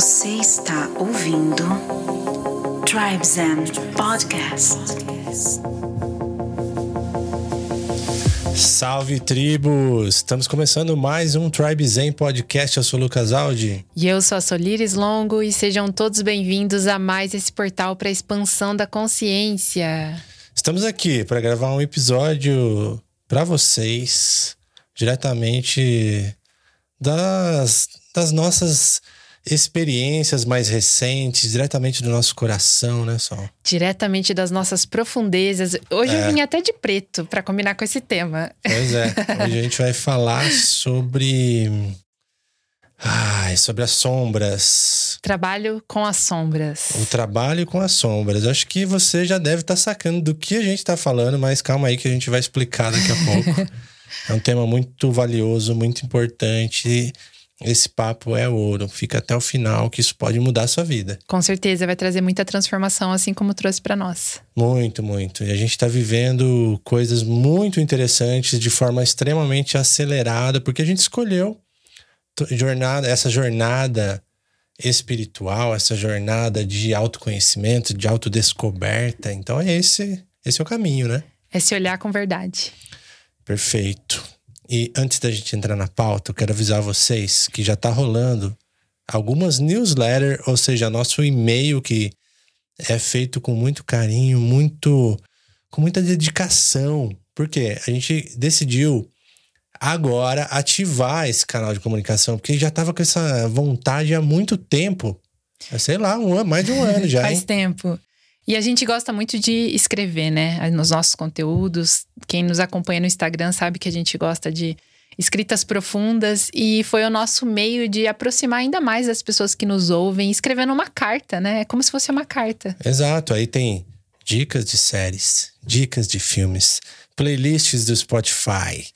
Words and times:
Você 0.00 0.28
está 0.28 0.88
ouvindo 0.96 1.64
Tribes 2.86 3.36
and 3.36 3.64
Podcast. 3.96 4.78
Salve 8.54 9.18
tribos! 9.18 10.14
Estamos 10.14 10.46
começando 10.46 10.96
mais 10.96 11.34
um 11.34 11.50
Tribe 11.50 11.84
Zen 11.84 12.12
Podcast. 12.12 12.76
Eu 12.76 12.84
sou 12.84 13.00
o 13.00 13.02
Lucas 13.02 13.32
Aldi. 13.32 13.84
E 13.96 14.06
eu 14.06 14.22
sou 14.22 14.38
a 14.38 14.40
Solires 14.40 14.94
Longo 14.94 15.42
e 15.42 15.52
sejam 15.52 15.90
todos 15.90 16.22
bem-vindos 16.22 16.86
a 16.86 16.96
mais 16.96 17.34
esse 17.34 17.52
portal 17.52 17.96
para 17.96 18.08
a 18.08 18.12
expansão 18.12 18.76
da 18.76 18.86
consciência. 18.86 20.14
Estamos 20.54 20.84
aqui 20.84 21.24
para 21.24 21.40
gravar 21.40 21.74
um 21.74 21.80
episódio 21.80 23.02
para 23.26 23.42
vocês, 23.42 24.56
diretamente 24.94 26.36
das, 27.00 27.88
das 28.14 28.30
nossas 28.30 29.02
experiências 29.50 30.44
mais 30.44 30.68
recentes, 30.68 31.52
diretamente 31.52 32.02
do 32.02 32.10
nosso 32.10 32.34
coração, 32.34 33.04
né, 33.04 33.18
Sol? 33.18 33.48
Diretamente 33.64 34.34
das 34.34 34.50
nossas 34.50 34.84
profundezas. 34.84 35.76
Hoje 35.90 36.14
é. 36.14 36.20
eu 36.20 36.32
vim 36.32 36.40
até 36.40 36.60
de 36.60 36.72
preto 36.72 37.24
para 37.24 37.42
combinar 37.42 37.74
com 37.74 37.84
esse 37.84 38.00
tema. 38.00 38.50
Pois 38.62 38.94
é. 38.94 39.14
Hoje 39.44 39.58
a 39.58 39.62
gente 39.62 39.78
vai 39.78 39.92
falar 39.92 40.50
sobre. 40.50 41.94
Ai, 43.00 43.56
sobre 43.56 43.84
as 43.84 43.92
sombras. 43.92 45.18
Trabalho 45.22 45.82
com 45.86 46.04
as 46.04 46.16
sombras. 46.16 46.90
O 46.96 47.06
trabalho 47.06 47.64
com 47.64 47.80
as 47.80 47.92
sombras. 47.92 48.44
Acho 48.44 48.66
que 48.66 48.84
você 48.84 49.24
já 49.24 49.38
deve 49.38 49.62
estar 49.62 49.74
tá 49.74 49.80
sacando 49.80 50.20
do 50.20 50.34
que 50.34 50.56
a 50.56 50.62
gente 50.62 50.78
está 50.78 50.96
falando, 50.96 51.38
mas 51.38 51.62
calma 51.62 51.88
aí 51.88 51.96
que 51.96 52.08
a 52.08 52.10
gente 52.10 52.28
vai 52.28 52.40
explicar 52.40 52.90
daqui 52.90 53.12
a 53.12 53.24
pouco. 53.24 53.72
é 54.28 54.32
um 54.32 54.40
tema 54.40 54.66
muito 54.66 55.12
valioso, 55.12 55.76
muito 55.76 56.04
importante 56.04 57.12
esse 57.60 57.88
papo 57.88 58.36
é 58.36 58.48
ouro. 58.48 58.88
Fica 58.88 59.18
até 59.18 59.34
o 59.34 59.40
final, 59.40 59.90
que 59.90 60.00
isso 60.00 60.14
pode 60.14 60.38
mudar 60.38 60.62
a 60.62 60.68
sua 60.68 60.84
vida. 60.84 61.18
Com 61.26 61.42
certeza, 61.42 61.86
vai 61.86 61.96
trazer 61.96 62.20
muita 62.20 62.44
transformação, 62.44 63.10
assim 63.10 63.34
como 63.34 63.52
trouxe 63.52 63.80
para 63.80 63.96
nós. 63.96 64.40
Muito, 64.56 65.02
muito. 65.02 65.42
E 65.42 65.50
a 65.50 65.56
gente 65.56 65.70
está 65.70 65.88
vivendo 65.88 66.80
coisas 66.84 67.22
muito 67.22 67.80
interessantes 67.80 68.58
de 68.60 68.70
forma 68.70 69.02
extremamente 69.02 69.76
acelerada, 69.76 70.60
porque 70.60 70.82
a 70.82 70.86
gente 70.86 70.98
escolheu 70.98 71.60
jornada, 72.50 73.08
essa 73.08 73.28
jornada 73.28 74.22
espiritual, 74.78 75.74
essa 75.74 75.96
jornada 75.96 76.64
de 76.64 76.94
autoconhecimento, 76.94 77.92
de 77.92 78.06
autodescoberta. 78.06 79.32
Então 79.32 79.60
é 79.60 79.72
esse, 79.72 80.24
esse 80.44 80.60
é 80.60 80.62
o 80.62 80.66
caminho, 80.66 81.08
né? 81.08 81.24
É 81.50 81.58
se 81.58 81.74
olhar 81.74 81.98
com 81.98 82.12
verdade. 82.12 82.72
Perfeito. 83.44 84.22
E 84.68 84.92
antes 84.96 85.18
da 85.18 85.30
gente 85.30 85.56
entrar 85.56 85.74
na 85.74 85.88
pauta, 85.88 86.30
eu 86.30 86.34
quero 86.34 86.52
avisar 86.52 86.82
vocês 86.82 87.48
que 87.48 87.62
já 87.62 87.72
está 87.72 87.88
rolando 87.90 88.56
algumas 89.06 89.58
newsletters, 89.58 90.46
ou 90.46 90.56
seja, 90.56 90.90
nosso 90.90 91.24
e-mail 91.24 91.80
que 91.80 92.10
é 92.78 92.98
feito 92.98 93.40
com 93.40 93.54
muito 93.54 93.82
carinho, 93.82 94.38
muito 94.38 95.18
com 95.70 95.80
muita 95.80 96.02
dedicação. 96.02 97.10
Porque 97.34 97.78
a 97.86 97.90
gente 97.90 98.34
decidiu 98.36 99.08
agora 99.80 100.42
ativar 100.44 101.28
esse 101.28 101.46
canal 101.46 101.72
de 101.72 101.80
comunicação, 101.80 102.36
porque 102.36 102.58
já 102.58 102.68
estava 102.68 102.92
com 102.92 103.00
essa 103.00 103.48
vontade 103.48 104.14
há 104.14 104.20
muito 104.20 104.56
tempo. 104.56 105.18
Sei 105.78 105.96
lá, 105.96 106.18
um 106.18 106.34
ano, 106.34 106.50
mais 106.50 106.64
de 106.64 106.72
um 106.72 106.82
ano 106.82 107.08
já. 107.08 107.22
Faz 107.24 107.38
hein? 107.38 107.44
tempo. 107.44 107.98
E 108.48 108.56
a 108.56 108.62
gente 108.62 108.86
gosta 108.86 109.12
muito 109.12 109.38
de 109.38 109.52
escrever, 109.74 110.30
né? 110.30 110.70
Nos 110.70 110.88
nossos 110.88 111.14
conteúdos. 111.14 112.06
Quem 112.26 112.42
nos 112.42 112.58
acompanha 112.58 112.98
no 112.98 113.06
Instagram 113.06 113.52
sabe 113.52 113.78
que 113.78 113.90
a 113.90 113.92
gente 113.92 114.16
gosta 114.16 114.50
de 114.50 114.74
escritas 115.18 115.64
profundas 115.64 116.48
e 116.54 116.82
foi 116.84 117.04
o 117.04 117.10
nosso 117.10 117.44
meio 117.44 117.86
de 117.90 118.06
aproximar 118.06 118.60
ainda 118.60 118.80
mais 118.80 119.06
as 119.06 119.20
pessoas 119.20 119.54
que 119.54 119.66
nos 119.66 119.90
ouvem, 119.90 120.30
escrevendo 120.30 120.72
uma 120.72 120.86
carta, 120.86 121.38
né? 121.38 121.60
É 121.60 121.64
como 121.66 121.82
se 121.82 121.90
fosse 121.90 122.10
uma 122.10 122.24
carta. 122.24 122.74
Exato. 122.82 123.34
Aí 123.34 123.46
tem 123.46 123.84
dicas 124.24 124.64
de 124.64 124.78
séries, 124.78 125.52
dicas 125.62 126.08
de 126.08 126.18
filmes, 126.18 126.80
playlists 127.14 127.84
do 127.84 127.94
Spotify, 127.94 128.86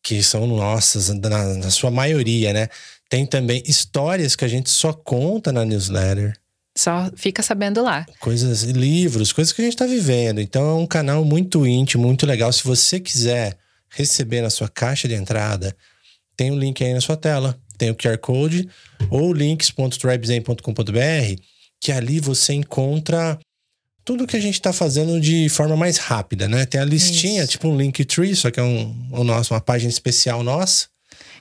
que 0.00 0.22
são 0.22 0.46
nossas, 0.46 1.08
na, 1.08 1.54
na 1.54 1.70
sua 1.70 1.90
maioria, 1.90 2.52
né? 2.52 2.68
Tem 3.08 3.26
também 3.26 3.64
histórias 3.66 4.36
que 4.36 4.44
a 4.44 4.48
gente 4.48 4.70
só 4.70 4.92
conta 4.92 5.50
na 5.50 5.64
newsletter. 5.64 6.40
Só 6.76 7.10
fica 7.16 7.42
sabendo 7.42 7.82
lá. 7.82 8.06
Coisas, 8.18 8.62
livros, 8.62 9.32
coisas 9.32 9.52
que 9.52 9.60
a 9.60 9.64
gente 9.64 9.74
está 9.74 9.86
vivendo. 9.86 10.40
Então 10.40 10.62
é 10.62 10.74
um 10.74 10.86
canal 10.86 11.24
muito 11.24 11.66
íntimo, 11.66 12.06
muito 12.06 12.26
legal. 12.26 12.52
Se 12.52 12.64
você 12.64 12.98
quiser 12.98 13.56
receber 13.90 14.40
na 14.40 14.50
sua 14.50 14.68
caixa 14.68 15.06
de 15.06 15.14
entrada, 15.14 15.76
tem 16.36 16.50
o 16.50 16.54
um 16.54 16.58
link 16.58 16.82
aí 16.82 16.94
na 16.94 17.00
sua 17.00 17.16
tela. 17.16 17.58
Tem 17.76 17.90
o 17.90 17.94
QR 17.94 18.16
Code 18.18 18.68
ou 19.10 19.32
links.tribezen.com.br, 19.32 21.42
que 21.80 21.92
ali 21.92 22.20
você 22.20 22.54
encontra 22.54 23.38
tudo 24.04 24.26
que 24.26 24.36
a 24.36 24.40
gente 24.40 24.54
está 24.54 24.72
fazendo 24.72 25.20
de 25.20 25.48
forma 25.48 25.76
mais 25.76 25.96
rápida, 25.96 26.48
né? 26.48 26.66
Tem 26.66 26.80
a 26.80 26.84
listinha, 26.84 27.42
Isso. 27.42 27.52
tipo 27.52 27.68
um 27.68 27.76
Linktree, 27.76 28.34
só 28.34 28.50
que 28.50 28.58
é 28.58 28.62
um, 28.62 29.08
um 29.12 29.24
nosso, 29.24 29.54
uma 29.54 29.60
página 29.60 29.90
especial 29.90 30.42
nossa. 30.42 30.86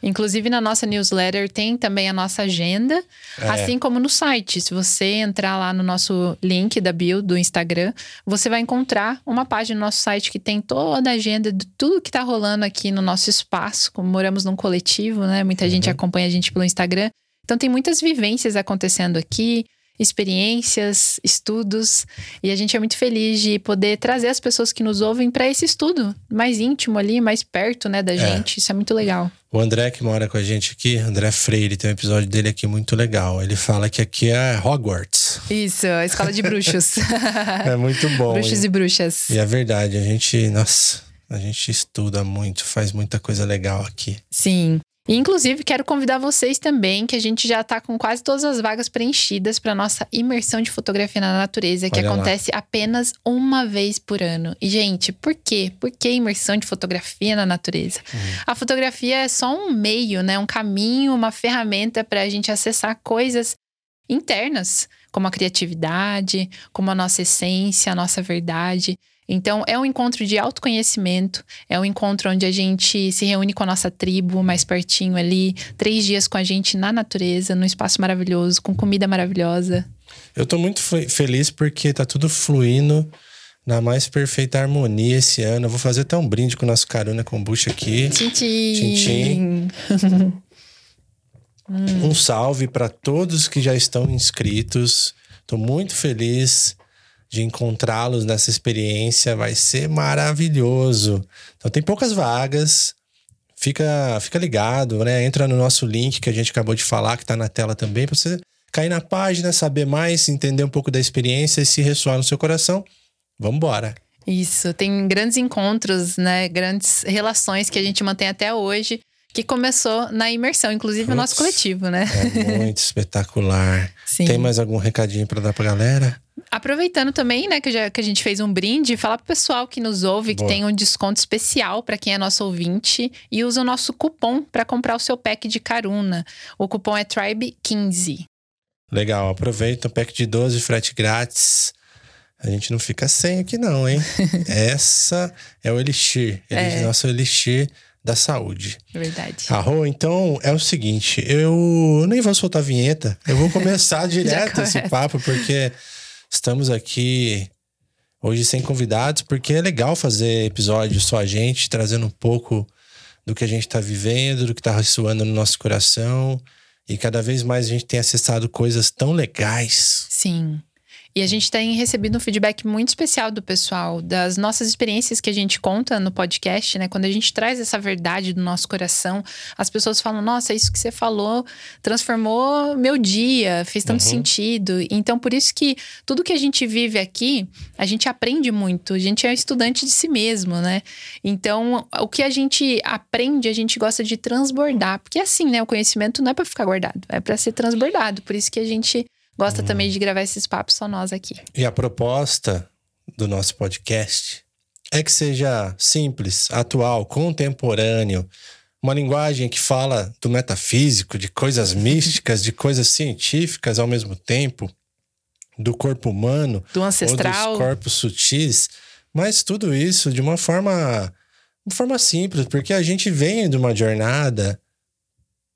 Inclusive, 0.02 0.50
na 0.50 0.60
nossa 0.60 0.86
newsletter 0.86 1.50
tem 1.50 1.78
também 1.78 2.10
a 2.10 2.14
nossa 2.14 2.44
agenda, 2.44 3.04
é. 3.40 3.50
assim 3.50 3.78
como 3.78 4.00
no 4.00 4.10
site. 4.10 4.60
Se 4.60 4.74
você 4.74 5.06
entrar 5.06 5.58
lá 5.58 5.74
no 5.74 5.84
nosso 5.84 6.38
link 6.42 6.82
da 6.82 6.92
bio 6.92 7.22
do 7.22 7.38
Instagram, 7.38 7.94
você 8.26 8.50
vai 8.50 8.60
encontrar 8.60 9.22
uma 9.26 9.46
página 9.46 9.80
no 9.80 9.86
nosso 9.86 10.00
site 10.00 10.32
que 10.32 10.40
tem 10.40 10.62
toda 10.62 11.10
a 11.10 11.14
agenda 11.14 11.52
de 11.52 11.66
tudo 11.78 12.02
que 12.02 12.10
está 12.10 12.22
rolando 12.22 12.66
aqui 12.66 12.92
no 12.92 13.02
nosso 13.02 13.30
espaço. 13.30 13.92
Como 13.92 14.10
moramos 14.10 14.44
num 14.44 14.56
coletivo, 14.56 15.26
né? 15.26 15.44
Muita 15.44 15.66
uhum. 15.66 15.72
gente 15.72 15.90
acompanha 15.90 16.28
a 16.28 16.32
gente 16.32 16.52
pelo 16.52 16.66
Instagram. 16.66 17.10
Então, 17.44 17.58
tem 17.58 17.70
muitas 17.70 18.00
vivências 18.00 18.56
acontecendo 18.56 19.18
aqui 19.18 19.66
experiências, 20.02 21.20
estudos, 21.24 22.06
e 22.42 22.50
a 22.50 22.56
gente 22.56 22.76
é 22.76 22.80
muito 22.80 22.98
feliz 22.98 23.40
de 23.40 23.60
poder 23.60 23.98
trazer 23.98 24.28
as 24.28 24.40
pessoas 24.40 24.74
que 24.74 24.82
nos 24.82 25.00
ouvem 25.02 25.30
para 25.30 25.48
esse 25.48 25.64
estudo 25.64 26.16
mais 26.30 26.60
íntimo 26.60 26.98
ali, 26.98 27.22
mais 27.22 27.44
perto, 27.44 27.88
né, 27.88 28.02
da 28.02 28.14
é. 28.14 28.18
gente. 28.18 28.58
Isso 28.58 28.72
é 28.72 28.76
muito 28.76 28.94
legal. 28.94 29.32
O 29.52 29.60
André 29.60 29.92
que 29.92 30.04
mora 30.04 30.28
com 30.30 30.38
a 30.38 30.44
gente 30.44 30.72
aqui, 30.72 30.98
André 30.98 31.30
Freire, 31.30 31.76
tem 31.76 31.90
um 31.90 31.94
episódio 31.94 32.28
dele 32.28 32.50
aqui 32.50 32.66
muito 32.66 32.96
legal. 32.96 33.44
Ele 33.44 33.56
fala 33.56 33.90
que 33.90 34.02
aqui 34.02 34.30
é 34.30 34.60
Hogwarts. 34.64 35.42
Isso, 35.50 35.86
a 35.88 36.06
escola 36.06 36.32
de 36.32 36.42
bruxos. 36.42 36.96
é 37.66 37.76
muito 37.76 38.10
bom. 38.12 38.34
Bruxos 38.34 38.64
e, 38.64 38.66
e 38.66 38.70
bruxas. 38.70 39.30
E 39.30 39.38
é 39.38 39.46
verdade, 39.46 39.98
a 39.98 40.02
gente, 40.02 40.48
nossa, 40.48 41.02
a 41.30 41.38
gente 41.38 41.70
estuda 41.70 42.24
muito, 42.24 42.64
faz 42.64 42.92
muita 42.92 43.20
coisa 43.20 43.46
legal 43.46 43.86
aqui. 43.86 44.18
Sim. 44.32 44.80
E, 45.12 45.16
inclusive, 45.18 45.62
quero 45.66 45.84
convidar 45.84 46.20
vocês 46.20 46.58
também, 46.58 47.06
que 47.06 47.18
a 47.18 47.20
gente 47.20 47.46
já 47.46 47.60
está 47.60 47.82
com 47.82 47.98
quase 47.98 48.24
todas 48.24 48.46
as 48.46 48.62
vagas 48.62 48.88
preenchidas 48.88 49.60
para 49.60 49.76
nossa 49.76 50.08
imersão 50.10 50.62
de 50.62 50.72
fotografia 50.72 51.20
na 51.20 51.38
natureza, 51.38 51.90
que 51.90 52.00
Olha 52.00 52.10
acontece 52.10 52.50
lá. 52.54 52.60
apenas 52.60 53.12
uma 53.26 53.66
vez 53.66 54.00
por 54.00 54.24
ano. 54.24 54.56
E, 54.62 54.70
gente, 54.70 55.12
por 55.12 55.36
quê? 55.36 55.70
Por 55.82 55.92
que 55.92 56.10
imersão 56.10 56.56
de 56.56 56.66
fotografia 56.66 57.36
na 57.36 57.46
natureza? 57.46 58.00
Hum. 58.16 58.18
A 58.48 58.56
fotografia 58.56 59.18
é 59.18 59.28
só 59.28 59.54
um 59.54 59.72
meio, 59.74 60.24
né? 60.24 60.40
Um 60.40 60.46
caminho, 60.46 61.14
uma 61.14 61.30
ferramenta 61.30 62.06
para 62.06 62.22
a 62.22 62.30
gente 62.30 62.50
acessar 62.50 62.98
coisas 63.04 63.58
internas, 64.08 64.88
como 65.12 65.28
a 65.28 65.32
criatividade, 65.32 66.50
como 66.72 66.90
a 66.90 66.96
nossa 66.96 67.22
essência, 67.22 67.92
a 67.92 67.96
nossa 67.96 68.22
verdade. 68.22 68.98
Então, 69.28 69.64
é 69.68 69.78
um 69.78 69.86
encontro 69.86 70.26
de 70.26 70.38
autoconhecimento, 70.38 71.44
é 71.70 71.80
um 71.80 71.86
encontro 71.86 72.30
onde 72.30 72.46
a 72.46 72.52
gente 72.52 73.12
se 73.12 73.26
reúne 73.26 73.54
com 73.54 73.64
a 73.64 73.66
nossa 73.66 73.90
tribo 73.90 74.44
mais 74.44 74.64
pertinho 74.64 75.16
ali, 75.16 75.54
três 75.78 76.06
dias 76.06 76.28
com 76.28 76.38
a 76.38 76.44
gente 76.44 76.76
na 76.76 76.92
natureza, 76.92 77.56
num 77.56 77.66
espaço 77.66 78.02
maravilhoso, 78.02 78.62
com 78.62 78.76
comida 78.76 79.08
maravilhosa. 79.08 79.86
Eu 80.36 80.46
tô 80.46 80.58
muito 80.58 80.82
feliz 80.82 81.50
porque 81.50 81.94
tá 81.94 82.06
tudo 82.06 82.28
fluindo 82.28 83.10
na 83.66 83.80
mais 83.80 84.08
perfeita 84.08 84.60
harmonia 84.60 85.18
esse 85.18 85.42
ano. 85.44 85.68
Eu 85.68 85.70
vou 85.70 85.80
fazer 85.80 86.02
até 86.02 86.18
um 86.18 86.28
brinde 86.28 86.58
com 86.58 86.66
o 86.66 86.70
nosso 86.70 86.88
Caruna 86.88 87.24
Kombucha 87.24 87.70
aqui. 87.70 88.10
Tchim, 88.10 88.30
tchim. 88.30 89.68
Um 92.04 92.14
salve 92.14 92.68
para 92.68 92.90
todos 92.90 93.48
que 93.48 93.62
já 93.62 93.74
estão 93.74 94.10
inscritos. 94.10 95.16
Tô 95.48 95.58
muito 95.58 95.96
feliz 95.96 96.76
de 97.32 97.42
encontrá-los 97.42 98.26
nessa 98.26 98.50
experiência. 98.50 99.36
Vai 99.36 99.56
ser 99.56 99.88
maravilhoso. 99.88 101.24
Então 101.58 101.72
tem 101.72 101.82
poucas 101.82 102.12
vagas. 102.12 102.94
Fica, 103.56 104.20
fica 104.20 104.40
ligado, 104.40 105.04
né? 105.04 105.24
Entra 105.24 105.48
no 105.48 105.56
nosso 105.56 105.86
link 105.86 106.20
que 106.20 106.30
a 106.30 106.34
gente 106.34 106.52
acabou 106.52 106.76
de 106.76 106.84
falar, 106.84 107.16
que 107.16 107.24
está 107.24 107.36
na 107.36 107.48
tela 107.48 107.76
também, 107.76 108.08
para 108.08 108.16
você 108.16 108.40
cair 108.72 108.90
na 108.90 109.00
página, 109.00 109.54
saber 109.54 109.86
mais, 109.86 110.28
entender 110.28 110.64
um 110.64 110.70
pouco 110.70 110.90
da 110.90 111.00
experiência 111.00 111.62
e 111.62 111.66
se 111.66 111.82
ressoar 111.82 112.18
no 112.18 112.24
seu 112.24 112.38
coração. 112.38 112.84
Vamos 113.40 113.58
embora. 113.58 113.94
Isso, 114.26 114.74
tem 114.74 115.08
grandes 115.08 115.38
encontros, 115.38 116.18
né? 116.18 116.48
Grandes 116.50 117.04
relações 117.04 117.70
que 117.70 117.78
a 117.78 117.84
gente 117.84 118.04
mantém 118.04 118.28
até 118.28 118.54
hoje 118.54 119.00
que 119.34 119.44
começou 119.44 120.12
na 120.12 120.30
imersão, 120.30 120.72
inclusive 120.72 121.06
Puts, 121.06 121.14
o 121.14 121.16
nosso 121.16 121.36
coletivo, 121.36 121.90
né? 121.90 122.06
É 122.36 122.58
muito 122.58 122.78
espetacular. 122.84 123.92
Sim. 124.06 124.26
Tem 124.26 124.38
mais 124.38 124.60
algum 124.60 124.78
recadinho 124.78 125.26
para 125.26 125.40
dar 125.40 125.54
pra 125.54 125.66
galera? 125.66 126.22
Aproveitando 126.52 127.14
também, 127.14 127.48
né, 127.48 127.62
que, 127.62 127.72
já, 127.72 127.90
que 127.90 128.02
a 128.02 128.04
gente 128.04 128.22
fez 128.22 128.42
um 128.42 128.52
brinde, 128.52 128.98
falar 128.98 129.18
pro 129.18 129.26
pessoal 129.26 129.66
que 129.66 129.80
nos 129.80 130.04
ouve 130.04 130.36
Boa. 130.36 130.48
que 130.50 130.54
tem 130.54 130.66
um 130.66 130.72
desconto 130.72 131.18
especial 131.18 131.82
para 131.82 131.98
quem 131.98 132.14
é 132.14 132.18
nosso 132.18 132.44
ouvinte 132.44 133.10
e 133.32 133.46
usa 133.46 133.62
o 133.62 133.64
nosso 133.64 133.94
cupom 133.94 134.44
para 134.44 134.66
comprar 134.66 134.96
o 134.98 135.00
seu 135.00 135.16
pack 135.16 135.48
de 135.48 135.62
caruna. 135.62 136.26
O 136.58 136.68
cupom 136.68 136.98
é 136.98 137.06
Tribe15. 137.06 138.26
Legal, 138.92 139.30
aproveita 139.30 139.88
o 139.88 139.92
pack 139.92 140.14
de 140.14 140.26
12, 140.26 140.60
frete 140.60 140.94
grátis. 140.94 141.74
A 142.38 142.50
gente 142.50 142.72
não 142.72 142.80
fica 142.80 143.08
sem 143.08 143.40
aqui, 143.40 143.58
não, 143.58 143.88
hein? 143.88 144.02
Essa 144.50 145.34
é 145.64 145.72
o 145.72 145.80
Elixir. 145.80 146.44
É. 146.50 146.82
Nosso 146.82 147.08
Elixir 147.08 147.70
da 148.04 148.16
saúde. 148.16 148.78
Verdade. 148.94 149.46
Arro, 149.50 149.86
então 149.86 150.38
é 150.44 150.52
o 150.52 150.60
seguinte, 150.60 151.24
eu 151.28 152.06
nem 152.10 152.20
vou 152.20 152.34
soltar 152.34 152.62
a 152.62 152.66
vinheta, 152.66 153.18
eu 153.28 153.38
vou 153.38 153.50
começar 153.50 154.08
direto 154.10 154.62
esse 154.62 154.82
papo, 154.90 155.20
porque 155.20 155.72
estamos 156.32 156.70
aqui 156.70 157.50
hoje 158.22 158.46
sem 158.46 158.62
convidados, 158.62 159.22
porque 159.24 159.54
é 159.54 159.62
legal 159.62 159.96
fazer 159.96 160.46
episódio 160.46 161.00
só 161.02 161.18
a 161.18 161.26
gente, 161.26 161.70
trazendo 161.70 162.06
um 162.06 162.10
pouco 162.10 162.66
do 163.26 163.36
que 163.36 163.44
a 163.44 163.48
gente 163.48 163.68
está 163.68 163.80
vivendo, 163.80 164.46
do 164.46 164.56
que 164.56 164.62
está 164.62 164.76
ressoando 164.76 165.26
no 165.26 165.34
nosso 165.34 165.60
coração. 165.60 166.42
E 166.88 166.98
cada 166.98 167.22
vez 167.22 167.44
mais 167.44 167.66
a 167.66 167.70
gente 167.70 167.86
tem 167.86 168.00
acessado 168.00 168.48
coisas 168.48 168.90
tão 168.90 169.12
legais. 169.12 170.08
Sim. 170.10 170.62
E 171.14 171.22
a 171.22 171.28
gente 171.28 171.52
tem 171.52 171.74
recebido 171.74 172.16
um 172.16 172.20
feedback 172.20 172.66
muito 172.66 172.90
especial 172.90 173.30
do 173.30 173.42
pessoal, 173.42 174.02
das 174.02 174.38
nossas 174.38 174.70
experiências 174.70 175.20
que 175.20 175.30
a 175.30 175.34
gente 175.34 175.60
conta 175.60 176.00
no 176.00 176.10
podcast, 176.10 176.80
né? 176.80 176.88
Quando 176.88 177.04
a 177.04 177.12
gente 177.12 177.34
traz 177.34 177.60
essa 177.60 177.78
verdade 177.78 178.32
do 178.34 178.42
nosso 178.42 178.68
coração, 178.68 179.22
as 179.58 179.70
pessoas 179.70 180.00
falam: 180.00 180.22
Nossa, 180.22 180.54
isso 180.54 180.72
que 180.72 180.80
você 180.80 180.92
falou 180.92 181.46
transformou 181.82 182.78
meu 182.78 182.98
dia, 182.98 183.66
fez 183.66 183.84
tanto 183.84 184.02
uhum. 184.02 184.10
sentido. 184.10 184.80
Então, 184.90 185.20
por 185.20 185.34
isso 185.34 185.54
que 185.54 185.76
tudo 186.06 186.24
que 186.24 186.32
a 186.32 186.38
gente 186.38 186.66
vive 186.66 186.98
aqui, 186.98 187.48
a 187.78 187.86
gente 187.86 188.08
aprende 188.08 188.52
muito. 188.52 188.94
A 188.94 189.00
gente 189.00 189.28
é 189.28 189.34
estudante 189.34 189.86
de 189.86 189.92
si 189.92 190.08
mesmo, 190.08 190.56
né? 190.56 190.82
Então, 191.24 191.88
o 192.00 192.08
que 192.08 192.24
a 192.24 192.30
gente 192.30 192.80
aprende, 192.86 193.50
a 193.50 193.54
gente 193.54 193.78
gosta 193.78 194.02
de 194.04 194.16
transbordar. 194.16 195.00
Porque 195.00 195.20
é 195.20 195.24
assim, 195.24 195.46
né? 195.46 195.62
O 195.62 195.66
conhecimento 195.66 196.22
não 196.22 196.32
é 196.32 196.34
para 196.34 196.46
ficar 196.46 196.64
guardado, 196.64 197.02
é 197.10 197.20
para 197.20 197.36
ser 197.36 197.52
transbordado. 197.52 198.22
Por 198.22 198.36
isso 198.36 198.50
que 198.50 198.60
a 198.60 198.66
gente 198.66 199.06
gosta 199.42 199.64
hum. 199.64 199.66
também 199.66 199.90
de 199.90 199.98
gravar 199.98 200.22
esses 200.22 200.46
papos 200.46 200.76
só 200.76 200.88
nós 200.88 201.12
aqui. 201.12 201.34
E 201.56 201.66
a 201.66 201.72
proposta 201.72 202.70
do 203.18 203.28
nosso 203.28 203.56
podcast 203.56 204.44
é 204.94 205.02
que 205.02 205.12
seja 205.12 205.74
simples, 205.80 206.48
atual, 206.52 207.08
contemporâneo, 207.08 208.30
uma 208.84 208.94
linguagem 208.94 209.50
que 209.50 209.60
fala 209.60 210.14
do 210.22 210.30
metafísico, 210.30 211.18
de 211.18 211.28
coisas 211.28 211.74
místicas, 211.74 212.44
de 212.44 212.52
coisas 212.52 212.90
científicas 212.90 213.80
ao 213.80 213.88
mesmo 213.88 214.16
tempo, 214.16 214.70
do 215.58 215.76
corpo 215.76 216.12
humano, 216.12 216.64
do 216.72 216.84
ancestral, 216.84 217.54
ou 217.54 217.58
dos 217.58 217.66
corpos 217.66 217.94
sutis, 217.94 218.70
mas 219.12 219.42
tudo 219.42 219.74
isso 219.74 220.12
de 220.12 220.22
uma 220.22 220.38
forma, 220.38 221.12
de 221.66 221.76
forma 221.76 221.98
simples, 221.98 222.46
porque 222.46 222.74
a 222.74 222.82
gente 222.84 223.10
vem 223.10 223.50
de 223.50 223.58
uma 223.58 223.76
jornada 223.76 224.60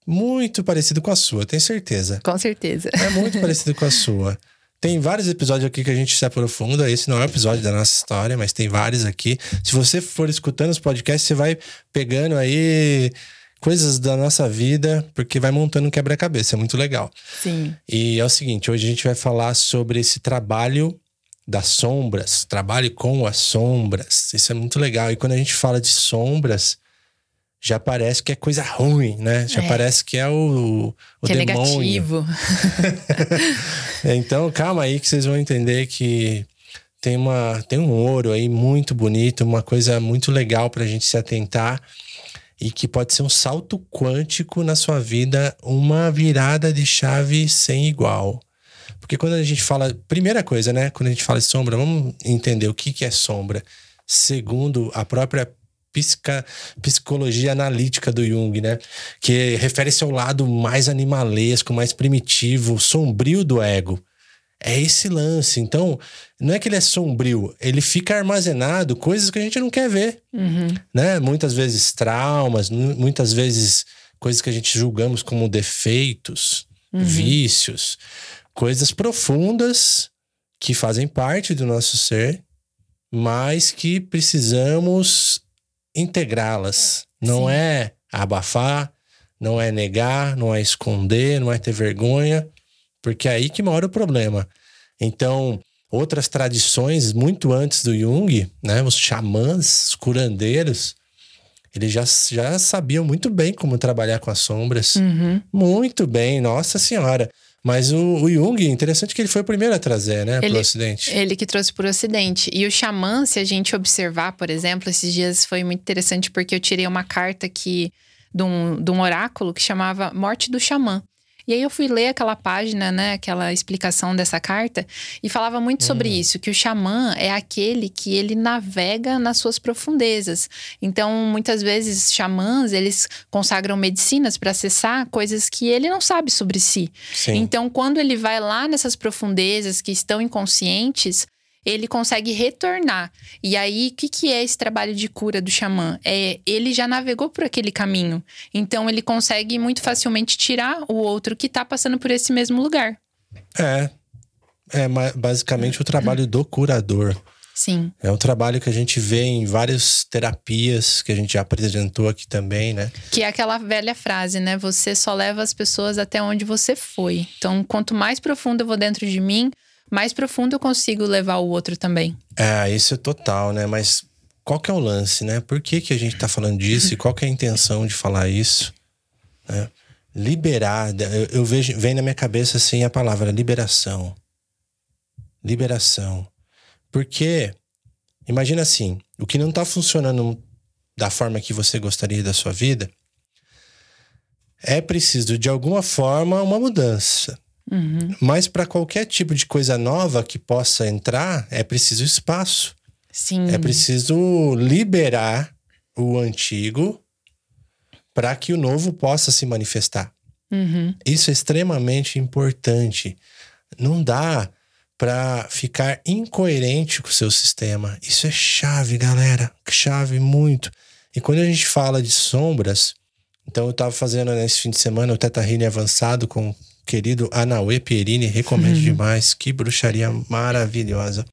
muito 0.05 0.63
parecido 0.63 1.01
com 1.01 1.11
a 1.11 1.15
sua, 1.15 1.45
tenho 1.45 1.61
certeza. 1.61 2.19
Com 2.23 2.37
certeza. 2.37 2.89
É 2.93 3.09
muito 3.11 3.39
parecido 3.41 3.73
com 3.73 3.85
a 3.85 3.91
sua. 3.91 4.37
Tem 4.79 4.99
vários 4.99 5.27
episódios 5.27 5.65
aqui 5.65 5.83
que 5.83 5.89
a 5.89 5.95
gente 5.95 6.15
se 6.15 6.25
aprofunda. 6.25 6.89
Esse 6.89 7.09
não 7.09 7.17
é 7.17 7.21
o 7.21 7.25
episódio 7.25 7.63
da 7.63 7.71
nossa 7.71 7.95
história, 7.95 8.37
mas 8.37 8.53
tem 8.53 8.67
vários 8.67 9.03
aqui. 9.03 9.37
Se 9.63 9.73
você 9.73 9.99
for 9.99 10.29
escutando 10.29 10.69
os 10.69 10.79
podcasts, 10.79 11.27
você 11.27 11.33
vai 11.33 11.57
pegando 11.91 12.35
aí 12.35 13.11
coisas 13.59 13.97
da 13.97 14.15
nossa 14.15 14.47
vida, 14.47 15.03
porque 15.15 15.39
vai 15.39 15.49
montando 15.49 15.87
um 15.87 15.91
quebra-cabeça. 15.91 16.55
É 16.55 16.57
muito 16.57 16.77
legal. 16.77 17.09
Sim. 17.41 17.75
E 17.89 18.19
é 18.19 18.25
o 18.25 18.29
seguinte: 18.29 18.69
hoje 18.69 18.85
a 18.85 18.89
gente 18.89 19.03
vai 19.03 19.15
falar 19.15 19.55
sobre 19.55 19.99
esse 19.99 20.19
trabalho 20.19 20.99
das 21.47 21.67
sombras, 21.67 22.45
trabalho 22.45 22.91
com 22.91 23.25
as 23.25 23.37
sombras. 23.37 24.33
Isso 24.33 24.51
é 24.51 24.55
muito 24.55 24.77
legal. 24.77 25.11
E 25.11 25.15
quando 25.15 25.31
a 25.31 25.37
gente 25.37 25.53
fala 25.53 25.81
de 25.81 25.87
sombras, 25.87 26.77
já 27.61 27.79
parece 27.79 28.21
que 28.21 28.31
é 28.31 28.35
coisa 28.35 28.63
ruim, 28.63 29.17
né? 29.17 29.47
Já 29.47 29.63
é. 29.63 29.67
parece 29.67 30.03
que 30.03 30.17
é 30.17 30.27
o, 30.27 30.93
o 31.21 31.27
que 31.27 31.33
demônio. 31.33 31.61
é 31.61 31.65
negativo. 31.65 32.25
então, 34.05 34.51
calma 34.51 34.83
aí 34.83 34.99
que 34.99 35.07
vocês 35.07 35.25
vão 35.25 35.37
entender 35.37 35.87
que 35.87 36.45
tem, 37.01 37.17
uma, 37.17 37.63
tem 37.67 37.79
um 37.79 37.91
ouro 37.91 38.31
aí 38.31 38.49
muito 38.49 38.93
bonito, 38.93 39.43
uma 39.43 39.61
coisa 39.61 39.99
muito 39.99 40.31
legal 40.31 40.69
para 40.69 40.83
a 40.83 40.87
gente 40.87 41.05
se 41.05 41.17
atentar 41.17 41.81
e 42.59 42.71
que 42.71 42.87
pode 42.87 43.13
ser 43.13 43.21
um 43.21 43.29
salto 43.29 43.79
quântico 43.91 44.63
na 44.63 44.75
sua 44.75 44.99
vida, 44.99 45.55
uma 45.61 46.09
virada 46.09 46.71
de 46.71 46.85
chave 46.85 47.49
sem 47.49 47.87
igual. 47.87 48.39
Porque 48.99 49.17
quando 49.17 49.33
a 49.33 49.43
gente 49.43 49.61
fala, 49.61 49.95
primeira 50.07 50.41
coisa, 50.41 50.73
né? 50.73 50.89
Quando 50.89 51.07
a 51.07 51.11
gente 51.11 51.23
fala 51.23 51.39
de 51.39 51.45
sombra, 51.45 51.77
vamos 51.77 52.15
entender 52.23 52.67
o 52.67 52.73
que, 52.73 52.91
que 52.91 53.05
é 53.05 53.11
sombra. 53.11 53.63
Segundo 54.07 54.91
a 54.93 55.05
própria 55.05 55.51
psica, 55.95 56.45
psicologia 56.81 57.53
analítica 57.53 58.12
do 58.12 58.25
Jung, 58.25 58.59
né? 58.59 58.77
Que 59.21 59.56
refere-se 59.56 60.03
ao 60.03 60.12
lado 60.12 60.45
mais 60.45 60.89
animalesco, 60.89 61.74
mais 61.74 61.94
primitivo, 61.94 62.80
sombrio 62.80 63.45
do 63.45 63.62
ego. 63.62 64.03
É 64.62 64.80
esse 64.80 65.07
lance. 65.07 65.59
Então, 65.59 65.97
não 66.39 66.53
é 66.53 66.59
que 66.59 66.68
ele 66.68 66.75
é 66.75 66.81
sombrio, 66.81 67.56
ele 67.62 67.81
fica 67.81 68.18
armazenado 68.18 68.95
coisas 68.95 69.30
que 69.30 69.39
a 69.39 69.42
gente 69.42 69.59
não 69.59 69.69
quer 69.69 69.89
ver. 69.89 70.21
Uhum. 70.33 70.68
Né? 70.94 71.19
Muitas 71.19 71.53
vezes 71.53 71.94
traumas, 71.94 72.69
muitas 72.69 73.31
vezes 73.31 73.86
coisas 74.19 74.41
que 74.41 74.50
a 74.50 74.53
gente 74.53 74.77
julgamos 74.77 75.24
como 75.24 75.48
defeitos, 75.48 76.68
uhum. 76.91 77.03
vícios, 77.03 77.98
coisas 78.53 78.91
profundas 78.91 80.09
que 80.59 80.74
fazem 80.74 81.07
parte 81.07 81.53
do 81.53 81.65
nosso 81.65 81.98
ser, 81.98 82.44
mas 83.13 83.71
que 83.71 84.00
precisamos 84.00 85.39
integrá-las. 85.95 87.06
Não 87.21 87.47
Sim. 87.47 87.53
é 87.53 87.92
abafar, 88.12 88.92
não 89.39 89.59
é 89.59 89.71
negar, 89.71 90.36
não 90.36 90.53
é 90.53 90.62
esconder, 90.62 91.39
não 91.39 91.51
é 91.51 91.57
ter 91.57 91.71
vergonha, 91.71 92.47
porque 93.01 93.27
é 93.27 93.33
aí 93.33 93.50
que 93.50 93.63
mora 93.63 93.86
o 93.86 93.89
problema. 93.89 94.47
Então, 95.00 95.59
outras 95.92 96.27
tradições 96.27 97.13
muito 97.13 97.53
antes 97.53 97.83
do 97.83 97.97
Jung, 97.97 98.50
né, 98.63 98.81
os 98.83 98.95
xamãs, 98.95 99.89
os 99.89 99.95
curandeiros, 99.95 100.95
eles 101.75 101.92
já, 101.92 102.03
já 102.06 102.57
sabiam 102.57 103.03
muito 103.03 103.30
bem 103.30 103.53
como 103.53 103.77
trabalhar 103.77 104.19
com 104.19 104.31
as 104.31 104.39
sombras. 104.39 104.95
Uhum. 104.95 105.41
Muito 105.51 106.07
bem, 106.07 106.39
nossa 106.39 106.80
senhora. 106.80 107.30
Mas 107.65 107.91
o, 107.91 107.97
o 107.97 108.29
Jung, 108.29 108.63
interessante 108.63 109.15
que 109.15 109.19
ele 109.19 109.27
foi 109.27 109.41
o 109.41 109.44
primeiro 109.44 109.73
a 109.73 109.79
trazer, 109.79 110.23
né, 110.23 110.39
para 110.39 110.53
o 110.53 110.59
Ocidente. 110.59 111.09
Ele 111.09 111.35
que 111.35 111.47
trouxe 111.47 111.73
para 111.73 111.88
o 111.88 111.89
Ocidente. 111.89 112.47
E 112.53 112.63
o 112.67 112.71
xamã, 112.71 113.25
se 113.25 113.39
a 113.39 113.44
gente 113.44 113.75
observar, 113.75 114.33
por 114.33 114.51
exemplo, 114.51 114.88
esses 114.88 115.12
dias 115.12 115.44
foi 115.44 115.63
muito 115.63 115.79
interessante 115.79 116.29
porque 116.29 116.53
eu 116.53 116.59
tirei 116.59 116.85
uma 116.85 117.03
carta 117.03 117.47
aqui 117.47 117.91
de 118.31 118.44
um, 118.44 118.79
de 118.79 118.91
um 118.91 119.01
oráculo 119.01 119.51
que 119.51 119.63
chamava 119.63 120.13
Morte 120.13 120.51
do 120.51 120.60
Xamã. 120.60 121.01
E 121.47 121.53
aí 121.53 121.61
eu 121.61 121.69
fui 121.69 121.87
ler 121.87 122.09
aquela 122.09 122.35
página, 122.35 122.91
né, 122.91 123.13
aquela 123.13 123.53
explicação 123.53 124.15
dessa 124.15 124.39
carta, 124.39 124.85
e 125.21 125.29
falava 125.29 125.59
muito 125.59 125.81
uhum. 125.81 125.87
sobre 125.87 126.09
isso, 126.09 126.39
que 126.39 126.49
o 126.49 126.53
xamã 126.53 127.13
é 127.17 127.31
aquele 127.31 127.89
que 127.89 128.15
ele 128.15 128.35
navega 128.35 129.19
nas 129.19 129.37
suas 129.37 129.59
profundezas. 129.59 130.49
Então, 130.81 131.11
muitas 131.11 131.61
vezes, 131.61 132.11
xamãs, 132.11 132.73
eles 132.73 133.07
consagram 133.29 133.77
medicinas 133.77 134.37
para 134.37 134.51
acessar 134.51 135.07
coisas 135.07 135.49
que 135.49 135.67
ele 135.67 135.89
não 135.89 136.01
sabe 136.01 136.31
sobre 136.31 136.59
si. 136.59 136.91
Sim. 137.13 137.35
Então, 137.35 137.69
quando 137.69 137.99
ele 137.99 138.15
vai 138.15 138.39
lá 138.39 138.67
nessas 138.67 138.95
profundezas 138.95 139.81
que 139.81 139.91
estão 139.91 140.21
inconscientes, 140.21 141.27
ele 141.65 141.88
consegue 141.88 142.31
retornar. 142.31 143.12
E 143.43 143.57
aí, 143.57 143.89
o 143.91 143.95
que, 143.95 144.07
que 144.07 144.31
é 144.31 144.43
esse 144.43 144.57
trabalho 144.57 144.93
de 144.93 145.10
cura 145.10 145.41
do 145.41 145.50
xamã? 145.50 146.00
É, 146.05 146.39
ele 146.45 146.74
já 146.74 146.88
navegou 146.88 147.29
por 147.29 147.43
aquele 147.43 147.72
caminho. 147.72 148.24
Então, 148.53 148.89
ele 148.89 149.01
consegue 149.01 149.57
muito 149.57 149.81
facilmente 149.81 150.38
tirar 150.38 150.84
o 150.88 150.93
outro 150.93 151.36
que 151.36 151.48
está 151.48 151.65
passando 151.65 151.98
por 151.98 152.12
esse 152.12 152.31
mesmo 152.31 152.62
lugar. 152.62 152.98
É. 153.57 153.89
É 154.72 154.88
basicamente 155.15 155.81
o 155.81 155.84
trabalho 155.84 156.25
do 156.25 156.43
curador. 156.43 157.15
Sim. 157.55 157.89
É 158.03 158.12
um 158.12 158.17
trabalho 158.17 158.60
que 158.60 158.69
a 158.69 158.74
gente 158.74 159.00
vê 159.00 159.22
em 159.22 159.45
várias 159.45 160.03
terapias 160.03 161.01
que 161.01 161.12
a 161.12 161.15
gente 161.15 161.34
já 161.34 161.41
apresentou 161.41 162.10
aqui 162.10 162.27
também, 162.27 162.74
né? 162.74 162.91
Que 163.12 163.22
é 163.24 163.27
aquela 163.27 163.57
velha 163.57 163.95
frase, 163.95 164.41
né? 164.41 164.57
Você 164.57 164.93
só 164.93 165.13
leva 165.13 165.41
as 165.41 165.53
pessoas 165.53 165.98
até 165.98 166.22
onde 166.22 166.43
você 166.43 166.75
foi. 166.75 167.25
Então, 167.38 167.63
quanto 167.63 167.95
mais 167.95 168.19
profundo 168.19 168.62
eu 168.62 168.67
vou 168.67 168.75
dentro 168.75 169.07
de 169.07 169.22
mim, 169.22 169.51
mais 169.95 170.11
profundo 170.11 170.53
eu 170.53 170.59
consigo 170.59 171.05
levar 171.05 171.37
o 171.37 171.47
outro 171.47 171.77
também. 171.77 172.17
É, 172.35 172.69
isso 172.69 172.93
é 172.93 172.97
total, 172.97 173.53
né? 173.53 173.65
Mas 173.65 174.03
qual 174.43 174.59
que 174.59 174.69
é 174.69 174.73
o 174.73 174.77
lance, 174.77 175.23
né? 175.23 175.39
Por 175.39 175.61
que, 175.61 175.79
que 175.79 175.93
a 175.93 175.97
gente 175.97 176.17
tá 176.17 176.27
falando 176.27 176.59
disso 176.59 176.93
e 176.93 176.97
qual 176.97 177.13
que 177.13 177.23
é 177.23 177.29
a 177.29 177.31
intenção 177.31 177.87
de 177.87 177.93
falar 177.93 178.27
isso? 178.27 178.73
Né? 179.47 179.69
Liberar, 180.13 180.93
eu, 180.99 181.39
eu 181.39 181.45
vejo, 181.45 181.79
vem 181.79 181.93
na 181.93 182.01
minha 182.01 182.13
cabeça 182.13 182.57
assim 182.57 182.83
a 182.83 182.89
palavra 182.89 183.31
liberação. 183.31 184.13
Liberação. 185.41 186.27
Porque, 186.91 187.55
imagina 188.27 188.63
assim, 188.63 188.99
o 189.17 189.25
que 189.25 189.37
não 189.37 189.49
tá 189.49 189.63
funcionando 189.63 190.37
da 190.97 191.09
forma 191.09 191.39
que 191.39 191.53
você 191.53 191.79
gostaria 191.79 192.21
da 192.21 192.33
sua 192.33 192.51
vida, 192.51 192.91
é 194.61 194.81
preciso 194.81 195.37
de 195.37 195.47
alguma 195.47 195.81
forma 195.81 196.41
uma 196.41 196.59
mudança. 196.59 197.39
Uhum. 197.72 198.15
Mas 198.19 198.48
para 198.48 198.65
qualquer 198.65 199.05
tipo 199.05 199.34
de 199.34 199.45
coisa 199.45 199.77
nova 199.77 200.24
que 200.24 200.38
possa 200.38 200.88
entrar, 200.88 201.48
é 201.50 201.63
preciso 201.63 202.03
espaço. 202.03 202.75
Sim. 203.12 203.50
É 203.50 203.57
preciso 203.57 204.55
liberar 204.55 205.53
o 205.98 206.19
antigo 206.19 207.01
para 208.13 208.36
que 208.36 208.53
o 208.53 208.57
novo 208.57 208.93
possa 208.93 209.31
se 209.31 209.45
manifestar. 209.45 210.12
Uhum. 210.51 210.93
Isso 211.05 211.29
é 211.29 211.34
extremamente 211.34 212.19
importante. 212.19 213.17
Não 213.79 214.03
dá 214.03 214.50
para 214.98 215.48
ficar 215.50 216.01
incoerente 216.05 217.01
com 217.01 217.10
o 217.10 217.13
seu 217.13 217.29
sistema. 217.29 217.98
Isso 218.01 218.27
é 218.27 218.31
chave, 218.31 218.98
galera. 218.98 219.51
Chave 219.69 220.19
muito. 220.19 220.72
E 221.15 221.19
quando 221.19 221.39
a 221.39 221.45
gente 221.45 221.65
fala 221.67 222.01
de 222.01 222.12
sombras, 222.12 222.93
então 223.48 223.65
eu 223.65 223.72
estava 223.72 223.91
fazendo 223.91 224.34
nesse 224.34 224.62
fim 224.62 224.69
de 224.69 224.77
semana 224.77 225.13
o 225.13 225.17
Teta 225.17 225.41
Healing 225.41 225.65
avançado 225.65 226.27
com 226.27 226.55
querido 226.86 227.30
Anauê 227.32 227.80
Pierini, 227.80 228.25
recomendo 228.25 228.75
uhum. 228.75 228.84
demais. 228.84 229.34
Que 229.34 229.51
bruxaria 229.51 230.10
maravilhosa. 230.30 231.25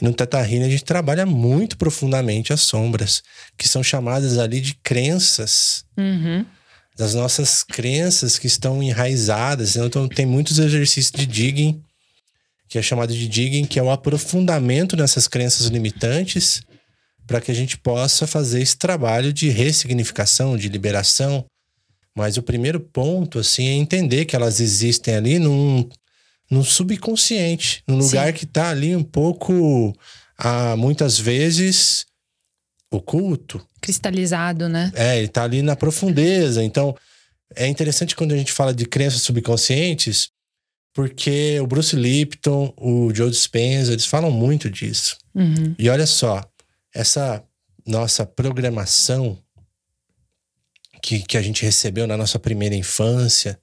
E 0.00 0.04
no 0.04 0.12
Teta 0.12 0.40
Healing 0.40 0.64
a 0.64 0.70
gente 0.70 0.84
trabalha 0.84 1.24
muito 1.24 1.76
profundamente 1.76 2.52
as 2.52 2.60
sombras, 2.62 3.22
que 3.56 3.68
são 3.68 3.82
chamadas 3.82 4.38
ali 4.38 4.60
de 4.60 4.74
crenças. 4.74 5.84
Uhum 5.96 6.44
das 6.96 7.12
nossas 7.12 7.64
crenças 7.64 8.38
que 8.38 8.46
estão 8.46 8.80
enraizadas. 8.80 9.74
Então, 9.74 10.06
tem 10.06 10.24
muitos 10.24 10.60
exercícios 10.60 11.10
de 11.10 11.26
digging 11.26 11.82
que 12.74 12.78
é 12.78 12.82
chamado 12.82 13.12
de 13.12 13.28
digging, 13.28 13.66
que 13.66 13.78
é 13.78 13.82
o 13.82 13.90
aprofundamento 13.90 14.96
nessas 14.96 15.28
crenças 15.28 15.66
limitantes, 15.66 16.62
para 17.24 17.40
que 17.40 17.50
a 17.50 17.54
gente 17.54 17.78
possa 17.78 18.26
fazer 18.26 18.60
esse 18.60 18.76
trabalho 18.76 19.32
de 19.32 19.48
ressignificação, 19.48 20.56
de 20.56 20.68
liberação. 20.68 21.44
Mas 22.16 22.36
o 22.36 22.42
primeiro 22.42 22.78
ponto, 22.78 23.38
assim, 23.38 23.66
é 23.66 23.72
entender 23.72 24.24
que 24.24 24.36
elas 24.36 24.60
existem 24.60 25.16
ali 25.16 25.38
num, 25.38 25.88
num 26.50 26.62
subconsciente, 26.62 27.82
num 27.88 27.98
lugar 27.98 28.28
Sim. 28.28 28.32
que 28.34 28.44
está 28.44 28.70
ali 28.70 28.94
um 28.94 29.02
pouco, 29.02 29.92
ah, 30.38 30.76
muitas 30.76 31.18
vezes, 31.18 32.06
oculto. 32.90 33.66
Cristalizado, 33.80 34.68
né? 34.68 34.92
É, 34.94 35.18
ele 35.18 35.26
está 35.26 35.42
ali 35.42 35.60
na 35.60 35.74
profundeza. 35.74 36.62
Então, 36.62 36.96
é 37.56 37.66
interessante 37.66 38.14
quando 38.14 38.32
a 38.32 38.36
gente 38.36 38.52
fala 38.52 38.72
de 38.72 38.86
crenças 38.86 39.22
subconscientes, 39.22 40.30
porque 40.94 41.58
o 41.60 41.66
Bruce 41.66 41.96
Lipton, 41.96 42.72
o 42.76 43.12
Joe 43.12 43.30
Dispenza, 43.30 43.92
eles 43.92 44.06
falam 44.06 44.30
muito 44.30 44.70
disso. 44.70 45.18
Uhum. 45.34 45.74
E 45.76 45.88
olha 45.90 46.06
só, 46.06 46.42
essa 46.94 47.42
nossa 47.84 48.24
programação 48.24 49.38
que, 51.04 51.20
que 51.20 51.36
a 51.36 51.42
gente 51.42 51.62
recebeu 51.62 52.06
na 52.06 52.16
nossa 52.16 52.38
primeira 52.38 52.74
infância, 52.74 53.58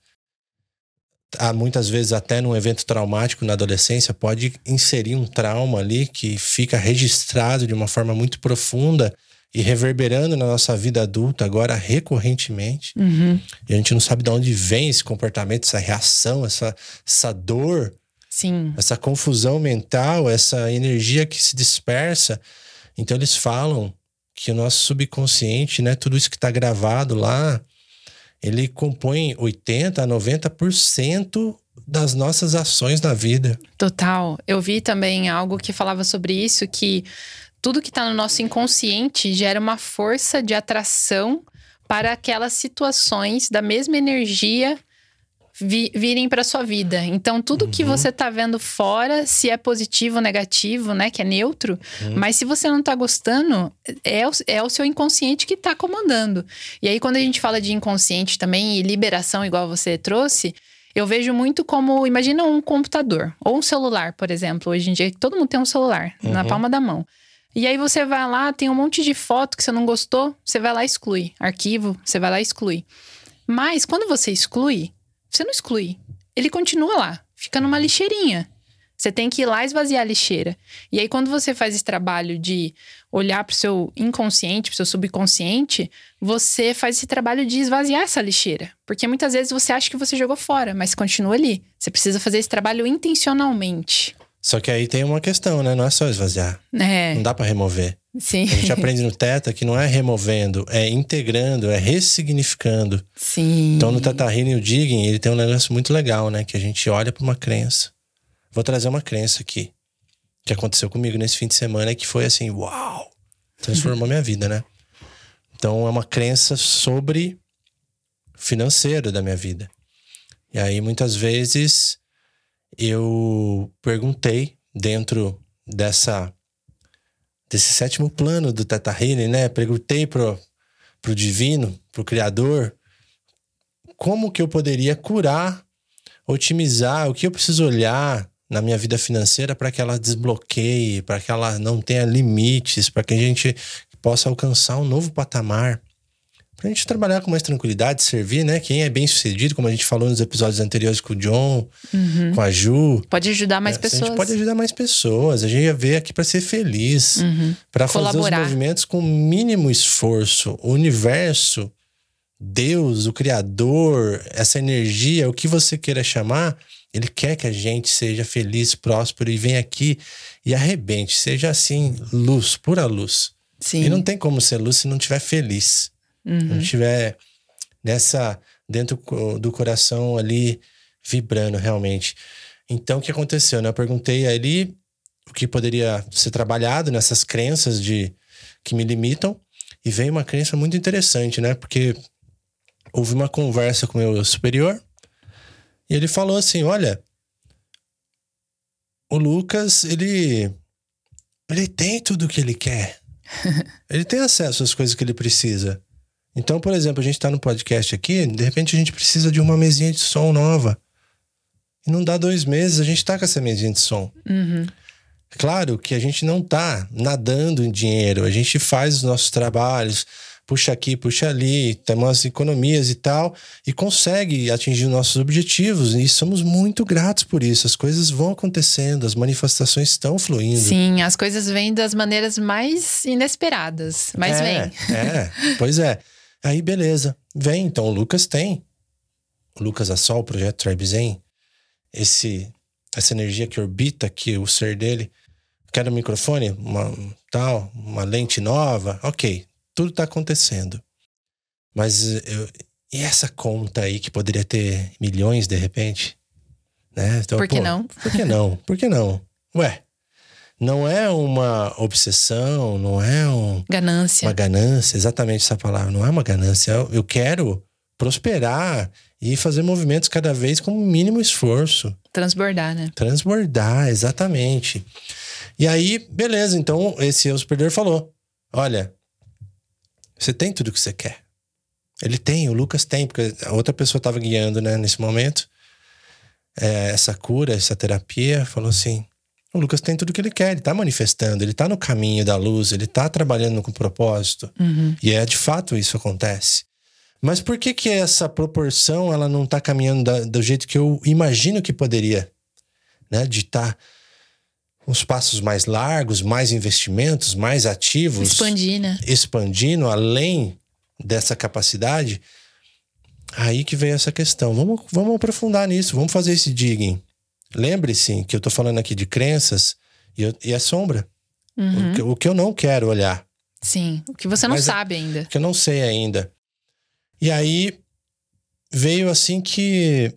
há 1.39 1.51
muitas 1.51 1.89
vezes 1.89 2.13
até 2.13 2.39
num 2.39 2.55
evento 2.55 2.86
traumático 2.86 3.43
na 3.43 3.53
adolescência, 3.53 4.13
pode 4.13 4.53
inserir 4.63 5.15
um 5.15 5.25
trauma 5.25 5.79
ali 5.79 6.05
que 6.05 6.38
fica 6.38 6.77
registrado 6.77 7.65
de 7.65 7.74
uma 7.74 7.88
forma 7.88 8.13
muito 8.13 8.39
profunda 8.39 9.12
e 9.51 9.60
reverberando 9.60 10.38
na 10.38 10.45
nossa 10.45 10.77
vida 10.77 11.01
adulta 11.01 11.43
agora 11.43 11.74
recorrentemente. 11.74 12.93
Uhum. 12.95 13.39
E 13.67 13.74
a 13.74 13.77
gente 13.77 13.93
não 13.93 14.00
sabe 14.00 14.21
de 14.21 14.29
onde 14.29 14.53
vem 14.53 14.88
esse 14.88 15.03
comportamento, 15.03 15.65
essa 15.65 15.79
reação, 15.79 16.45
essa, 16.45 16.75
essa 17.05 17.33
dor, 17.33 17.91
Sim. 18.29 18.71
essa 18.77 18.95
confusão 18.95 19.60
mental, 19.60 20.29
essa 20.29 20.71
energia 20.71 21.25
que 21.25 21.41
se 21.41 21.55
dispersa. 21.55 22.39
Então 22.95 23.17
eles 23.17 23.36
falam 23.36 23.91
que 24.43 24.50
o 24.50 24.55
nosso 24.55 24.79
subconsciente, 24.86 25.83
né, 25.83 25.93
tudo 25.93 26.17
isso 26.17 26.27
que 26.27 26.36
está 26.36 26.50
gravado 26.50 27.13
lá, 27.13 27.62
ele 28.41 28.67
compõe 28.67 29.36
80 29.38 30.01
a 30.01 30.07
90% 30.07 31.55
das 31.88 32.15
nossas 32.15 32.55
ações 32.55 33.00
na 33.01 33.13
vida. 33.13 33.60
Total. 33.77 34.39
Eu 34.48 34.60
vi 34.60 34.81
também 34.81 35.29
algo 35.29 35.60
que 35.60 35.71
falava 35.71 36.03
sobre 36.03 36.33
isso 36.33 36.67
que 36.67 37.03
tudo 37.62 37.83
que 37.83 37.89
está 37.89 38.10
no 38.10 38.15
nosso 38.15 38.41
inconsciente 38.41 39.31
gera 39.31 39.60
uma 39.60 39.77
força 39.77 40.41
de 40.41 40.55
atração 40.55 41.43
para 41.88 42.12
aquelas 42.12 42.53
situações 42.53 43.48
da 43.48 43.62
mesma 43.62 43.95
energia 43.95 44.75
vi, 45.62 45.91
virem 45.94 46.27
para 46.27 46.44
sua 46.44 46.63
vida. 46.63 47.03
Então, 47.03 47.41
tudo 47.41 47.65
uhum. 47.65 47.72
que 47.72 47.84
você 47.84 48.10
está 48.10 48.30
vendo 48.30 48.60
fora, 48.60 49.25
se 49.25 49.50
é 49.50 49.58
positivo 49.58 50.18
ou 50.18 50.22
negativo, 50.22 50.94
né, 50.94 51.10
que 51.10 51.22
é 51.22 51.25
neutro, 51.25 51.80
uhum. 52.01 52.15
mas 52.15 52.36
se 52.36 52.46
você 52.46 52.70
não 52.70 52.80
está 52.80 52.96
gostando, 52.96 53.72
é 54.03 54.27
o, 54.27 54.32
é 54.48 54.63
o 54.63 54.70
seu 54.70 54.84
inconsciente 54.84 55.46
que 55.46 55.53
está 55.53 55.75
comandando. 55.75 56.46
E 56.82 56.88
aí, 56.88 57.00
quando 57.00 57.18
a 57.18 57.20
gente 57.20 57.39
fala 57.39 57.62
de 57.62 57.72
inconsciente 57.72 58.38
também 58.38 58.77
e 58.77 58.82
liberação, 58.82 59.46
igual 59.46 59.68
você 59.68 59.98
trouxe, 59.98 60.53
eu 60.94 61.08
vejo 61.08 61.34
muito 61.34 61.63
como, 61.63 62.06
imagina 62.06 62.44
um 62.44 62.62
computador 62.62 63.34
ou 63.39 63.58
um 63.58 63.62
celular, 63.62 64.13
por 64.13 64.30
exemplo. 64.30 64.72
Hoje 64.72 64.89
em 64.89 64.94
dia, 64.94 65.12
todo 65.20 65.38
mundo 65.38 65.48
tem 65.48 65.60
um 65.60 65.65
celular 65.65 66.13
uhum. 66.24 66.32
na 66.32 66.44
palma 66.44 66.70
da 66.70 66.82
mão. 66.82 67.06
E 67.53 67.68
aí 67.68 67.77
você 67.77 68.06
vai 68.06 68.27
lá, 68.30 68.53
tem 68.53 68.70
um 68.70 68.75
monte 68.75 69.03
de 69.03 69.13
foto 69.13 69.58
que 69.58 69.63
você 69.63 69.72
não 69.72 69.86
gostou, 69.86 70.36
você 70.44 70.60
vai 70.60 70.74
lá 70.74 70.84
e 70.84 70.86
exclui. 70.86 71.34
Arquivo, 71.39 71.98
você 72.03 72.18
vai 72.18 72.30
lá 72.30 72.39
e 72.39 72.44
exclui. 72.44 72.86
Mas 73.46 73.86
quando 73.86 74.08
você 74.08 74.32
exclui, 74.32 74.94
você 75.31 75.43
não 75.43 75.51
exclui. 75.51 75.97
Ele 76.35 76.50
continua 76.50 76.97
lá, 76.97 77.21
fica 77.35 77.61
numa 77.61 77.79
lixeirinha. 77.79 78.50
Você 79.01 79.11
tem 79.11 79.31
que 79.31 79.41
ir 79.41 79.47
lá 79.47 79.65
esvaziar 79.65 80.01
a 80.01 80.05
lixeira. 80.05 80.55
E 80.91 81.00
aí, 81.00 81.09
quando 81.09 81.27
você 81.27 81.55
faz 81.55 81.73
esse 81.73 81.83
trabalho 81.83 82.38
de 82.38 82.71
olhar 83.11 83.43
para 83.43 83.51
o 83.51 83.55
seu 83.55 83.91
inconsciente, 83.97 84.69
para 84.69 84.73
o 84.73 84.77
seu 84.77 84.85
subconsciente, 84.85 85.89
você 86.21 86.71
faz 86.71 86.97
esse 86.97 87.07
trabalho 87.07 87.43
de 87.43 87.59
esvaziar 87.59 88.03
essa 88.03 88.21
lixeira. 88.21 88.71
Porque 88.85 89.07
muitas 89.07 89.33
vezes 89.33 89.51
você 89.51 89.73
acha 89.73 89.89
que 89.89 89.97
você 89.97 90.15
jogou 90.15 90.35
fora, 90.35 90.75
mas 90.75 90.93
continua 90.93 91.33
ali. 91.33 91.63
Você 91.79 91.89
precisa 91.89 92.19
fazer 92.19 92.38
esse 92.38 92.47
trabalho 92.47 92.85
intencionalmente. 92.85 94.15
Só 94.41 94.60
que 94.60 94.71
aí 94.71 94.88
tem 94.88 95.03
uma 95.03 95.21
questão, 95.21 95.62
né? 95.62 95.75
Não 95.75 95.86
é 95.86 95.89
só 95.89 96.07
esvaziar. 96.07 96.60
É. 96.74 97.13
Não 97.13 97.21
dá 97.21 97.33
para 97.33 97.45
remover. 97.45 97.98
Sim. 98.19 98.43
A 98.43 98.55
gente 98.55 98.71
aprende 98.71 99.01
no 99.03 99.12
Teta 99.12 99.53
que 99.53 99.63
não 99.63 99.79
é 99.79 99.86
removendo, 99.86 100.65
é 100.69 100.89
integrando, 100.89 101.69
é 101.69 101.77
ressignificando. 101.77 103.05
Sim. 103.15 103.75
Então 103.75 103.91
no 103.91 104.01
Teta 104.01 104.25
Healing, 104.25 104.55
o 104.55 104.62
Digging, 104.62 105.05
ele 105.05 105.19
tem 105.19 105.31
um 105.31 105.36
negócio 105.36 105.71
muito 105.71 105.93
legal, 105.93 106.29
né? 106.29 106.43
Que 106.43 106.57
a 106.57 106.60
gente 106.60 106.89
olha 106.89 107.12
para 107.12 107.24
uma 107.24 107.36
crença. 107.36 107.91
Vou 108.51 108.63
trazer 108.63 108.89
uma 108.89 109.01
crença 109.01 109.41
aqui. 109.41 109.71
Que 110.43 110.53
aconteceu 110.53 110.89
comigo 110.89 111.17
nesse 111.17 111.38
fim 111.38 111.48
de 111.48 111.53
semana 111.53 111.93
que 111.93 112.07
foi 112.07 112.25
assim, 112.25 112.50
uau! 112.50 113.12
Transformou 113.62 114.07
minha 114.07 114.24
vida, 114.24 114.50
né? 114.50 114.63
Então 115.55 115.86
é 115.86 115.89
uma 115.89 116.03
crença 116.03 116.57
sobre 116.57 117.38
financeiro 118.36 119.12
da 119.12 119.21
minha 119.21 119.36
vida. 119.36 119.69
E 120.51 120.57
aí 120.57 120.81
muitas 120.81 121.15
vezes 121.15 122.00
eu 122.77 123.71
perguntei 123.81 124.57
dentro 124.73 125.39
dessa 125.65 126.33
desse 127.49 127.73
sétimo 127.73 128.09
plano 128.09 128.53
do 128.53 128.63
Teta 128.63 128.91
Healing, 128.91 129.27
né? 129.27 129.49
Perguntei 129.49 130.07
pro, 130.07 130.39
pro 131.01 131.13
divino, 131.13 131.77
pro 131.91 132.05
criador, 132.05 132.73
como 133.97 134.31
que 134.31 134.41
eu 134.41 134.47
poderia 134.47 134.95
curar, 134.95 135.65
otimizar, 136.25 137.09
o 137.09 137.13
que 137.13 137.27
eu 137.27 137.31
preciso 137.31 137.65
olhar 137.65 138.29
na 138.49 138.61
minha 138.61 138.77
vida 138.77 138.97
financeira 138.97 139.53
para 139.53 139.69
que 139.69 139.81
ela 139.81 139.99
desbloqueie, 139.99 141.01
para 141.01 141.19
que 141.19 141.29
ela 141.29 141.59
não 141.59 141.81
tenha 141.81 142.05
limites, 142.05 142.89
para 142.89 143.03
que 143.03 143.13
a 143.13 143.17
gente 143.17 143.53
possa 144.01 144.29
alcançar 144.29 144.77
um 144.77 144.85
novo 144.85 145.11
patamar 145.11 145.81
pra 146.62 146.70
gente 146.70 146.86
trabalhar 146.86 147.22
com 147.22 147.32
mais 147.32 147.41
tranquilidade, 147.41 148.03
servir, 148.03 148.46
né? 148.46 148.60
Quem 148.60 148.84
é 148.84 148.89
bem 148.89 149.08
sucedido, 149.08 149.56
como 149.56 149.68
a 149.68 149.72
gente 149.72 149.84
falou 149.84 150.08
nos 150.08 150.22
episódios 150.22 150.60
anteriores 150.60 151.01
com 151.01 151.13
o 151.13 151.15
John, 151.15 151.68
uhum. 151.91 152.36
com 152.36 152.41
a 152.41 152.51
Ju. 152.51 153.01
Pode 153.10 153.30
ajudar 153.30 153.60
mais 153.60 153.77
é, 153.77 153.80
pessoas. 153.80 154.03
A 154.03 154.06
gente 154.06 154.15
pode 154.15 154.34
ajudar 154.34 154.53
mais 154.53 154.72
pessoas. 154.72 155.44
A 155.44 155.48
gente 155.48 155.74
veio 155.74 155.98
aqui 155.98 156.13
para 156.13 156.24
ser 156.24 156.39
feliz, 156.39 157.18
uhum. 157.18 157.56
para 157.72 157.88
fazer 157.88 158.15
os 158.15 158.30
movimentos 158.30 158.86
com 158.86 159.01
mínimo 159.01 159.72
esforço. 159.72 160.56
O 160.62 160.74
universo, 160.74 161.72
Deus, 162.39 163.08
o 163.08 163.13
Criador, 163.13 164.24
essa 164.30 164.60
energia, 164.60 165.27
o 165.27 165.34
que 165.34 165.48
você 165.48 165.80
queira 165.80 166.03
chamar, 166.03 166.56
ele 166.94 167.08
quer 167.08 167.36
que 167.36 167.48
a 167.48 167.51
gente 167.51 167.89
seja 167.89 168.24
feliz, 168.24 168.75
próspero 168.75 169.32
e 169.32 169.38
venha 169.38 169.60
aqui 169.60 169.98
e 170.46 170.53
arrebente, 170.53 171.18
seja 171.18 171.50
assim, 171.50 171.96
luz, 172.13 172.56
pura 172.56 172.86
luz. 172.86 173.32
Sim. 173.60 173.84
E 173.84 173.89
não 173.89 174.03
tem 174.03 174.15
como 174.15 174.39
ser 174.39 174.58
luz 174.58 174.77
se 174.77 174.88
não 174.88 174.98
estiver 174.98 175.20
feliz. 175.20 175.89
Uhum. 176.25 176.39
Não 176.43 176.59
estiver 176.59 177.17
nessa 177.83 178.39
dentro 178.67 178.99
do 179.39 179.51
coração 179.51 180.17
ali 180.17 180.61
vibrando 181.05 181.57
realmente. 181.57 182.15
Então 182.69 182.99
o 182.99 183.01
que 183.01 183.11
aconteceu? 183.11 183.61
Né? 183.61 183.69
Eu 183.69 183.73
perguntei 183.73 184.27
a 184.27 184.33
ele 184.33 184.77
o 185.29 185.33
que 185.33 185.47
poderia 185.47 186.05
ser 186.11 186.31
trabalhado 186.31 186.91
nessas 186.91 187.23
crenças 187.23 187.81
de 187.81 188.13
que 188.63 188.75
me 188.75 188.83
limitam 188.83 189.39
e 189.83 189.91
veio 189.91 190.11
uma 190.11 190.23
crença 190.23 190.55
muito 190.55 190.77
interessante, 190.77 191.41
né? 191.41 191.55
Porque 191.55 191.95
houve 192.93 193.13
uma 193.13 193.27
conversa 193.27 193.87
com 193.87 193.97
o 193.97 194.01
meu 194.01 194.23
superior 194.23 194.81
e 195.89 195.95
ele 195.95 196.07
falou 196.07 196.37
assim: 196.37 196.63
"Olha, 196.63 197.01
o 199.09 199.17
Lucas, 199.17 199.83
ele 199.83 200.53
ele 201.49 201.67
tem 201.67 201.99
tudo 201.99 202.25
o 202.25 202.27
que 202.27 202.39
ele 202.39 202.53
quer. 202.53 203.01
ele 203.89 204.05
tem 204.05 204.19
acesso 204.19 204.63
às 204.63 204.73
coisas 204.73 204.95
que 204.95 205.03
ele 205.03 205.13
precisa. 205.13 205.81
Então, 206.35 206.59
por 206.59 206.73
exemplo, 206.73 207.01
a 207.01 207.03
gente 207.03 207.15
está 207.15 207.29
no 207.29 207.39
podcast 207.39 207.93
aqui, 207.93 208.25
de 208.25 208.43
repente 208.43 208.75
a 208.75 208.79
gente 208.79 208.91
precisa 208.91 209.31
de 209.31 209.41
uma 209.41 209.57
mesinha 209.57 209.91
de 209.91 210.00
som 210.00 210.31
nova. 210.31 210.77
E 211.85 211.91
não 211.91 212.03
dá 212.03 212.17
dois 212.17 212.45
meses, 212.45 212.79
a 212.79 212.83
gente 212.83 212.97
está 212.97 213.17
com 213.17 213.25
essa 213.25 213.41
mesinha 213.41 213.73
de 213.73 213.79
som. 213.79 214.11
Uhum. 214.29 214.65
Claro 215.38 215.77
que 215.77 215.95
a 215.95 216.00
gente 216.00 216.25
não 216.25 216.39
está 216.39 216.88
nadando 216.91 217.63
em 217.63 217.71
dinheiro, 217.71 218.23
a 218.23 218.29
gente 218.29 218.59
faz 218.59 218.97
os 218.97 219.03
nossos 219.03 219.29
trabalhos, 219.29 220.05
puxa 220.45 220.73
aqui, 220.73 220.97
puxa 220.97 221.29
ali, 221.29 221.75
tem 221.75 221.95
umas 221.95 222.25
economias 222.25 222.89
e 222.89 222.95
tal, 222.95 223.33
e 223.65 223.71
consegue 223.71 224.51
atingir 224.51 224.88
nossos 224.88 225.15
objetivos. 225.15 225.93
E 225.93 226.07
somos 226.09 226.41
muito 226.41 226.83
gratos 226.83 227.23
por 227.23 227.41
isso. 227.41 227.65
As 227.65 227.75
coisas 227.75 228.09
vão 228.09 228.31
acontecendo, 228.31 229.05
as 229.05 229.15
manifestações 229.15 229.91
estão 229.91 230.19
fluindo. 230.19 230.59
Sim, 230.59 231.01
as 231.01 231.15
coisas 231.15 231.47
vêm 231.47 231.73
das 231.73 231.93
maneiras 231.93 232.38
mais 232.38 233.05
inesperadas, 233.05 234.11
mas 234.17 234.41
é, 234.41 234.43
vem. 234.43 234.95
É, 234.95 235.31
pois 235.57 235.79
é. 235.79 236.00
Aí, 236.43 236.62
beleza. 236.62 237.15
Vem, 237.36 237.65
então 237.65 237.86
o 237.86 237.91
Lucas 237.91 238.25
tem. 238.25 238.65
O 239.60 239.63
Lucas 239.63 239.89
Assol, 239.89 240.19
o 240.19 240.24
projeto 240.24 240.63
Tribe 240.63 240.86
Zen, 240.86 241.21
esse, 241.93 242.51
essa 242.95 243.13
energia 243.13 243.48
que 243.48 243.60
orbita 243.60 244.07
aqui 244.07 244.38
o 244.38 244.48
ser 244.48 244.75
dele. 244.75 245.12
Quero 245.71 245.91
um 245.91 245.95
microfone, 245.95 246.51
uma 246.51 246.91
tal, 247.31 247.71
uma 247.74 248.03
lente 248.03 248.41
nova, 248.41 249.00
ok, 249.03 249.45
tudo 249.74 249.91
está 249.91 250.03
acontecendo. 250.03 250.81
Mas 251.74 252.03
eu, 252.25 252.50
e 252.91 253.01
essa 253.01 253.29
conta 253.29 253.81
aí 253.81 254.00
que 254.00 254.12
poderia 254.12 254.43
ter 254.43 254.91
milhões 255.00 255.48
de 255.48 255.55
repente? 255.55 256.17
Né? 256.93 257.21
Então, 257.24 257.38
por 257.38 257.48
que 257.48 257.55
pô, 257.55 257.63
não? 257.63 257.88
Por 257.88 258.12
que 258.12 258.25
não? 258.25 258.55
Por 258.57 258.77
que 258.77 258.89
não? 258.89 259.21
Ué, 259.55 259.81
não 260.62 260.88
é 260.88 261.10
uma 261.10 261.74
obsessão, 261.82 262.77
não 262.77 263.01
é 263.01 263.27
um, 263.27 263.65
ganância. 263.68 264.27
uma 264.27 264.34
ganância, 264.34 264.96
exatamente 264.96 265.44
essa 265.44 265.58
palavra, 265.58 265.89
não 265.89 266.06
é 266.06 266.10
uma 266.10 266.22
ganância. 266.22 266.74
Eu 266.91 267.03
quero 267.03 267.65
prosperar 267.98 268.91
e 269.20 269.36
fazer 269.36 269.63
movimentos 269.63 270.08
cada 270.08 270.36
vez 270.36 270.60
com 270.60 270.72
o 270.72 270.86
mínimo 270.86 271.20
esforço. 271.20 271.96
Transbordar, 272.13 272.75
né? 272.75 272.91
Transbordar, 272.94 273.89
exatamente. 273.89 274.86
E 275.58 275.68
aí, 275.68 276.08
beleza, 276.12 276.56
então 276.56 276.96
esse 277.00 277.32
hospedeiro 277.32 277.74
falou: 277.74 278.13
Olha, 278.53 278.94
você 280.18 280.32
tem 280.32 280.53
tudo 280.53 280.68
o 280.68 280.72
que 280.72 280.80
você 280.80 280.94
quer. 280.94 281.24
Ele 282.03 282.20
tem, 282.20 282.50
o 282.50 282.53
Lucas 282.53 282.86
tem, 282.86 283.08
porque 283.08 283.34
a 283.48 283.53
outra 283.53 283.74
pessoa 283.74 283.98
estava 283.98 284.20
guiando, 284.20 284.62
né, 284.62 284.77
nesse 284.77 285.01
momento. 285.01 285.50
É, 286.60 286.89
essa 286.89 287.15
cura, 287.15 287.53
essa 287.53 287.75
terapia, 287.75 288.46
falou 288.46 288.70
assim: 288.70 289.06
o 289.53 289.60
Lucas 289.60 289.81
tem 289.81 289.96
tudo 289.96 290.12
o 290.12 290.13
que 290.13 290.22
ele 290.22 290.31
quer, 290.31 290.51
ele 290.51 290.60
está 290.60 290.74
manifestando, 290.74 291.43
ele 291.43 291.51
está 291.51 291.67
no 291.67 291.77
caminho 291.77 292.24
da 292.24 292.38
luz, 292.38 292.72
ele 292.72 292.86
está 292.86 293.10
trabalhando 293.10 293.62
com 293.62 293.72
propósito. 293.72 294.50
Uhum. 294.60 294.96
E 295.03 295.12
é 295.12 295.25
de 295.25 295.38
fato 295.38 295.77
isso 295.77 295.98
acontece. 295.98 296.63
Mas 297.22 297.39
por 297.39 297.58
que 297.58 297.74
que 297.74 297.89
essa 297.89 298.27
proporção 298.27 299.13
ela 299.13 299.27
não 299.29 299.43
está 299.43 299.62
caminhando 299.62 300.03
da, 300.03 300.22
do 300.22 300.41
jeito 300.41 300.67
que 300.67 300.77
eu 300.77 301.00
imagino 301.05 301.62
que 301.62 301.74
poderia, 301.74 302.31
né? 303.12 303.27
De 303.27 303.41
estar 303.41 303.74
tá 303.74 303.77
uns 304.88 305.03
passos 305.03 305.39
mais 305.39 305.65
largos, 305.65 306.22
mais 306.22 306.51
investimentos, 306.51 307.36
mais 307.36 307.65
ativos. 307.65 308.31
Expandir, 308.31 308.79
né? 308.79 309.00
Expandindo 309.05 309.88
além 309.88 310.58
dessa 311.03 311.36
capacidade. 311.36 312.22
Aí 313.34 313.63
que 313.63 313.75
vem 313.75 313.91
essa 313.91 314.12
questão. 314.12 314.53
Vamos, 314.53 314.81
vamos 314.91 315.15
aprofundar 315.15 315.67
nisso, 315.67 315.96
vamos 315.96 316.12
fazer 316.12 316.34
esse 316.34 316.51
digging. 316.51 317.01
Lembre-se 317.55 318.24
que 318.25 318.36
eu 318.36 318.39
estou 318.39 318.51
falando 318.51 318.77
aqui 318.77 318.96
de 318.96 319.05
crenças 319.05 319.75
e, 320.17 320.24
eu, 320.24 320.34
e 320.43 320.53
é 320.53 320.60
sombra. 320.60 321.08
Uhum. 321.58 321.91
O, 321.91 321.93
que, 321.93 322.01
o, 322.01 322.15
que, 322.15 322.27
eu 322.27 322.34
não 322.34 322.53
quero 322.53 322.88
olhar. 322.88 323.25
Sim, 323.62 324.03
o 324.08 324.13
que 324.13 324.27
você 324.27 324.48
não 324.48 324.55
Mas 324.55 324.67
é 324.67 324.72
sabe 324.72 324.96
ainda. 324.96 325.22
O 325.22 325.27
que 325.27 325.38
eu 325.38 325.41
não 325.41 325.53
sei 325.53 325.81
ainda. 325.81 326.31
E 327.20 327.29
aí 327.29 327.79
veio 328.72 329.10
assim 329.10 329.41
que 329.41 330.13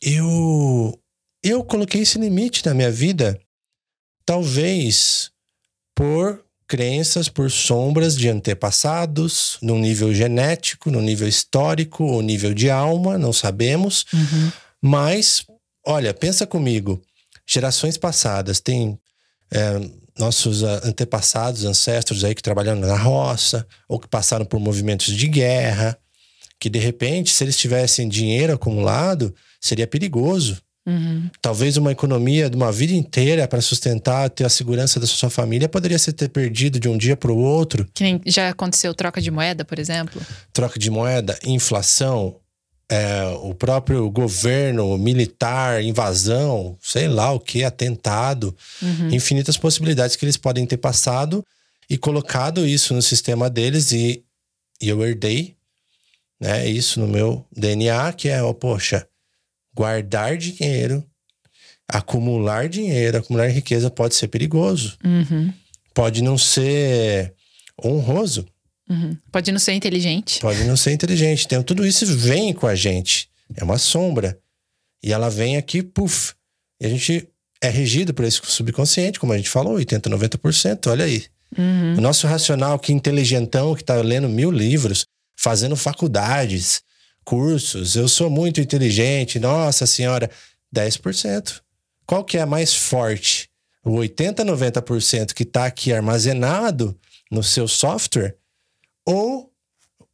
eu 0.00 0.98
eu 1.42 1.62
coloquei 1.62 2.02
esse 2.02 2.18
limite 2.18 2.64
na 2.64 2.74
minha 2.74 2.90
vida 2.90 3.40
Talvez 4.28 5.30
por 5.94 6.44
crenças, 6.66 7.30
por 7.30 7.50
sombras 7.50 8.14
de 8.14 8.28
antepassados, 8.28 9.56
no 9.62 9.78
nível 9.78 10.12
genético, 10.12 10.90
no 10.90 11.00
nível 11.00 11.26
histórico, 11.26 12.04
ou 12.04 12.20
nível 12.20 12.52
de 12.52 12.68
alma, 12.68 13.16
não 13.16 13.32
sabemos. 13.32 14.04
Uhum. 14.12 14.52
Mas, 14.82 15.46
olha, 15.88 16.12
pensa 16.12 16.46
comigo. 16.46 17.02
Gerações 17.46 17.96
passadas, 17.96 18.60
tem 18.60 18.98
é, 19.50 19.80
nossos 20.18 20.62
antepassados, 20.62 21.64
ancestros 21.64 22.24
aí 22.24 22.34
que 22.34 22.42
trabalharam 22.42 22.80
na 22.80 22.96
roça, 22.96 23.66
ou 23.88 23.98
que 23.98 24.06
passaram 24.06 24.44
por 24.44 24.60
movimentos 24.60 25.14
de 25.14 25.26
guerra, 25.26 25.96
que 26.60 26.68
de 26.68 26.78
repente, 26.78 27.30
se 27.30 27.42
eles 27.42 27.56
tivessem 27.56 28.08
dinheiro 28.08 28.52
acumulado, 28.52 29.34
seria 29.60 29.86
perigoso. 29.86 30.60
Uhum. 30.86 31.30
Talvez 31.40 31.76
uma 31.76 31.92
economia 31.92 32.50
de 32.50 32.56
uma 32.56 32.72
vida 32.72 32.92
inteira 32.92 33.46
para 33.46 33.60
sustentar, 33.60 34.28
ter 34.30 34.44
a 34.44 34.48
segurança 34.48 34.98
da 34.98 35.06
sua 35.06 35.30
família, 35.30 35.68
poderia 35.68 35.98
ser 35.98 36.12
ter 36.12 36.28
perdido 36.28 36.80
de 36.80 36.88
um 36.88 36.98
dia 36.98 37.16
para 37.16 37.32
o 37.32 37.38
outro. 37.38 37.86
Que 37.94 38.04
nem 38.04 38.20
já 38.26 38.48
aconteceu 38.48 38.94
troca 38.94 39.20
de 39.20 39.30
moeda, 39.30 39.64
por 39.64 39.78
exemplo? 39.78 40.20
Troca 40.52 40.78
de 40.78 40.90
moeda, 40.90 41.38
inflação, 41.44 42.36
é, 42.90 43.24
o 43.42 43.54
próprio 43.54 44.10
governo 44.10 44.96
militar, 44.96 45.82
invasão, 45.82 46.76
sei 46.80 47.06
lá 47.06 47.32
o 47.32 47.40
que, 47.40 47.62
atentado, 47.62 48.56
uhum. 48.80 49.10
infinitas 49.10 49.58
possibilidades 49.58 50.16
que 50.16 50.24
eles 50.24 50.38
podem 50.38 50.64
ter 50.64 50.78
passado 50.78 51.44
e 51.88 51.98
colocado 51.98 52.66
isso 52.66 52.94
no 52.94 53.02
sistema 53.02 53.50
deles 53.50 53.92
e, 53.92 54.24
e 54.80 54.88
eu 54.88 55.04
herdei 55.04 55.54
né, 56.40 56.66
isso 56.68 57.00
no 57.00 57.06
meu 57.06 57.44
DNA, 57.54 58.12
que 58.12 58.28
é, 58.28 58.42
oh, 58.42 58.54
poxa, 58.54 59.06
guardar 59.74 60.36
dinheiro, 60.36 61.04
acumular 61.86 62.68
dinheiro, 62.68 63.18
acumular 63.18 63.48
riqueza 63.48 63.90
pode 63.90 64.14
ser 64.14 64.28
perigoso. 64.28 64.96
Uhum. 65.04 65.52
Pode 65.92 66.22
não 66.22 66.38
ser 66.38 67.34
honroso. 67.84 68.46
Uhum. 68.88 69.16
Pode 69.30 69.52
não 69.52 69.58
ser 69.58 69.72
inteligente. 69.72 70.40
Pode 70.40 70.64
não 70.64 70.76
ser 70.76 70.92
inteligente. 70.92 71.44
Então, 71.44 71.62
tudo 71.62 71.86
isso 71.86 72.06
vem 72.06 72.52
com 72.52 72.66
a 72.66 72.74
gente. 72.74 73.28
É 73.54 73.62
uma 73.62 73.78
sombra. 73.78 74.38
E 75.02 75.12
ela 75.12 75.28
vem 75.28 75.56
aqui, 75.56 75.82
puf. 75.82 76.34
E 76.80 76.86
a 76.86 76.88
gente 76.88 77.28
é 77.60 77.68
regido 77.68 78.14
por 78.14 78.24
esse 78.24 78.40
subconsciente, 78.42 79.18
como 79.18 79.32
a 79.32 79.36
gente 79.36 79.50
falou, 79.50 79.74
80%, 79.74 80.08
90%. 80.08 80.90
Olha 80.90 81.04
aí. 81.04 81.24
Uhum. 81.56 81.96
O 81.96 82.00
nosso 82.00 82.26
racional, 82.26 82.78
que 82.78 82.92
inteligentão, 82.92 83.74
que 83.74 83.84
tá 83.84 83.96
lendo 83.96 84.28
mil 84.28 84.50
livros, 84.50 85.06
fazendo 85.36 85.76
faculdades, 85.76 86.82
cursos, 87.24 87.94
eu 87.94 88.08
sou 88.08 88.30
muito 88.30 88.60
inteligente, 88.60 89.38
nossa 89.38 89.86
senhora, 89.86 90.30
10%. 90.74 91.60
Qual 92.06 92.24
que 92.24 92.38
é 92.38 92.40
a 92.40 92.46
mais 92.46 92.74
forte? 92.74 93.50
O 93.84 93.92
80, 93.92 94.44
90% 94.44 95.32
que 95.32 95.42
está 95.42 95.66
aqui 95.66 95.92
armazenado 95.92 96.98
no 97.30 97.42
seu 97.42 97.68
software 97.68 98.34
ou 99.08 99.50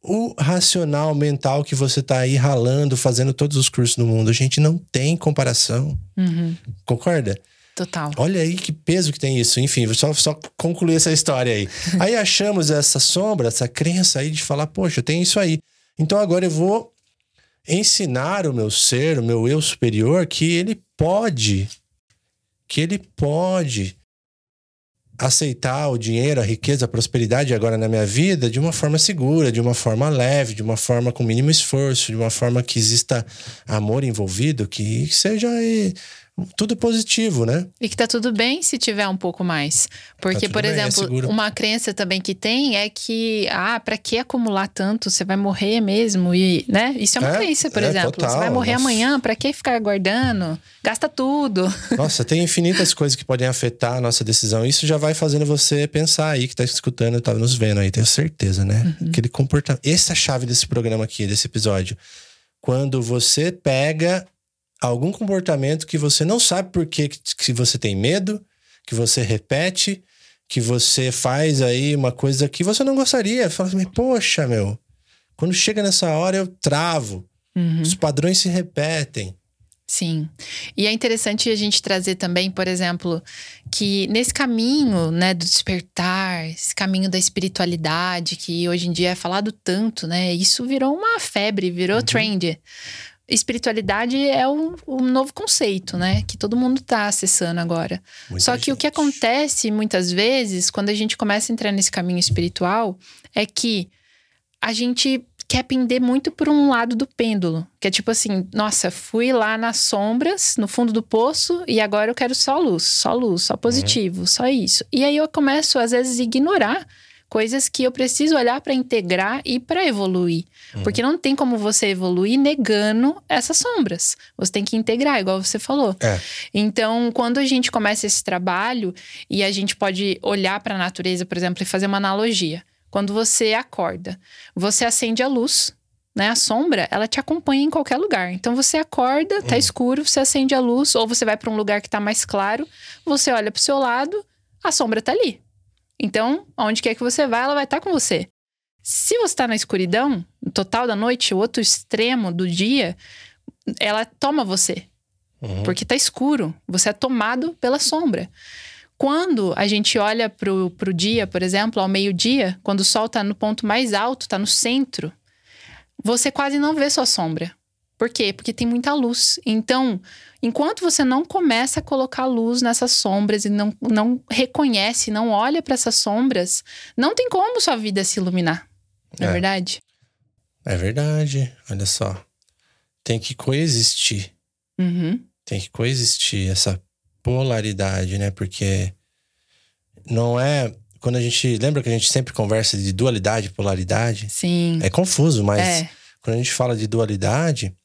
o 0.01 0.33
racional 0.39 1.13
mental 1.13 1.65
que 1.65 1.75
você 1.75 1.99
está 1.99 2.19
aí 2.19 2.37
ralando, 2.37 2.95
fazendo 2.95 3.33
todos 3.33 3.57
os 3.57 3.67
cursos 3.67 3.97
do 3.97 4.05
mundo. 4.05 4.29
A 4.29 4.33
gente 4.33 4.61
não 4.61 4.77
tem 4.77 5.17
comparação. 5.17 5.99
Uhum. 6.15 6.55
Concorda? 6.85 7.37
Total. 7.75 8.09
Olha 8.15 8.39
aí 8.39 8.55
que 8.55 8.71
peso 8.71 9.11
que 9.11 9.19
tem 9.19 9.37
isso. 9.37 9.59
Enfim, 9.59 9.91
só, 9.93 10.13
só 10.13 10.39
concluir 10.55 10.95
essa 10.95 11.11
história 11.11 11.53
aí. 11.53 11.67
aí 11.99 12.15
achamos 12.15 12.71
essa 12.71 12.99
sombra, 12.99 13.49
essa 13.49 13.67
crença 13.67 14.19
aí 14.19 14.31
de 14.31 14.41
falar, 14.41 14.67
poxa, 14.67 15.03
tem 15.03 15.21
isso 15.21 15.41
aí. 15.41 15.59
Então 15.99 16.17
agora 16.17 16.45
eu 16.45 16.51
vou 16.51 16.93
ensinar 17.67 18.47
o 18.47 18.53
meu 18.53 18.71
ser, 18.71 19.19
o 19.19 19.23
meu 19.23 19.45
eu 19.45 19.61
superior, 19.61 20.25
que 20.25 20.53
ele 20.53 20.81
pode, 20.95 21.67
que 22.65 22.79
ele 22.79 22.97
pode 22.97 23.97
aceitar 25.17 25.87
o 25.89 25.97
dinheiro, 25.97 26.41
a 26.41 26.43
riqueza, 26.43 26.85
a 26.85 26.87
prosperidade 26.87 27.53
agora 27.53 27.77
na 27.77 27.87
minha 27.87 28.05
vida 28.05 28.49
de 28.49 28.59
uma 28.59 28.71
forma 28.71 28.97
segura, 28.97 29.51
de 29.51 29.61
uma 29.61 29.73
forma 29.73 30.09
leve, 30.09 30.53
de 30.53 30.61
uma 30.61 30.77
forma 30.77 31.11
com 31.11 31.23
mínimo 31.23 31.49
esforço, 31.49 32.11
de 32.11 32.15
uma 32.15 32.29
forma 32.29 32.61
que 32.61 32.79
exista 32.79 33.25
amor 33.67 34.03
envolvido, 34.03 34.67
que 34.67 35.07
seja 35.07 35.47
tudo 36.57 36.75
positivo, 36.75 37.45
né? 37.45 37.65
E 37.79 37.87
que 37.87 37.95
tá 37.95 38.05
tudo 38.07 38.33
bem 38.33 38.61
se 38.61 38.77
tiver 38.77 39.07
um 39.07 39.15
pouco 39.15 39.41
mais. 39.43 39.87
Porque, 40.19 40.47
tá 40.47 40.53
por 40.53 40.63
bem, 40.63 40.71
é 40.71 40.87
exemplo, 40.87 41.19
é 41.23 41.27
uma 41.27 41.49
crença 41.49 41.93
também 41.93 42.19
que 42.19 42.35
tem 42.35 42.75
é 42.75 42.89
que, 42.89 43.47
ah, 43.49 43.79
para 43.79 43.97
que 43.97 44.17
acumular 44.17 44.67
tanto? 44.67 45.09
Você 45.09 45.23
vai 45.23 45.37
morrer 45.37 45.79
mesmo 45.79 46.35
e, 46.35 46.65
né? 46.67 46.93
Isso 46.99 47.17
é 47.17 47.21
uma 47.21 47.29
é, 47.29 47.37
crença, 47.37 47.71
por 47.71 47.81
é, 47.81 47.87
exemplo. 47.87 48.11
Total, 48.11 48.29
você 48.29 48.37
vai 48.37 48.49
morrer 48.49 48.73
nossa. 48.73 48.83
amanhã, 48.83 49.19
para 49.19 49.33
que 49.33 49.53
ficar 49.53 49.79
guardando? 49.79 50.59
Gasta 50.83 51.07
tudo. 51.07 51.73
Nossa, 51.97 52.23
tem 52.23 52.43
infinitas 52.43 52.93
coisas 52.93 53.15
que 53.15 53.25
podem 53.25 53.47
afetar 53.47 53.93
a 53.93 54.01
nossa 54.01 54.23
decisão. 54.23 54.65
Isso 54.65 54.85
já 54.85 54.97
vai 54.97 55.13
fazendo 55.13 55.45
você 55.45 55.87
pensar 55.87 56.29
aí 56.31 56.47
que 56.47 56.55
tá 56.55 56.63
escutando, 56.63 57.19
tá 57.21 57.33
nos 57.33 57.55
vendo 57.55 57.79
aí, 57.79 57.89
tenho 57.89 58.05
certeza, 58.05 58.63
né? 58.65 58.95
Uhum. 59.01 59.07
Aquele 59.09 59.29
comportamento. 59.29 59.81
Essa 59.83 60.11
é 60.11 60.13
a 60.13 60.15
chave 60.15 60.45
desse 60.45 60.67
programa 60.67 61.05
aqui, 61.05 61.25
desse 61.25 61.47
episódio. 61.47 61.97
Quando 62.61 63.01
você 63.01 63.51
pega 63.51 64.25
algum 64.81 65.11
comportamento 65.11 65.87
que 65.87 65.97
você 65.97 66.25
não 66.25 66.39
sabe 66.39 66.71
por 66.71 66.85
que, 66.85 67.09
que 67.09 67.53
você 67.53 67.77
tem 67.77 67.95
medo, 67.95 68.43
que 68.85 68.95
você 68.95 69.21
repete, 69.21 70.03
que 70.47 70.61
você 70.61 71.11
faz 71.11 71.61
aí 71.61 71.95
uma 71.95 72.11
coisa 72.11 72.47
que 72.47 72.63
você 72.63 72.83
não 72.83 72.95
gostaria. 72.95 73.49
Fala 73.49 73.69
assim, 73.69 73.85
poxa, 73.85 74.47
meu, 74.47 74.77
quando 75.35 75.53
chega 75.53 75.81
nessa 75.81 76.09
hora 76.11 76.37
eu 76.37 76.47
travo. 76.47 77.27
Uhum. 77.55 77.81
Os 77.81 77.95
padrões 77.95 78.37
se 78.37 78.49
repetem. 78.49 79.35
Sim. 79.87 80.27
E 80.75 80.87
é 80.87 80.91
interessante 80.91 81.49
a 81.49 81.55
gente 81.55 81.81
trazer 81.81 82.15
também, 82.15 82.49
por 82.49 82.67
exemplo, 82.67 83.21
que 83.71 84.07
nesse 84.07 84.33
caminho, 84.33 85.11
né, 85.11 85.33
do 85.33 85.45
despertar, 85.45 86.49
esse 86.49 86.73
caminho 86.73 87.09
da 87.09 87.19
espiritualidade, 87.19 88.35
que 88.35 88.67
hoje 88.67 88.87
em 88.87 88.91
dia 88.91 89.11
é 89.11 89.15
falado 89.15 89.51
tanto, 89.51 90.07
né? 90.07 90.33
Isso 90.33 90.65
virou 90.65 90.93
uma 90.95 91.19
febre, 91.19 91.69
virou 91.69 91.97
uhum. 91.97 92.03
trend. 92.03 92.59
Espiritualidade 93.27 94.17
é 94.17 94.47
um, 94.47 94.75
um, 94.87 95.01
novo 95.01 95.33
conceito, 95.33 95.97
né? 95.97 96.21
Que 96.27 96.37
todo 96.37 96.55
mundo 96.55 96.79
está 96.79 97.07
acessando 97.07 97.59
agora. 97.59 98.01
Muita 98.29 98.45
Só 98.45 98.51
que 98.53 98.65
gente. 98.65 98.71
o 98.71 98.77
que 98.77 98.87
acontece 98.87 99.71
muitas 99.71 100.11
vezes, 100.11 100.69
quando 100.69 100.89
a 100.89 100.93
gente 100.93 101.17
começa 101.17 101.51
a 101.51 101.53
entrar 101.53 101.71
nesse 101.71 101.91
caminho 101.91 102.19
espiritual, 102.19 102.99
é 103.33 103.45
que 103.45 103.89
a 104.61 104.73
gente 104.73 105.25
quer 105.47 105.63
pender 105.63 106.01
muito 106.01 106.31
por 106.31 106.49
um 106.49 106.69
lado 106.69 106.95
do 106.95 107.07
pêndulo. 107.07 107.65
Que 107.79 107.87
é 107.87 107.91
tipo 107.91 108.11
assim, 108.11 108.47
nossa, 108.53 108.91
fui 108.91 109.33
lá 109.33 109.57
nas 109.57 109.77
sombras, 109.77 110.55
no 110.57 110.67
fundo 110.67 110.93
do 110.93 111.01
poço, 111.01 111.63
e 111.67 111.79
agora 111.79 112.11
eu 112.11 112.15
quero 112.15 112.35
só 112.35 112.59
luz, 112.59 112.83
só 112.83 113.13
luz, 113.13 113.43
só 113.43 113.57
positivo, 113.57 114.21
uhum. 114.21 114.27
só 114.27 114.47
isso. 114.47 114.85
E 114.91 115.03
aí 115.03 115.17
eu 115.17 115.27
começo, 115.27 115.79
às 115.79 115.91
vezes, 115.91 116.19
a 116.19 116.23
ignorar 116.23 116.85
coisas 117.35 117.67
que 117.67 117.83
eu 117.83 117.91
preciso 117.91 118.33
olhar 118.37 118.61
para 118.61 118.73
integrar 118.73 119.41
e 119.43 119.59
para 119.59 119.85
evoluir. 119.85 120.45
Uhum. 120.73 120.83
Porque 120.83 121.01
não 121.01 121.17
tem 121.17 121.35
como 121.35 121.57
você 121.57 121.87
evoluir 121.87 122.39
negando 122.39 123.21
essas 123.27 123.57
sombras. 123.57 124.15
Você 124.37 124.53
tem 124.53 124.63
que 124.63 124.77
integrar, 124.77 125.19
igual 125.19 125.43
você 125.43 125.59
falou. 125.59 125.93
É. 125.99 126.17
Então, 126.53 127.11
quando 127.13 127.37
a 127.37 127.45
gente 127.45 127.69
começa 127.69 128.07
esse 128.07 128.23
trabalho 128.23 128.95
e 129.29 129.43
a 129.43 129.51
gente 129.51 129.75
pode 129.75 130.17
olhar 130.21 130.61
para 130.61 130.75
a 130.75 130.77
natureza, 130.77 131.25
por 131.25 131.35
exemplo, 131.35 131.61
e 131.61 131.65
fazer 131.65 131.87
uma 131.87 131.97
analogia. 131.97 132.63
Quando 132.89 133.13
você 133.13 133.53
acorda, 133.53 134.17
você 134.55 134.85
acende 134.85 135.21
a 135.21 135.27
luz, 135.27 135.75
né? 136.15 136.29
A 136.29 136.35
sombra, 136.37 136.87
ela 136.89 137.05
te 137.05 137.19
acompanha 137.19 137.63
em 137.63 137.69
qualquer 137.69 137.97
lugar. 137.97 138.31
Então 138.31 138.55
você 138.55 138.77
acorda, 138.77 139.41
tá 139.41 139.55
hum. 139.55 139.59
escuro, 139.59 140.07
você 140.07 140.21
acende 140.21 140.55
a 140.55 140.61
luz, 140.61 140.95
ou 140.95 141.05
você 141.05 141.25
vai 141.25 141.35
para 141.35 141.49
um 141.49 141.57
lugar 141.57 141.81
que 141.81 141.89
tá 141.89 141.99
mais 141.99 142.23
claro, 142.23 142.65
você 143.03 143.29
olha 143.33 143.51
pro 143.51 143.61
seu 143.61 143.77
lado, 143.77 144.25
a 144.63 144.71
sombra 144.71 145.01
tá 145.01 145.11
ali. 145.11 145.43
Então, 145.99 146.45
aonde 146.55 146.81
quer 146.81 146.95
que 146.95 147.03
você 147.03 147.27
vá, 147.27 147.39
ela 147.39 147.53
vai 147.53 147.63
estar 147.63 147.79
tá 147.79 147.83
com 147.83 147.91
você. 147.91 148.27
Se 148.81 149.17
você 149.17 149.25
está 149.25 149.47
na 149.47 149.55
escuridão, 149.55 150.23
no 150.43 150.51
total 150.51 150.85
da 150.85 150.95
noite, 150.95 151.33
o 151.33 151.37
outro 151.37 151.61
extremo 151.61 152.31
do 152.31 152.47
dia, 152.47 152.95
ela 153.79 154.05
toma 154.05 154.43
você. 154.43 154.85
Uhum. 155.41 155.63
Porque 155.63 155.85
tá 155.85 155.95
escuro. 155.95 156.53
Você 156.67 156.89
é 156.89 156.93
tomado 156.93 157.53
pela 157.55 157.79
sombra. 157.79 158.29
Quando 158.97 159.53
a 159.57 159.67
gente 159.67 159.97
olha 159.97 160.29
pro, 160.29 160.69
pro 160.71 160.93
dia, 160.93 161.27
por 161.27 161.41
exemplo, 161.41 161.81
ao 161.81 161.87
meio-dia, 161.87 162.59
quando 162.63 162.79
o 162.81 162.85
sol 162.85 163.07
está 163.07 163.23
no 163.23 163.35
ponto 163.35 163.65
mais 163.65 163.93
alto, 163.93 164.21
está 164.21 164.39
no 164.39 164.47
centro, 164.47 165.11
você 166.03 166.31
quase 166.31 166.59
não 166.59 166.73
vê 166.73 166.89
sua 166.89 167.05
sombra. 167.05 167.51
Por 167.97 168.09
quê? 168.09 168.33
Porque 168.33 168.53
tem 168.53 168.67
muita 168.67 168.93
luz. 168.93 169.39
Então, 169.45 170.01
enquanto 170.41 170.81
você 170.81 171.03
não 171.03 171.23
começa 171.23 171.79
a 171.79 171.83
colocar 171.83 172.25
luz 172.25 172.61
nessas 172.61 172.91
sombras 172.91 173.45
e 173.45 173.49
não, 173.49 173.73
não 173.81 174.21
reconhece, 174.29 175.09
não 175.11 175.29
olha 175.29 175.61
para 175.61 175.73
essas 175.73 175.95
sombras, 175.95 176.63
não 176.97 177.15
tem 177.15 177.29
como 177.29 177.61
sua 177.61 177.77
vida 177.77 178.03
se 178.03 178.19
iluminar. 178.19 178.67
Não 179.19 179.27
é, 179.27 179.29
é 179.29 179.33
verdade? 179.33 179.81
É 180.65 180.75
verdade. 180.75 181.53
Olha 181.69 181.85
só. 181.85 182.25
Tem 183.03 183.19
que 183.19 183.33
coexistir. 183.33 184.31
Uhum. 184.77 185.23
Tem 185.45 185.59
que 185.59 185.69
coexistir 185.69 186.49
essa 186.49 186.81
polaridade, 187.23 188.17
né? 188.17 188.29
Porque 188.29 188.93
não 190.09 190.39
é. 190.39 190.75
Quando 190.99 191.15
a 191.15 191.21
gente. 191.21 191.57
Lembra 191.57 191.81
que 191.81 191.89
a 191.89 191.91
gente 191.91 192.11
sempre 192.11 192.33
conversa 192.33 192.77
de 192.77 192.91
dualidade, 192.91 193.51
polaridade? 193.51 194.27
Sim. 194.29 194.79
É 194.81 194.89
confuso, 194.89 195.43
mas 195.43 195.61
é. 195.61 195.89
quando 196.21 196.35
a 196.35 196.37
gente 196.37 196.51
fala 196.51 196.75
de 196.75 196.87
dualidade, 196.87 197.75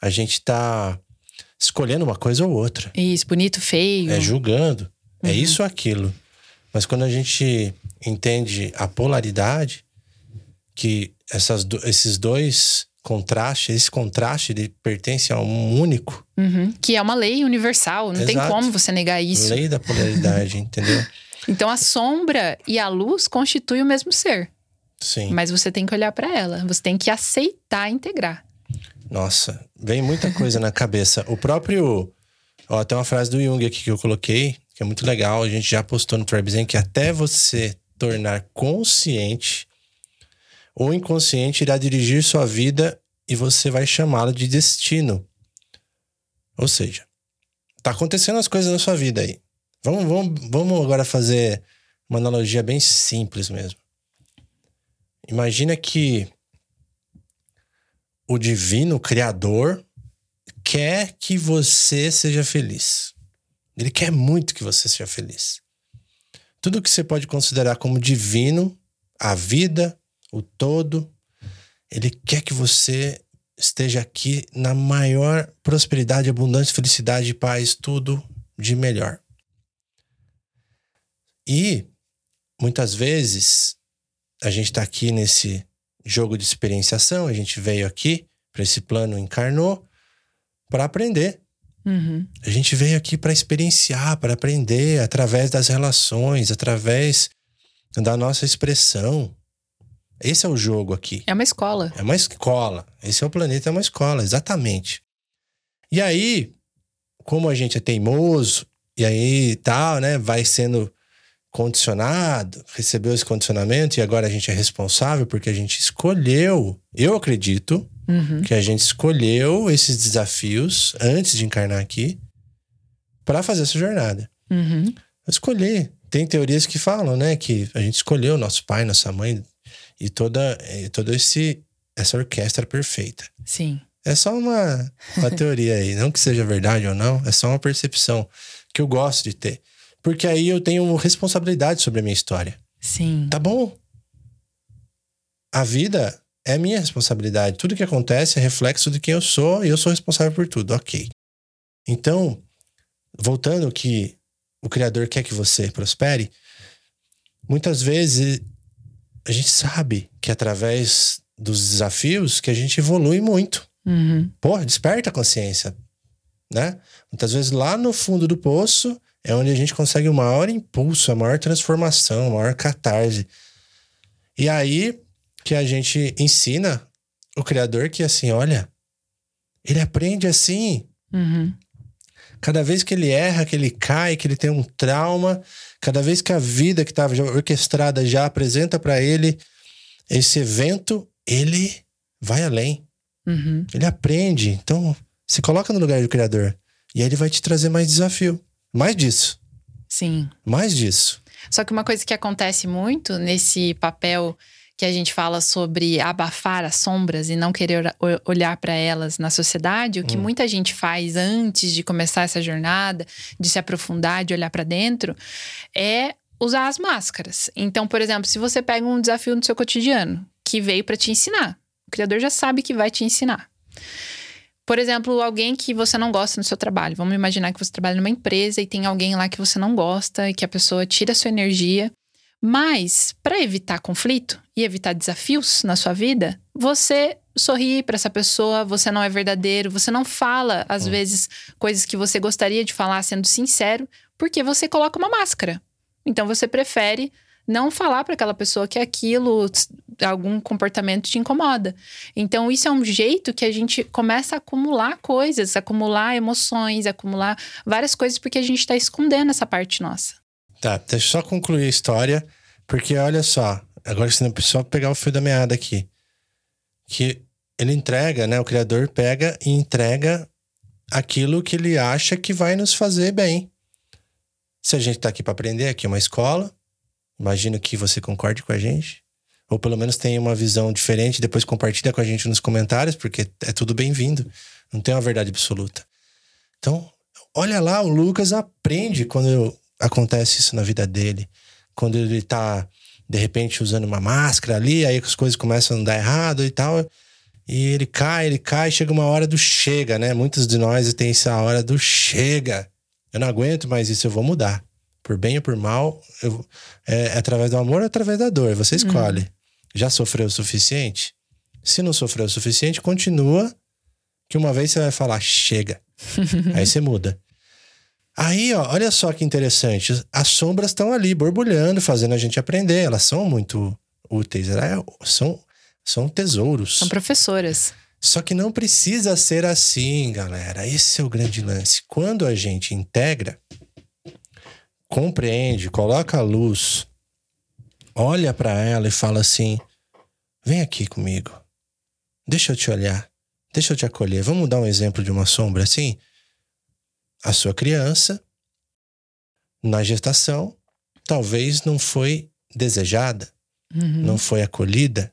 a 0.00 0.10
gente 0.10 0.40
tá 0.42 0.98
escolhendo 1.58 2.04
uma 2.04 2.16
coisa 2.16 2.46
ou 2.46 2.52
outra. 2.52 2.90
Isso, 2.94 3.26
bonito, 3.26 3.60
feio. 3.60 4.10
É 4.10 4.20
julgando. 4.20 4.90
É 5.22 5.28
uhum. 5.28 5.32
É 5.32 5.36
isso 5.36 5.62
ou 5.62 5.66
aquilo. 5.66 6.14
Mas 6.72 6.86
quando 6.86 7.02
a 7.02 7.10
gente 7.10 7.74
entende 8.06 8.72
a 8.76 8.86
polaridade, 8.86 9.84
que 10.74 11.12
essas, 11.30 11.66
esses 11.84 12.18
dois 12.18 12.86
contraste, 13.02 13.72
esse 13.72 13.90
contraste 13.90 14.52
ele 14.52 14.72
pertence 14.82 15.32
a 15.32 15.40
um 15.40 15.80
único. 15.80 16.24
Uhum. 16.36 16.72
Que 16.80 16.94
é 16.94 17.02
uma 17.02 17.14
lei 17.14 17.44
universal, 17.44 18.12
não 18.12 18.20
Exato. 18.20 18.26
tem 18.26 18.48
como 18.48 18.70
você 18.70 18.92
negar 18.92 19.20
isso. 19.20 19.52
Lei 19.52 19.66
da 19.66 19.80
polaridade, 19.80 20.58
entendeu? 20.58 21.04
Então 21.48 21.68
a 21.68 21.76
sombra 21.76 22.58
e 22.66 22.78
a 22.78 22.88
luz 22.88 23.26
constituem 23.26 23.82
o 23.82 23.86
mesmo 23.86 24.12
ser. 24.12 24.50
Sim. 25.00 25.30
Mas 25.32 25.50
você 25.50 25.72
tem 25.72 25.86
que 25.86 25.94
olhar 25.94 26.12
para 26.12 26.36
ela, 26.36 26.64
você 26.66 26.82
tem 26.82 26.98
que 26.98 27.10
aceitar 27.10 27.90
integrar. 27.90 28.44
Nossa, 29.10 29.64
vem 29.76 30.02
muita 30.02 30.30
coisa 30.32 30.60
na 30.60 30.70
cabeça. 30.70 31.24
O 31.28 31.36
próprio. 31.36 32.12
Ó, 32.68 32.84
tem 32.84 32.98
uma 32.98 33.04
frase 33.04 33.30
do 33.30 33.42
Jung 33.42 33.64
aqui 33.64 33.82
que 33.82 33.90
eu 33.90 33.98
coloquei, 33.98 34.56
que 34.74 34.82
é 34.82 34.86
muito 34.86 35.06
legal. 35.06 35.42
A 35.42 35.48
gente 35.48 35.70
já 35.70 35.82
postou 35.82 36.18
no 36.18 36.24
Tribezen 36.24 36.66
que 36.66 36.76
até 36.76 37.12
você 37.12 37.74
tornar 37.98 38.46
consciente 38.52 39.68
o 40.80 40.94
inconsciente 40.94 41.64
irá 41.64 41.76
dirigir 41.76 42.22
sua 42.22 42.46
vida 42.46 43.00
e 43.28 43.34
você 43.34 43.68
vai 43.68 43.84
chamá-lo 43.84 44.32
de 44.32 44.46
destino. 44.46 45.26
Ou 46.56 46.68
seja, 46.68 47.04
tá 47.82 47.90
acontecendo 47.90 48.38
as 48.38 48.46
coisas 48.46 48.70
na 48.70 48.78
sua 48.78 48.94
vida 48.94 49.22
aí. 49.22 49.40
Vamos, 49.84 50.04
vamos, 50.04 50.48
vamos 50.48 50.84
agora 50.84 51.04
fazer 51.04 51.64
uma 52.08 52.20
analogia 52.20 52.62
bem 52.62 52.78
simples 52.78 53.50
mesmo. 53.50 53.76
Imagina 55.26 55.76
que 55.76 56.28
o 58.28 58.36
divino 58.36 59.00
criador 59.00 59.84
quer 60.62 61.16
que 61.18 61.38
você 61.38 62.12
seja 62.12 62.44
feliz. 62.44 63.14
Ele 63.76 63.90
quer 63.90 64.12
muito 64.12 64.54
que 64.54 64.62
você 64.62 64.88
seja 64.88 65.06
feliz. 65.06 65.62
Tudo 66.60 66.82
que 66.82 66.90
você 66.90 67.02
pode 67.02 67.26
considerar 67.26 67.76
como 67.76 67.98
divino, 67.98 68.78
a 69.18 69.34
vida, 69.34 69.98
o 70.30 70.42
todo. 70.42 71.10
Ele 71.90 72.10
quer 72.10 72.42
que 72.42 72.52
você 72.52 73.24
esteja 73.56 74.00
aqui 74.00 74.44
na 74.54 74.74
maior 74.74 75.50
prosperidade, 75.62 76.28
abundância, 76.28 76.74
felicidade, 76.74 77.32
paz, 77.32 77.74
tudo 77.74 78.22
de 78.58 78.76
melhor. 78.76 79.20
E 81.46 81.86
muitas 82.60 82.94
vezes 82.94 83.76
a 84.42 84.50
gente 84.50 84.66
está 84.66 84.82
aqui 84.82 85.10
nesse 85.10 85.67
jogo 86.08 86.36
de 86.36 86.44
experienciação, 86.44 87.26
a 87.26 87.32
gente 87.32 87.60
veio 87.60 87.86
aqui 87.86 88.26
para 88.52 88.62
esse 88.62 88.80
plano, 88.80 89.18
encarnou 89.18 89.84
para 90.70 90.84
aprender. 90.84 91.40
Uhum. 91.84 92.26
A 92.44 92.50
gente 92.50 92.74
veio 92.74 92.96
aqui 92.96 93.16
para 93.16 93.32
experienciar, 93.32 94.16
para 94.18 94.34
aprender 94.34 95.00
através 95.00 95.50
das 95.50 95.68
relações, 95.68 96.50
através 96.50 97.30
da 97.96 98.16
nossa 98.16 98.44
expressão. 98.44 99.34
Esse 100.20 100.44
é 100.44 100.48
o 100.48 100.56
jogo 100.56 100.92
aqui. 100.92 101.22
É 101.26 101.32
uma 101.32 101.42
escola. 101.42 101.92
É 101.96 102.02
uma 102.02 102.16
escola. 102.16 102.86
Esse 103.02 103.22
é 103.22 103.26
o 103.26 103.30
planeta, 103.30 103.68
é 103.68 103.72
uma 103.72 103.80
escola, 103.80 104.22
exatamente. 104.22 105.02
E 105.90 106.00
aí, 106.00 106.52
como 107.24 107.48
a 107.48 107.54
gente 107.54 107.78
é 107.78 107.80
teimoso, 107.80 108.66
e 108.96 109.04
aí 109.04 109.56
tal, 109.56 110.00
né, 110.00 110.18
vai 110.18 110.44
sendo 110.44 110.92
condicionado, 111.58 112.64
recebeu 112.76 113.12
esse 113.12 113.24
condicionamento 113.24 113.98
e 113.98 114.00
agora 114.00 114.28
a 114.28 114.30
gente 114.30 114.48
é 114.48 114.54
responsável 114.54 115.26
porque 115.26 115.50
a 115.50 115.52
gente 115.52 115.80
escolheu, 115.80 116.80
eu 116.94 117.16
acredito, 117.16 117.84
uhum. 118.06 118.42
que 118.42 118.54
a 118.54 118.60
gente 118.60 118.78
escolheu 118.78 119.68
esses 119.68 119.96
desafios 119.96 120.94
antes 121.00 121.36
de 121.36 121.44
encarnar 121.44 121.80
aqui 121.80 122.20
para 123.24 123.42
fazer 123.42 123.62
essa 123.62 123.76
jornada. 123.76 124.30
Uhum. 124.48 124.94
Escolher. 125.26 125.92
Tem 126.08 126.24
teorias 126.28 126.64
que 126.64 126.78
falam, 126.78 127.16
né, 127.16 127.34
que 127.34 127.68
a 127.74 127.80
gente 127.80 127.96
escolheu 127.96 128.38
nosso 128.38 128.64
pai, 128.64 128.84
nossa 128.84 129.10
mãe, 129.10 129.42
e 129.98 130.08
toda, 130.08 130.56
e 130.76 130.88
toda 130.88 131.12
esse, 131.12 131.60
essa 131.96 132.16
orquestra 132.16 132.64
perfeita. 132.64 133.24
Sim. 133.44 133.80
É 134.06 134.14
só 134.14 134.32
uma, 134.32 134.92
uma 135.16 135.28
teoria 135.28 135.74
aí. 135.74 135.96
Não 135.96 136.12
que 136.12 136.20
seja 136.20 136.44
verdade 136.44 136.86
ou 136.86 136.94
não, 136.94 137.20
é 137.26 137.32
só 137.32 137.48
uma 137.48 137.58
percepção 137.58 138.28
que 138.72 138.80
eu 138.80 138.86
gosto 138.86 139.24
de 139.24 139.34
ter. 139.34 139.60
Porque 140.02 140.26
aí 140.26 140.48
eu 140.48 140.60
tenho 140.60 140.94
responsabilidade 140.96 141.82
sobre 141.82 142.00
a 142.00 142.02
minha 142.02 142.12
história. 142.12 142.58
Sim. 142.80 143.28
Tá 143.30 143.38
bom. 143.38 143.76
A 145.52 145.64
vida 145.64 146.20
é 146.44 146.56
minha 146.56 146.78
responsabilidade. 146.78 147.58
Tudo 147.58 147.76
que 147.76 147.82
acontece 147.82 148.38
é 148.38 148.42
reflexo 148.42 148.90
de 148.90 149.00
quem 149.00 149.14
eu 149.14 149.20
sou 149.20 149.64
e 149.64 149.68
eu 149.68 149.76
sou 149.76 149.90
responsável 149.90 150.32
por 150.32 150.46
tudo. 150.46 150.74
Ok. 150.74 151.08
Então, 151.86 152.42
voltando 153.18 153.70
que 153.72 154.16
o 154.62 154.68
Criador 154.68 155.08
quer 155.08 155.22
que 155.22 155.34
você 155.34 155.70
prospere, 155.70 156.30
muitas 157.48 157.82
vezes 157.82 158.40
a 159.26 159.32
gente 159.32 159.48
sabe 159.48 160.10
que 160.20 160.30
através 160.30 161.20
dos 161.36 161.70
desafios 161.70 162.40
que 162.40 162.50
a 162.50 162.54
gente 162.54 162.78
evolui 162.78 163.20
muito. 163.20 163.68
Uhum. 163.86 164.30
Porra, 164.40 164.66
desperta 164.66 165.10
a 165.10 165.12
consciência, 165.12 165.76
né? 166.52 166.80
Muitas 167.12 167.32
vezes 167.32 167.50
lá 167.50 167.76
no 167.76 167.92
fundo 167.92 168.26
do 168.26 168.36
poço 168.36 169.00
é 169.28 169.34
onde 169.34 169.50
a 169.50 169.54
gente 169.54 169.74
consegue 169.74 170.08
o 170.08 170.14
maior 170.14 170.48
impulso, 170.48 171.12
a 171.12 171.14
maior 171.14 171.38
transformação, 171.38 172.26
a 172.26 172.30
maior 172.30 172.54
catarse. 172.54 173.26
E 174.36 174.48
aí 174.48 175.00
que 175.44 175.54
a 175.54 175.64
gente 175.64 176.14
ensina 176.18 176.82
o 177.36 177.44
criador 177.44 177.88
que 177.88 178.02
assim, 178.02 178.32
olha, 178.32 178.68
ele 179.64 179.80
aprende 179.80 180.26
assim 180.26 180.88
Uhum. 181.12 181.52
Cada 182.40 182.62
vez 182.62 182.82
que 182.82 182.94
ele 182.94 183.08
erra, 183.08 183.44
que 183.44 183.56
ele 183.56 183.70
cai, 183.70 184.16
que 184.16 184.26
ele 184.26 184.36
tem 184.36 184.50
um 184.50 184.62
trauma, 184.62 185.42
cada 185.80 186.00
vez 186.00 186.22
que 186.22 186.32
a 186.32 186.38
vida 186.38 186.84
que 186.84 186.92
estava 186.92 187.20
orquestrada 187.22 188.06
já 188.06 188.26
apresenta 188.26 188.78
para 188.78 189.00
ele 189.02 189.38
esse 190.08 190.38
evento, 190.38 191.08
ele 191.26 191.74
vai 192.20 192.44
além. 192.44 192.86
Uhum. 193.26 193.66
Ele 193.74 193.84
aprende. 193.84 194.50
Então, 194.50 194.96
se 195.26 195.42
coloca 195.42 195.72
no 195.72 195.80
lugar 195.80 196.00
do 196.00 196.08
Criador. 196.08 196.56
E 196.94 197.00
aí 197.00 197.08
ele 197.08 197.16
vai 197.16 197.28
te 197.28 197.42
trazer 197.42 197.68
mais 197.68 197.88
desafio. 197.88 198.40
Mais 198.72 198.94
disso. 198.94 199.40
Sim. 199.88 200.28
Mais 200.44 200.76
disso. 200.76 201.22
Só 201.50 201.64
que 201.64 201.72
uma 201.72 201.84
coisa 201.84 202.04
que 202.04 202.14
acontece 202.14 202.66
muito 202.66 203.18
nesse 203.18 203.74
papel 203.74 204.36
que 204.76 204.84
a 204.84 204.92
gente 204.92 205.12
fala 205.12 205.40
sobre 205.40 206.00
abafar 206.00 206.64
as 206.64 206.76
sombras 206.76 207.28
e 207.28 207.34
não 207.34 207.52
querer 207.52 207.92
olhar 208.24 208.56
para 208.58 208.72
elas 208.72 209.18
na 209.18 209.28
sociedade, 209.28 209.98
o 209.98 210.04
que 210.04 210.16
hum. 210.16 210.20
muita 210.20 210.46
gente 210.46 210.72
faz 210.72 211.16
antes 211.16 211.72
de 211.72 211.82
começar 211.82 212.22
essa 212.22 212.40
jornada, 212.40 213.04
de 213.40 213.48
se 213.48 213.58
aprofundar, 213.58 214.24
de 214.24 214.34
olhar 214.34 214.50
para 214.50 214.62
dentro, 214.62 215.16
é 215.74 216.14
usar 216.38 216.68
as 216.68 216.78
máscaras. 216.78 217.50
Então, 217.56 217.88
por 217.88 218.00
exemplo, 218.00 218.28
se 218.28 218.38
você 218.38 218.62
pega 218.62 218.86
um 218.86 219.00
desafio 219.00 219.34
no 219.34 219.44
seu 219.44 219.56
cotidiano 219.56 220.24
que 220.44 220.60
veio 220.60 220.84
para 220.84 220.96
te 220.96 221.10
ensinar, 221.10 221.58
o 221.88 221.90
criador 221.90 222.20
já 222.20 222.30
sabe 222.30 222.62
que 222.62 222.72
vai 222.72 222.88
te 222.88 223.02
ensinar. 223.02 223.50
Por 224.68 224.78
exemplo, 224.78 225.20
alguém 225.22 225.56
que 225.56 225.72
você 225.72 225.96
não 225.96 226.12
gosta 226.12 226.38
no 226.38 226.44
seu 226.44 226.56
trabalho. 226.56 226.94
Vamos 226.94 227.14
imaginar 227.14 227.52
que 227.52 227.58
você 227.58 227.72
trabalha 227.72 227.96
numa 227.96 228.10
empresa 228.10 228.60
e 228.60 228.66
tem 228.66 228.84
alguém 228.84 229.16
lá 229.16 229.26
que 229.26 229.38
você 229.38 229.58
não 229.58 229.74
gosta 229.74 230.28
e 230.28 230.34
que 230.34 230.44
a 230.44 230.48
pessoa 230.48 230.84
tira 230.84 231.12
a 231.12 231.14
sua 231.14 231.30
energia 231.30 231.90
mas, 232.40 233.14
para 233.20 233.40
evitar 233.40 233.80
conflito 233.80 234.40
e 234.56 234.62
evitar 234.62 234.92
desafios 234.92 235.64
na 235.64 235.74
sua 235.74 235.92
vida, 235.92 236.40
você 236.54 237.18
sorri 237.36 237.82
para 237.82 237.96
essa 237.96 238.08
pessoa, 238.08 238.64
você 238.64 238.90
não 238.90 239.02
é 239.02 239.08
verdadeiro, 239.08 239.70
você 239.70 239.90
não 239.90 240.04
fala, 240.04 240.64
às 240.68 240.86
hum. 240.86 240.90
vezes, 240.90 241.28
coisas 241.58 241.84
que 241.84 241.96
você 241.96 242.20
gostaria 242.20 242.64
de 242.64 242.72
falar 242.72 243.02
sendo 243.02 243.26
sincero, 243.26 243.88
porque 244.16 244.42
você 244.42 244.68
coloca 244.68 244.98
uma 244.98 245.08
máscara. 245.08 245.60
Então, 246.06 246.26
você 246.26 246.46
prefere 246.46 247.12
não 247.46 247.70
falar 247.70 248.04
para 248.04 248.14
aquela 248.14 248.34
pessoa 248.34 248.68
que 248.68 248.78
aquilo, 248.78 249.50
algum 250.04 250.40
comportamento 250.40 251.08
te 251.08 251.18
incomoda. 251.18 251.74
Então, 252.14 252.50
isso 252.50 252.68
é 252.68 252.70
um 252.70 252.84
jeito 252.84 253.34
que 253.34 253.44
a 253.44 253.52
gente 253.52 253.82
começa 253.84 254.36
a 254.36 254.38
acumular 254.38 254.98
coisas, 254.98 255.56
acumular 255.56 256.16
emoções, 256.16 256.86
acumular 256.86 257.36
várias 257.64 257.94
coisas, 257.94 258.18
porque 258.18 258.38
a 258.38 258.42
gente 258.42 258.60
está 258.60 258.76
escondendo 258.76 259.30
essa 259.30 259.46
parte 259.46 259.82
nossa. 259.82 260.14
Tá, 260.60 260.76
deixa 260.76 261.06
eu 261.06 261.22
só 261.22 261.22
concluir 261.22 261.64
a 261.64 261.68
história, 261.68 262.26
porque 262.66 262.96
olha 262.96 263.22
só, 263.22 263.60
agora 263.84 264.10
você 264.10 264.24
não 264.24 264.30
precisa 264.30 264.64
pegar 264.64 264.90
o 264.90 264.94
fio 264.94 265.12
da 265.12 265.20
meada 265.20 265.54
aqui. 265.54 265.88
Que 266.86 267.22
ele 267.58 267.72
entrega, 267.72 268.26
né? 268.26 268.38
O 268.40 268.44
criador 268.44 268.88
pega 268.88 269.38
e 269.44 269.50
entrega 269.50 270.28
aquilo 270.90 271.42
que 271.42 271.56
ele 271.56 271.76
acha 271.76 272.16
que 272.16 272.32
vai 272.32 272.56
nos 272.56 272.72
fazer 272.72 273.12
bem. 273.12 273.50
Se 274.62 274.76
a 274.76 274.78
gente 274.78 274.98
tá 274.98 275.08
aqui 275.08 275.22
para 275.22 275.32
aprender, 275.32 275.68
aqui 275.68 275.86
é 275.86 275.88
uma 275.88 275.98
escola, 275.98 276.52
imagino 277.18 277.58
que 277.58 277.76
você 277.76 278.00
concorde 278.00 278.42
com 278.42 278.52
a 278.52 278.58
gente. 278.58 279.02
Ou 279.50 279.58
pelo 279.58 279.76
menos 279.76 279.96
tenha 279.96 280.20
uma 280.20 280.34
visão 280.34 280.72
diferente, 280.72 281.20
depois 281.20 281.44
compartilha 281.44 281.92
com 281.92 282.00
a 282.00 282.04
gente 282.04 282.28
nos 282.28 282.38
comentários, 282.38 282.94
porque 282.94 283.28
é 283.42 283.52
tudo 283.52 283.72
bem-vindo. 283.72 284.26
Não 284.72 284.80
tem 284.80 284.94
uma 284.94 285.00
verdade 285.00 285.30
absoluta. 285.30 285.84
Então, 286.58 286.90
olha 287.34 287.58
lá, 287.60 287.80
o 287.80 287.88
Lucas 287.88 288.32
aprende 288.32 289.06
quando 289.06 289.56
acontece 289.80 290.40
isso 290.40 290.54
na 290.54 290.62
vida 290.62 290.86
dele. 290.86 291.28
Quando 291.74 291.96
ele 291.96 292.20
tá, 292.20 292.68
de 293.08 293.18
repente, 293.18 293.62
usando 293.62 293.84
uma 293.84 294.00
máscara 294.00 294.56
ali, 294.56 294.84
aí 294.84 294.98
as 294.98 295.14
coisas 295.14 295.36
começam 295.36 295.80
a 295.80 295.84
dar 295.84 295.96
errado 295.96 296.44
e 296.44 296.50
tal. 296.50 296.86
E 297.46 297.68
ele 297.68 297.86
cai, 297.86 298.26
ele 298.26 298.38
cai, 298.38 298.70
chega 298.70 298.92
uma 298.92 299.06
hora 299.06 299.26
do 299.26 299.38
chega, 299.38 299.98
né? 299.98 300.12
Muitos 300.12 300.46
de 300.46 300.58
nós 300.58 300.92
têm 300.92 301.10
essa 301.10 301.34
hora 301.36 301.62
do 301.62 301.78
chega. 301.78 302.68
Eu 303.10 303.20
não 303.20 303.28
aguento 303.28 303.66
mais 303.66 303.88
isso, 303.88 304.06
eu 304.06 304.10
vou 304.10 304.22
mudar. 304.22 304.62
Por 305.02 305.16
bem 305.16 305.36
ou 305.36 305.42
por 305.42 305.56
mal, 305.56 306.02
eu, 306.22 306.44
é, 306.86 307.06
é 307.06 307.18
através 307.18 307.50
do 307.50 307.56
amor 307.56 307.80
ou 307.80 307.86
através 307.86 308.18
da 308.18 308.28
dor. 308.28 308.54
Você 308.54 308.76
escolhe. 308.76 309.22
Hum. 309.22 309.37
Já 309.74 309.90
sofreu 309.90 310.26
o 310.26 310.30
suficiente? 310.30 311.14
Se 311.62 311.82
não 311.82 311.92
sofreu 311.92 312.26
o 312.26 312.30
suficiente, 312.30 312.80
continua. 312.80 313.54
Que 314.28 314.36
uma 314.36 314.52
vez 314.52 314.70
você 314.70 314.80
vai 314.80 314.90
falar, 314.90 315.20
chega. 315.20 315.80
Aí 316.54 316.66
você 316.66 316.80
muda. 316.80 317.18
Aí, 318.16 318.52
ó, 318.52 318.72
olha 318.72 318.90
só 318.90 319.12
que 319.12 319.24
interessante. 319.24 320.04
As 320.12 320.26
sombras 320.26 320.72
estão 320.72 320.92
ali 320.92 321.14
borbulhando, 321.14 321.80
fazendo 321.80 322.14
a 322.14 322.18
gente 322.18 322.40
aprender. 322.40 322.80
Elas 322.80 323.04
são 323.04 323.24
muito 323.24 323.78
úteis. 324.10 324.48
Né? 324.48 324.82
São, 325.04 325.38
são 325.84 326.08
tesouros. 326.08 326.78
São 326.78 326.88
professoras. 326.88 327.72
Só 328.00 328.20
que 328.20 328.34
não 328.34 328.50
precisa 328.50 329.16
ser 329.16 329.44
assim, 329.44 330.12
galera. 330.12 330.66
Esse 330.66 331.00
é 331.00 331.04
o 331.04 331.08
grande 331.08 331.40
lance. 331.42 331.82
Quando 331.86 332.26
a 332.26 332.34
gente 332.34 332.74
integra, 332.74 333.38
compreende, 334.88 335.70
coloca 335.70 336.18
a 336.18 336.22
luz, 336.22 336.87
olha 337.98 338.32
para 338.32 338.52
ela 338.52 338.88
e 338.88 338.90
fala 338.90 339.20
assim: 339.20 339.58
vem 340.44 340.60
aqui 340.60 340.86
comigo. 340.86 341.30
Deixa 342.26 342.52
eu 342.52 342.56
te 342.56 342.70
olhar. 342.70 343.08
Deixa 343.52 343.72
eu 343.72 343.76
te 343.76 343.86
acolher. 343.86 344.22
Vamos 344.22 344.48
dar 344.48 344.60
um 344.60 344.66
exemplo 344.66 345.02
de 345.02 345.10
uma 345.10 345.26
sombra 345.26 345.62
assim? 345.62 345.98
a 347.24 347.32
sua 347.32 347.54
criança 347.54 348.22
na 349.62 349.82
gestação 349.82 350.56
talvez 351.04 351.64
não 351.64 351.78
foi 351.78 352.30
desejada, 352.54 353.28
uhum. 353.74 354.02
não 354.02 354.18
foi 354.18 354.42
acolhida, 354.42 355.12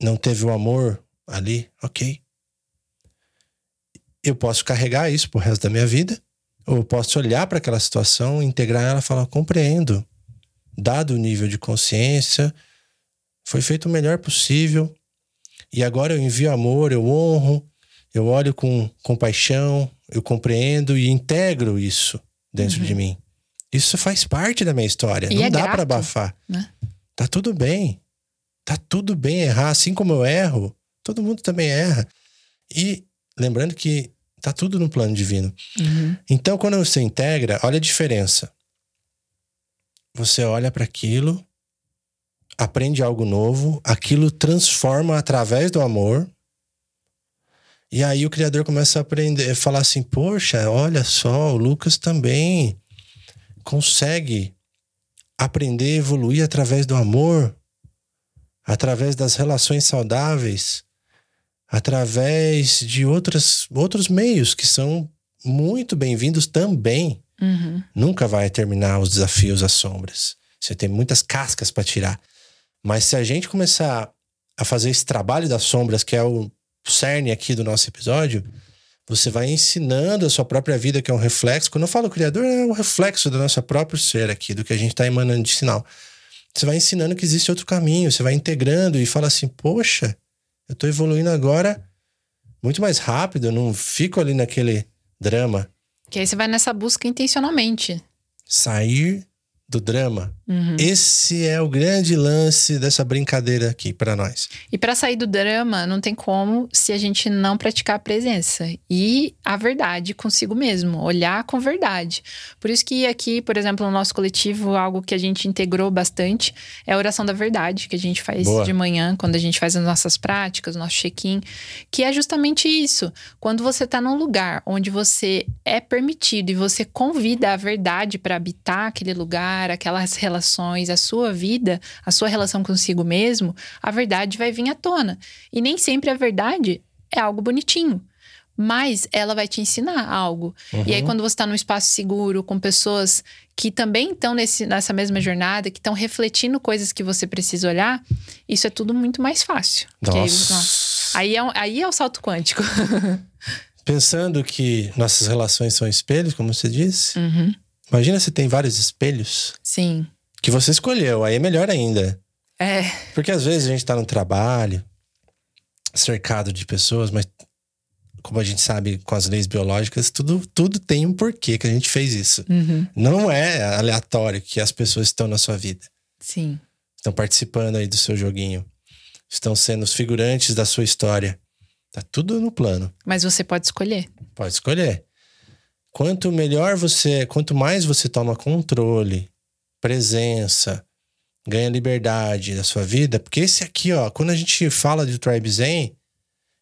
não 0.00 0.16
teve 0.16 0.44
o 0.44 0.50
amor 0.50 1.02
ali, 1.26 1.70
ok. 1.82 2.20
Eu 4.22 4.36
posso 4.36 4.64
carregar 4.64 5.10
isso 5.10 5.28
pro 5.30 5.40
resto 5.40 5.62
da 5.62 5.70
minha 5.70 5.86
vida, 5.86 6.20
ou 6.64 6.76
eu 6.76 6.84
posso 6.84 7.18
olhar 7.18 7.46
para 7.46 7.58
aquela 7.58 7.80
situação, 7.80 8.42
integrar 8.42 8.84
ela 8.84 9.00
e 9.00 9.02
falar: 9.02 9.26
compreendo, 9.26 10.06
dado 10.76 11.14
o 11.14 11.18
nível 11.18 11.48
de 11.48 11.58
consciência, 11.58 12.54
foi 13.44 13.60
feito 13.60 13.86
o 13.86 13.92
melhor 13.92 14.18
possível, 14.18 14.94
e 15.72 15.82
agora 15.82 16.14
eu 16.14 16.18
envio 16.18 16.52
amor, 16.52 16.92
eu 16.92 17.06
honro, 17.06 17.66
eu 18.14 18.26
olho 18.26 18.52
com 18.52 18.90
compaixão, 19.02 19.90
eu 20.10 20.22
compreendo 20.22 20.96
e 20.98 21.08
integro 21.08 21.78
isso 21.78 22.20
dentro 22.52 22.78
uhum. 22.80 22.84
de 22.84 22.94
mim. 22.94 23.16
Isso 23.72 23.96
faz 23.96 24.24
parte 24.24 24.64
da 24.64 24.74
minha 24.74 24.86
história. 24.86 25.32
E 25.32 25.34
Não 25.34 25.44
é 25.44 25.50
dá 25.50 25.66
para 25.68 25.82
abafar. 25.82 26.36
Né? 26.46 26.68
Tá 27.16 27.26
tudo 27.26 27.54
bem. 27.54 27.98
Tá 28.64 28.76
tudo 28.76 29.16
bem 29.16 29.40
errar. 29.40 29.70
Assim 29.70 29.94
como 29.94 30.12
eu 30.12 30.26
erro, 30.26 30.76
todo 31.02 31.22
mundo 31.22 31.42
também 31.42 31.68
erra. 31.68 32.06
E 32.74 33.04
lembrando 33.38 33.74
que 33.74 34.10
tá 34.42 34.52
tudo 34.52 34.78
no 34.78 34.90
plano 34.90 35.14
divino. 35.14 35.52
Uhum. 35.78 36.16
Então, 36.28 36.58
quando 36.58 36.76
você 36.76 37.00
integra, 37.00 37.58
olha 37.62 37.78
a 37.78 37.80
diferença. 37.80 38.52
Você 40.14 40.44
olha 40.44 40.70
para 40.70 40.84
aquilo, 40.84 41.44
aprende 42.58 43.02
algo 43.02 43.24
novo, 43.24 43.80
aquilo 43.82 44.30
transforma 44.30 45.18
através 45.18 45.70
do 45.70 45.80
amor 45.80 46.30
e 47.92 48.02
aí 48.02 48.24
o 48.24 48.30
criador 48.30 48.64
começa 48.64 48.98
a 48.98 49.02
aprender, 49.02 49.50
a 49.50 49.54
falar 49.54 49.80
assim: 49.80 50.02
poxa, 50.02 50.70
olha 50.70 51.04
só, 51.04 51.52
o 51.52 51.58
Lucas 51.58 51.98
também 51.98 52.80
consegue 53.62 54.56
aprender, 55.36 55.98
evoluir 55.98 56.42
através 56.42 56.86
do 56.86 56.96
amor, 56.96 57.54
através 58.64 59.14
das 59.14 59.36
relações 59.36 59.84
saudáveis, 59.84 60.84
através 61.68 62.80
de 62.80 63.04
outras, 63.04 63.66
outros 63.70 64.08
meios 64.08 64.54
que 64.54 64.66
são 64.66 65.06
muito 65.44 65.94
bem-vindos 65.94 66.46
também. 66.46 67.21
Uhum. 67.42 67.82
Nunca 67.92 68.28
vai 68.28 68.48
terminar 68.48 69.00
os 69.00 69.10
desafios 69.10 69.64
às 69.64 69.72
sombras. 69.72 70.36
Você 70.60 70.76
tem 70.76 70.88
muitas 70.88 71.22
cascas 71.22 71.72
para 71.72 71.82
tirar. 71.82 72.20
Mas 72.84 73.04
se 73.04 73.16
a 73.16 73.24
gente 73.24 73.48
começar 73.48 74.10
a 74.56 74.64
fazer 74.64 74.90
esse 74.90 75.04
trabalho 75.04 75.48
das 75.48 75.64
sombras, 75.64 76.04
que 76.04 76.14
é 76.14 76.22
o 76.22 76.50
cerne 76.86 77.32
aqui 77.32 77.54
do 77.54 77.64
nosso 77.64 77.88
episódio, 77.88 78.44
você 79.08 79.28
vai 79.28 79.50
ensinando 79.50 80.24
a 80.24 80.30
sua 80.30 80.44
própria 80.44 80.78
vida, 80.78 81.02
que 81.02 81.10
é 81.10 81.14
um 81.14 81.18
reflexo. 81.18 81.70
Quando 81.70 81.82
eu 81.82 81.88
falo 81.88 82.08
criador, 82.08 82.44
é 82.44 82.64
um 82.64 82.72
reflexo 82.72 83.28
do 83.28 83.38
nosso 83.38 83.60
próprio 83.62 83.98
ser 83.98 84.30
aqui, 84.30 84.54
do 84.54 84.64
que 84.64 84.72
a 84.72 84.76
gente 84.76 84.92
está 84.92 85.06
emanando 85.06 85.42
de 85.42 85.54
sinal. 85.54 85.84
Você 86.54 86.64
vai 86.64 86.76
ensinando 86.76 87.16
que 87.16 87.24
existe 87.24 87.50
outro 87.50 87.66
caminho, 87.66 88.12
você 88.12 88.22
vai 88.22 88.34
integrando 88.34 88.98
e 88.98 89.06
fala 89.06 89.26
assim: 89.26 89.48
poxa, 89.48 90.16
eu 90.68 90.74
estou 90.74 90.88
evoluindo 90.88 91.30
agora 91.30 91.82
muito 92.62 92.80
mais 92.80 92.98
rápido, 92.98 93.48
eu 93.48 93.52
não 93.52 93.74
fico 93.74 94.20
ali 94.20 94.32
naquele 94.32 94.86
drama. 95.20 95.68
Que 96.12 96.18
aí 96.18 96.26
você 96.26 96.36
vai 96.36 96.46
nessa 96.46 96.74
busca 96.74 97.08
intencionalmente. 97.08 97.98
Sair 98.44 99.26
do 99.72 99.80
drama. 99.80 100.34
Uhum. 100.46 100.76
Esse 100.78 101.46
é 101.46 101.60
o 101.60 101.68
grande 101.68 102.14
lance 102.14 102.78
dessa 102.78 103.02
brincadeira 103.02 103.70
aqui 103.70 103.92
para 103.92 104.14
nós. 104.14 104.50
E 104.70 104.76
para 104.76 104.94
sair 104.94 105.16
do 105.16 105.26
drama, 105.26 105.86
não 105.86 105.98
tem 105.98 106.14
como 106.14 106.68
se 106.72 106.92
a 106.92 106.98
gente 106.98 107.30
não 107.30 107.56
praticar 107.56 107.96
a 107.96 107.98
presença 107.98 108.68
e 108.90 109.34
a 109.42 109.56
verdade 109.56 110.12
consigo 110.12 110.54
mesmo, 110.54 111.00
olhar 111.00 111.42
com 111.44 111.58
verdade. 111.58 112.22
Por 112.60 112.70
isso 112.70 112.84
que 112.84 113.06
aqui, 113.06 113.40
por 113.40 113.56
exemplo, 113.56 113.86
no 113.86 113.92
nosso 113.92 114.14
coletivo, 114.14 114.76
algo 114.76 115.00
que 115.00 115.14
a 115.14 115.18
gente 115.18 115.48
integrou 115.48 115.90
bastante 115.90 116.54
é 116.86 116.92
a 116.92 116.98
oração 116.98 117.24
da 117.24 117.32
verdade, 117.32 117.88
que 117.88 117.96
a 117.96 117.98
gente 117.98 118.20
faz 118.20 118.44
Boa. 118.44 118.64
de 118.64 118.72
manhã, 118.74 119.16
quando 119.16 119.36
a 119.36 119.38
gente 119.38 119.58
faz 119.58 119.74
as 119.74 119.84
nossas 119.84 120.18
práticas, 120.18 120.76
o 120.76 120.78
nosso 120.78 120.96
check-in, 120.96 121.40
que 121.90 122.02
é 122.02 122.12
justamente 122.12 122.68
isso. 122.68 123.10
Quando 123.40 123.62
você 123.62 123.84
está 123.84 124.02
num 124.02 124.16
lugar 124.18 124.62
onde 124.66 124.90
você 124.90 125.46
é 125.64 125.80
permitido 125.80 126.50
e 126.50 126.54
você 126.54 126.84
convida 126.84 127.54
a 127.54 127.56
verdade 127.56 128.18
para 128.18 128.36
habitar 128.36 128.88
aquele 128.88 129.14
lugar, 129.14 129.61
aquelas 129.70 130.16
relações, 130.16 130.90
a 130.90 130.96
sua 130.96 131.32
vida, 131.32 131.80
a 132.04 132.10
sua 132.10 132.28
relação 132.28 132.62
consigo 132.62 133.04
mesmo, 133.04 133.54
a 133.82 133.90
verdade 133.90 134.38
vai 134.38 134.52
vir 134.52 134.68
à 134.70 134.74
tona. 134.74 135.18
E 135.52 135.60
nem 135.60 135.78
sempre 135.78 136.10
a 136.10 136.14
verdade 136.14 136.82
é 137.14 137.20
algo 137.20 137.42
bonitinho 137.42 138.00
mas 138.56 139.08
ela 139.12 139.34
vai 139.34 139.48
te 139.48 139.60
ensinar 139.60 140.08
algo. 140.08 140.54
Uhum. 140.72 140.84
E 140.86 140.94
aí, 140.94 141.00
uhum. 141.00 141.06
quando 141.06 141.20
você 141.22 141.32
está 141.32 141.46
num 141.46 141.54
espaço 141.54 141.88
seguro, 141.88 142.42
com 142.42 142.60
pessoas 142.60 143.24
que 143.56 143.70
também 143.70 144.12
estão 144.12 144.34
nessa 144.34 144.92
mesma 144.92 145.20
jornada, 145.20 145.70
que 145.70 145.78
estão 145.78 145.94
refletindo 145.94 146.60
coisas 146.60 146.92
que 146.92 147.02
você 147.02 147.26
precisa 147.26 147.68
olhar, 147.68 148.02
isso 148.48 148.66
é 148.66 148.70
tudo 148.70 148.94
muito 148.94 149.20
mais 149.22 149.42
fácil. 149.42 149.88
Nossa. 150.00 151.18
Aí, 151.18 151.36
aí, 151.36 151.46
é, 151.48 151.50
aí 151.54 151.82
é 151.82 151.88
o 151.88 151.92
salto 151.92 152.20
quântico. 152.20 152.62
Pensando 153.84 154.44
que 154.44 154.92
nossas 154.96 155.26
relações 155.26 155.74
são 155.74 155.88
espelhos, 155.88 156.34
como 156.34 156.54
você 156.54 156.68
disse, 156.68 157.18
uhum. 157.18 157.52
Imagina 157.92 158.18
se 158.18 158.30
tem 158.30 158.48
vários 158.48 158.78
espelhos. 158.78 159.54
Sim. 159.62 160.06
Que 160.40 160.50
você 160.50 160.70
escolheu, 160.70 161.22
aí 161.22 161.36
é 161.36 161.38
melhor 161.38 161.70
ainda. 161.70 162.20
É. 162.58 162.82
Porque 163.14 163.30
às 163.30 163.44
vezes 163.44 163.68
a 163.68 163.70
gente 163.70 163.84
tá 163.84 163.94
no 163.94 164.06
trabalho, 164.06 164.84
cercado 165.94 166.52
de 166.52 166.64
pessoas, 166.64 167.10
mas 167.10 167.26
como 168.22 168.38
a 168.38 168.44
gente 168.44 168.60
sabe 168.60 168.98
com 168.98 169.14
as 169.14 169.26
leis 169.26 169.46
biológicas, 169.46 170.10
tudo, 170.10 170.42
tudo 170.54 170.78
tem 170.78 171.04
um 171.04 171.12
porquê 171.12 171.58
que 171.58 171.66
a 171.66 171.70
gente 171.70 171.88
fez 171.90 172.14
isso. 172.14 172.44
Uhum. 172.48 172.86
Não 172.94 173.30
é 173.30 173.62
aleatório 173.74 174.40
que 174.40 174.60
as 174.60 174.70
pessoas 174.70 175.08
estão 175.08 175.26
na 175.26 175.38
sua 175.38 175.56
vida. 175.56 175.86
Sim. 176.20 176.58
Estão 176.96 177.12
participando 177.12 177.76
aí 177.76 177.86
do 177.86 177.96
seu 177.96 178.16
joguinho. 178.16 178.64
Estão 179.28 179.56
sendo 179.56 179.82
os 179.82 179.92
figurantes 179.92 180.54
da 180.54 180.64
sua 180.64 180.84
história. 180.84 181.38
Tá 181.90 182.00
tudo 182.12 182.40
no 182.40 182.52
plano. 182.52 182.94
Mas 183.04 183.24
você 183.24 183.42
pode 183.42 183.66
escolher. 183.66 184.08
Pode 184.34 184.54
escolher. 184.54 185.04
Quanto 185.92 186.32
melhor 186.32 186.76
você, 186.76 187.26
quanto 187.26 187.54
mais 187.54 187.84
você 187.84 188.08
toma 188.08 188.34
controle, 188.34 189.30
presença, 189.80 190.84
ganha 191.46 191.68
liberdade 191.68 192.54
da 192.54 192.64
sua 192.64 192.82
vida, 192.82 193.20
porque 193.20 193.40
esse 193.40 193.62
aqui, 193.62 193.92
ó, 193.92 194.10
quando 194.10 194.30
a 194.30 194.34
gente 194.34 194.70
fala 194.70 195.04
de 195.04 195.18
Tribe 195.18 195.50
Zen, 195.50 195.96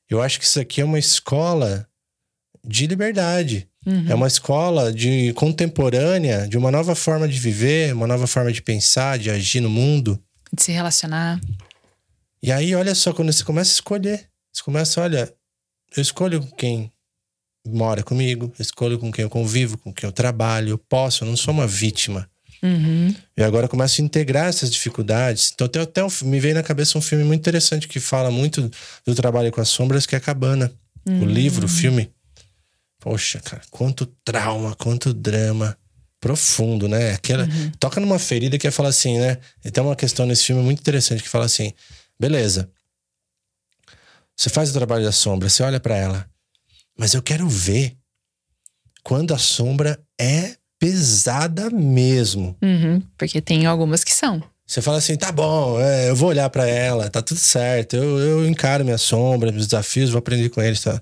eu 0.08 0.20
acho 0.20 0.38
que 0.38 0.44
isso 0.44 0.58
aqui 0.58 0.80
é 0.80 0.84
uma 0.84 0.98
escola 0.98 1.86
de 2.64 2.86
liberdade. 2.86 3.68
Uhum. 3.86 4.10
É 4.10 4.14
uma 4.14 4.26
escola 4.26 4.92
de 4.92 5.32
contemporânea, 5.34 6.48
de 6.48 6.58
uma 6.58 6.70
nova 6.70 6.94
forma 6.94 7.28
de 7.28 7.38
viver, 7.38 7.94
uma 7.94 8.06
nova 8.06 8.26
forma 8.26 8.52
de 8.52 8.60
pensar, 8.60 9.18
de 9.18 9.30
agir 9.30 9.60
no 9.60 9.70
mundo. 9.70 10.22
De 10.52 10.62
se 10.62 10.72
relacionar. 10.72 11.40
E 12.42 12.50
aí, 12.50 12.74
olha 12.74 12.94
só, 12.94 13.12
quando 13.12 13.32
você 13.32 13.44
começa 13.44 13.70
a 13.70 13.74
escolher, 13.74 14.28
você 14.52 14.62
começa, 14.62 15.00
olha, 15.00 15.32
eu 15.96 16.02
escolho 16.02 16.46
quem 16.56 16.90
mora 17.66 18.02
comigo, 18.02 18.52
escolho 18.58 18.98
com 18.98 19.12
quem 19.12 19.22
eu 19.22 19.30
convivo, 19.30 19.78
com 19.78 19.92
quem 19.92 20.06
eu 20.06 20.12
trabalho, 20.12 20.70
eu 20.70 20.78
posso, 20.78 21.24
eu 21.24 21.28
não 21.28 21.36
sou 21.36 21.52
uma 21.52 21.66
vítima. 21.66 22.28
Uhum. 22.62 23.14
E 23.36 23.42
agora 23.42 23.64
eu 23.64 23.68
começo 23.68 24.00
a 24.00 24.04
integrar 24.04 24.46
essas 24.46 24.70
dificuldades. 24.70 25.50
Então, 25.54 25.66
tem 25.66 25.80
até 25.80 26.04
um, 26.04 26.08
me 26.22 26.38
veio 26.38 26.54
na 26.54 26.62
cabeça 26.62 26.98
um 26.98 27.00
filme 27.00 27.24
muito 27.24 27.40
interessante 27.40 27.88
que 27.88 27.98
fala 27.98 28.30
muito 28.30 28.70
do 29.06 29.14
trabalho 29.14 29.50
com 29.50 29.60
as 29.60 29.68
sombras, 29.68 30.06
que 30.06 30.14
é 30.14 30.20
Cabana. 30.20 30.72
Uhum. 31.08 31.22
O 31.22 31.24
livro, 31.24 31.66
o 31.66 31.68
filme. 31.68 32.10
Poxa, 32.98 33.40
cara, 33.40 33.62
quanto 33.70 34.04
trauma, 34.22 34.74
quanto 34.74 35.14
drama 35.14 35.76
profundo, 36.20 36.86
né? 36.86 37.14
Aquela, 37.14 37.44
uhum. 37.44 37.72
Toca 37.80 37.98
numa 37.98 38.18
ferida 38.18 38.58
que 38.58 38.68
é 38.68 38.70
falar 38.70 38.90
assim, 38.90 39.18
né? 39.18 39.38
E 39.64 39.70
tem 39.70 39.82
uma 39.82 39.96
questão 39.96 40.26
nesse 40.26 40.44
filme 40.44 40.62
muito 40.62 40.80
interessante 40.80 41.22
que 41.22 41.28
fala 41.28 41.46
assim: 41.46 41.72
beleza, 42.18 42.70
você 44.36 44.50
faz 44.50 44.68
o 44.68 44.74
trabalho 44.74 45.02
da 45.02 45.12
sombra, 45.12 45.48
você 45.48 45.62
olha 45.62 45.80
para 45.80 45.96
ela, 45.96 46.29
mas 47.00 47.14
eu 47.14 47.22
quero 47.22 47.48
ver 47.48 47.96
quando 49.02 49.32
a 49.32 49.38
sombra 49.38 49.98
é 50.20 50.54
pesada 50.78 51.70
mesmo. 51.70 52.54
Uhum, 52.62 53.02
porque 53.16 53.40
tem 53.40 53.64
algumas 53.64 54.04
que 54.04 54.12
são. 54.12 54.42
Você 54.66 54.82
fala 54.82 54.98
assim, 54.98 55.16
tá 55.16 55.32
bom, 55.32 55.80
é, 55.80 56.10
eu 56.10 56.14
vou 56.14 56.28
olhar 56.28 56.50
para 56.50 56.68
ela, 56.68 57.08
tá 57.08 57.22
tudo 57.22 57.40
certo, 57.40 57.96
eu, 57.96 58.18
eu 58.18 58.46
encaro 58.46 58.84
minha 58.84 58.98
sombra, 58.98 59.50
meus 59.50 59.66
desafios, 59.66 60.10
vou 60.10 60.18
aprender 60.18 60.50
com 60.50 60.60
eles, 60.60 60.82
tá? 60.82 61.00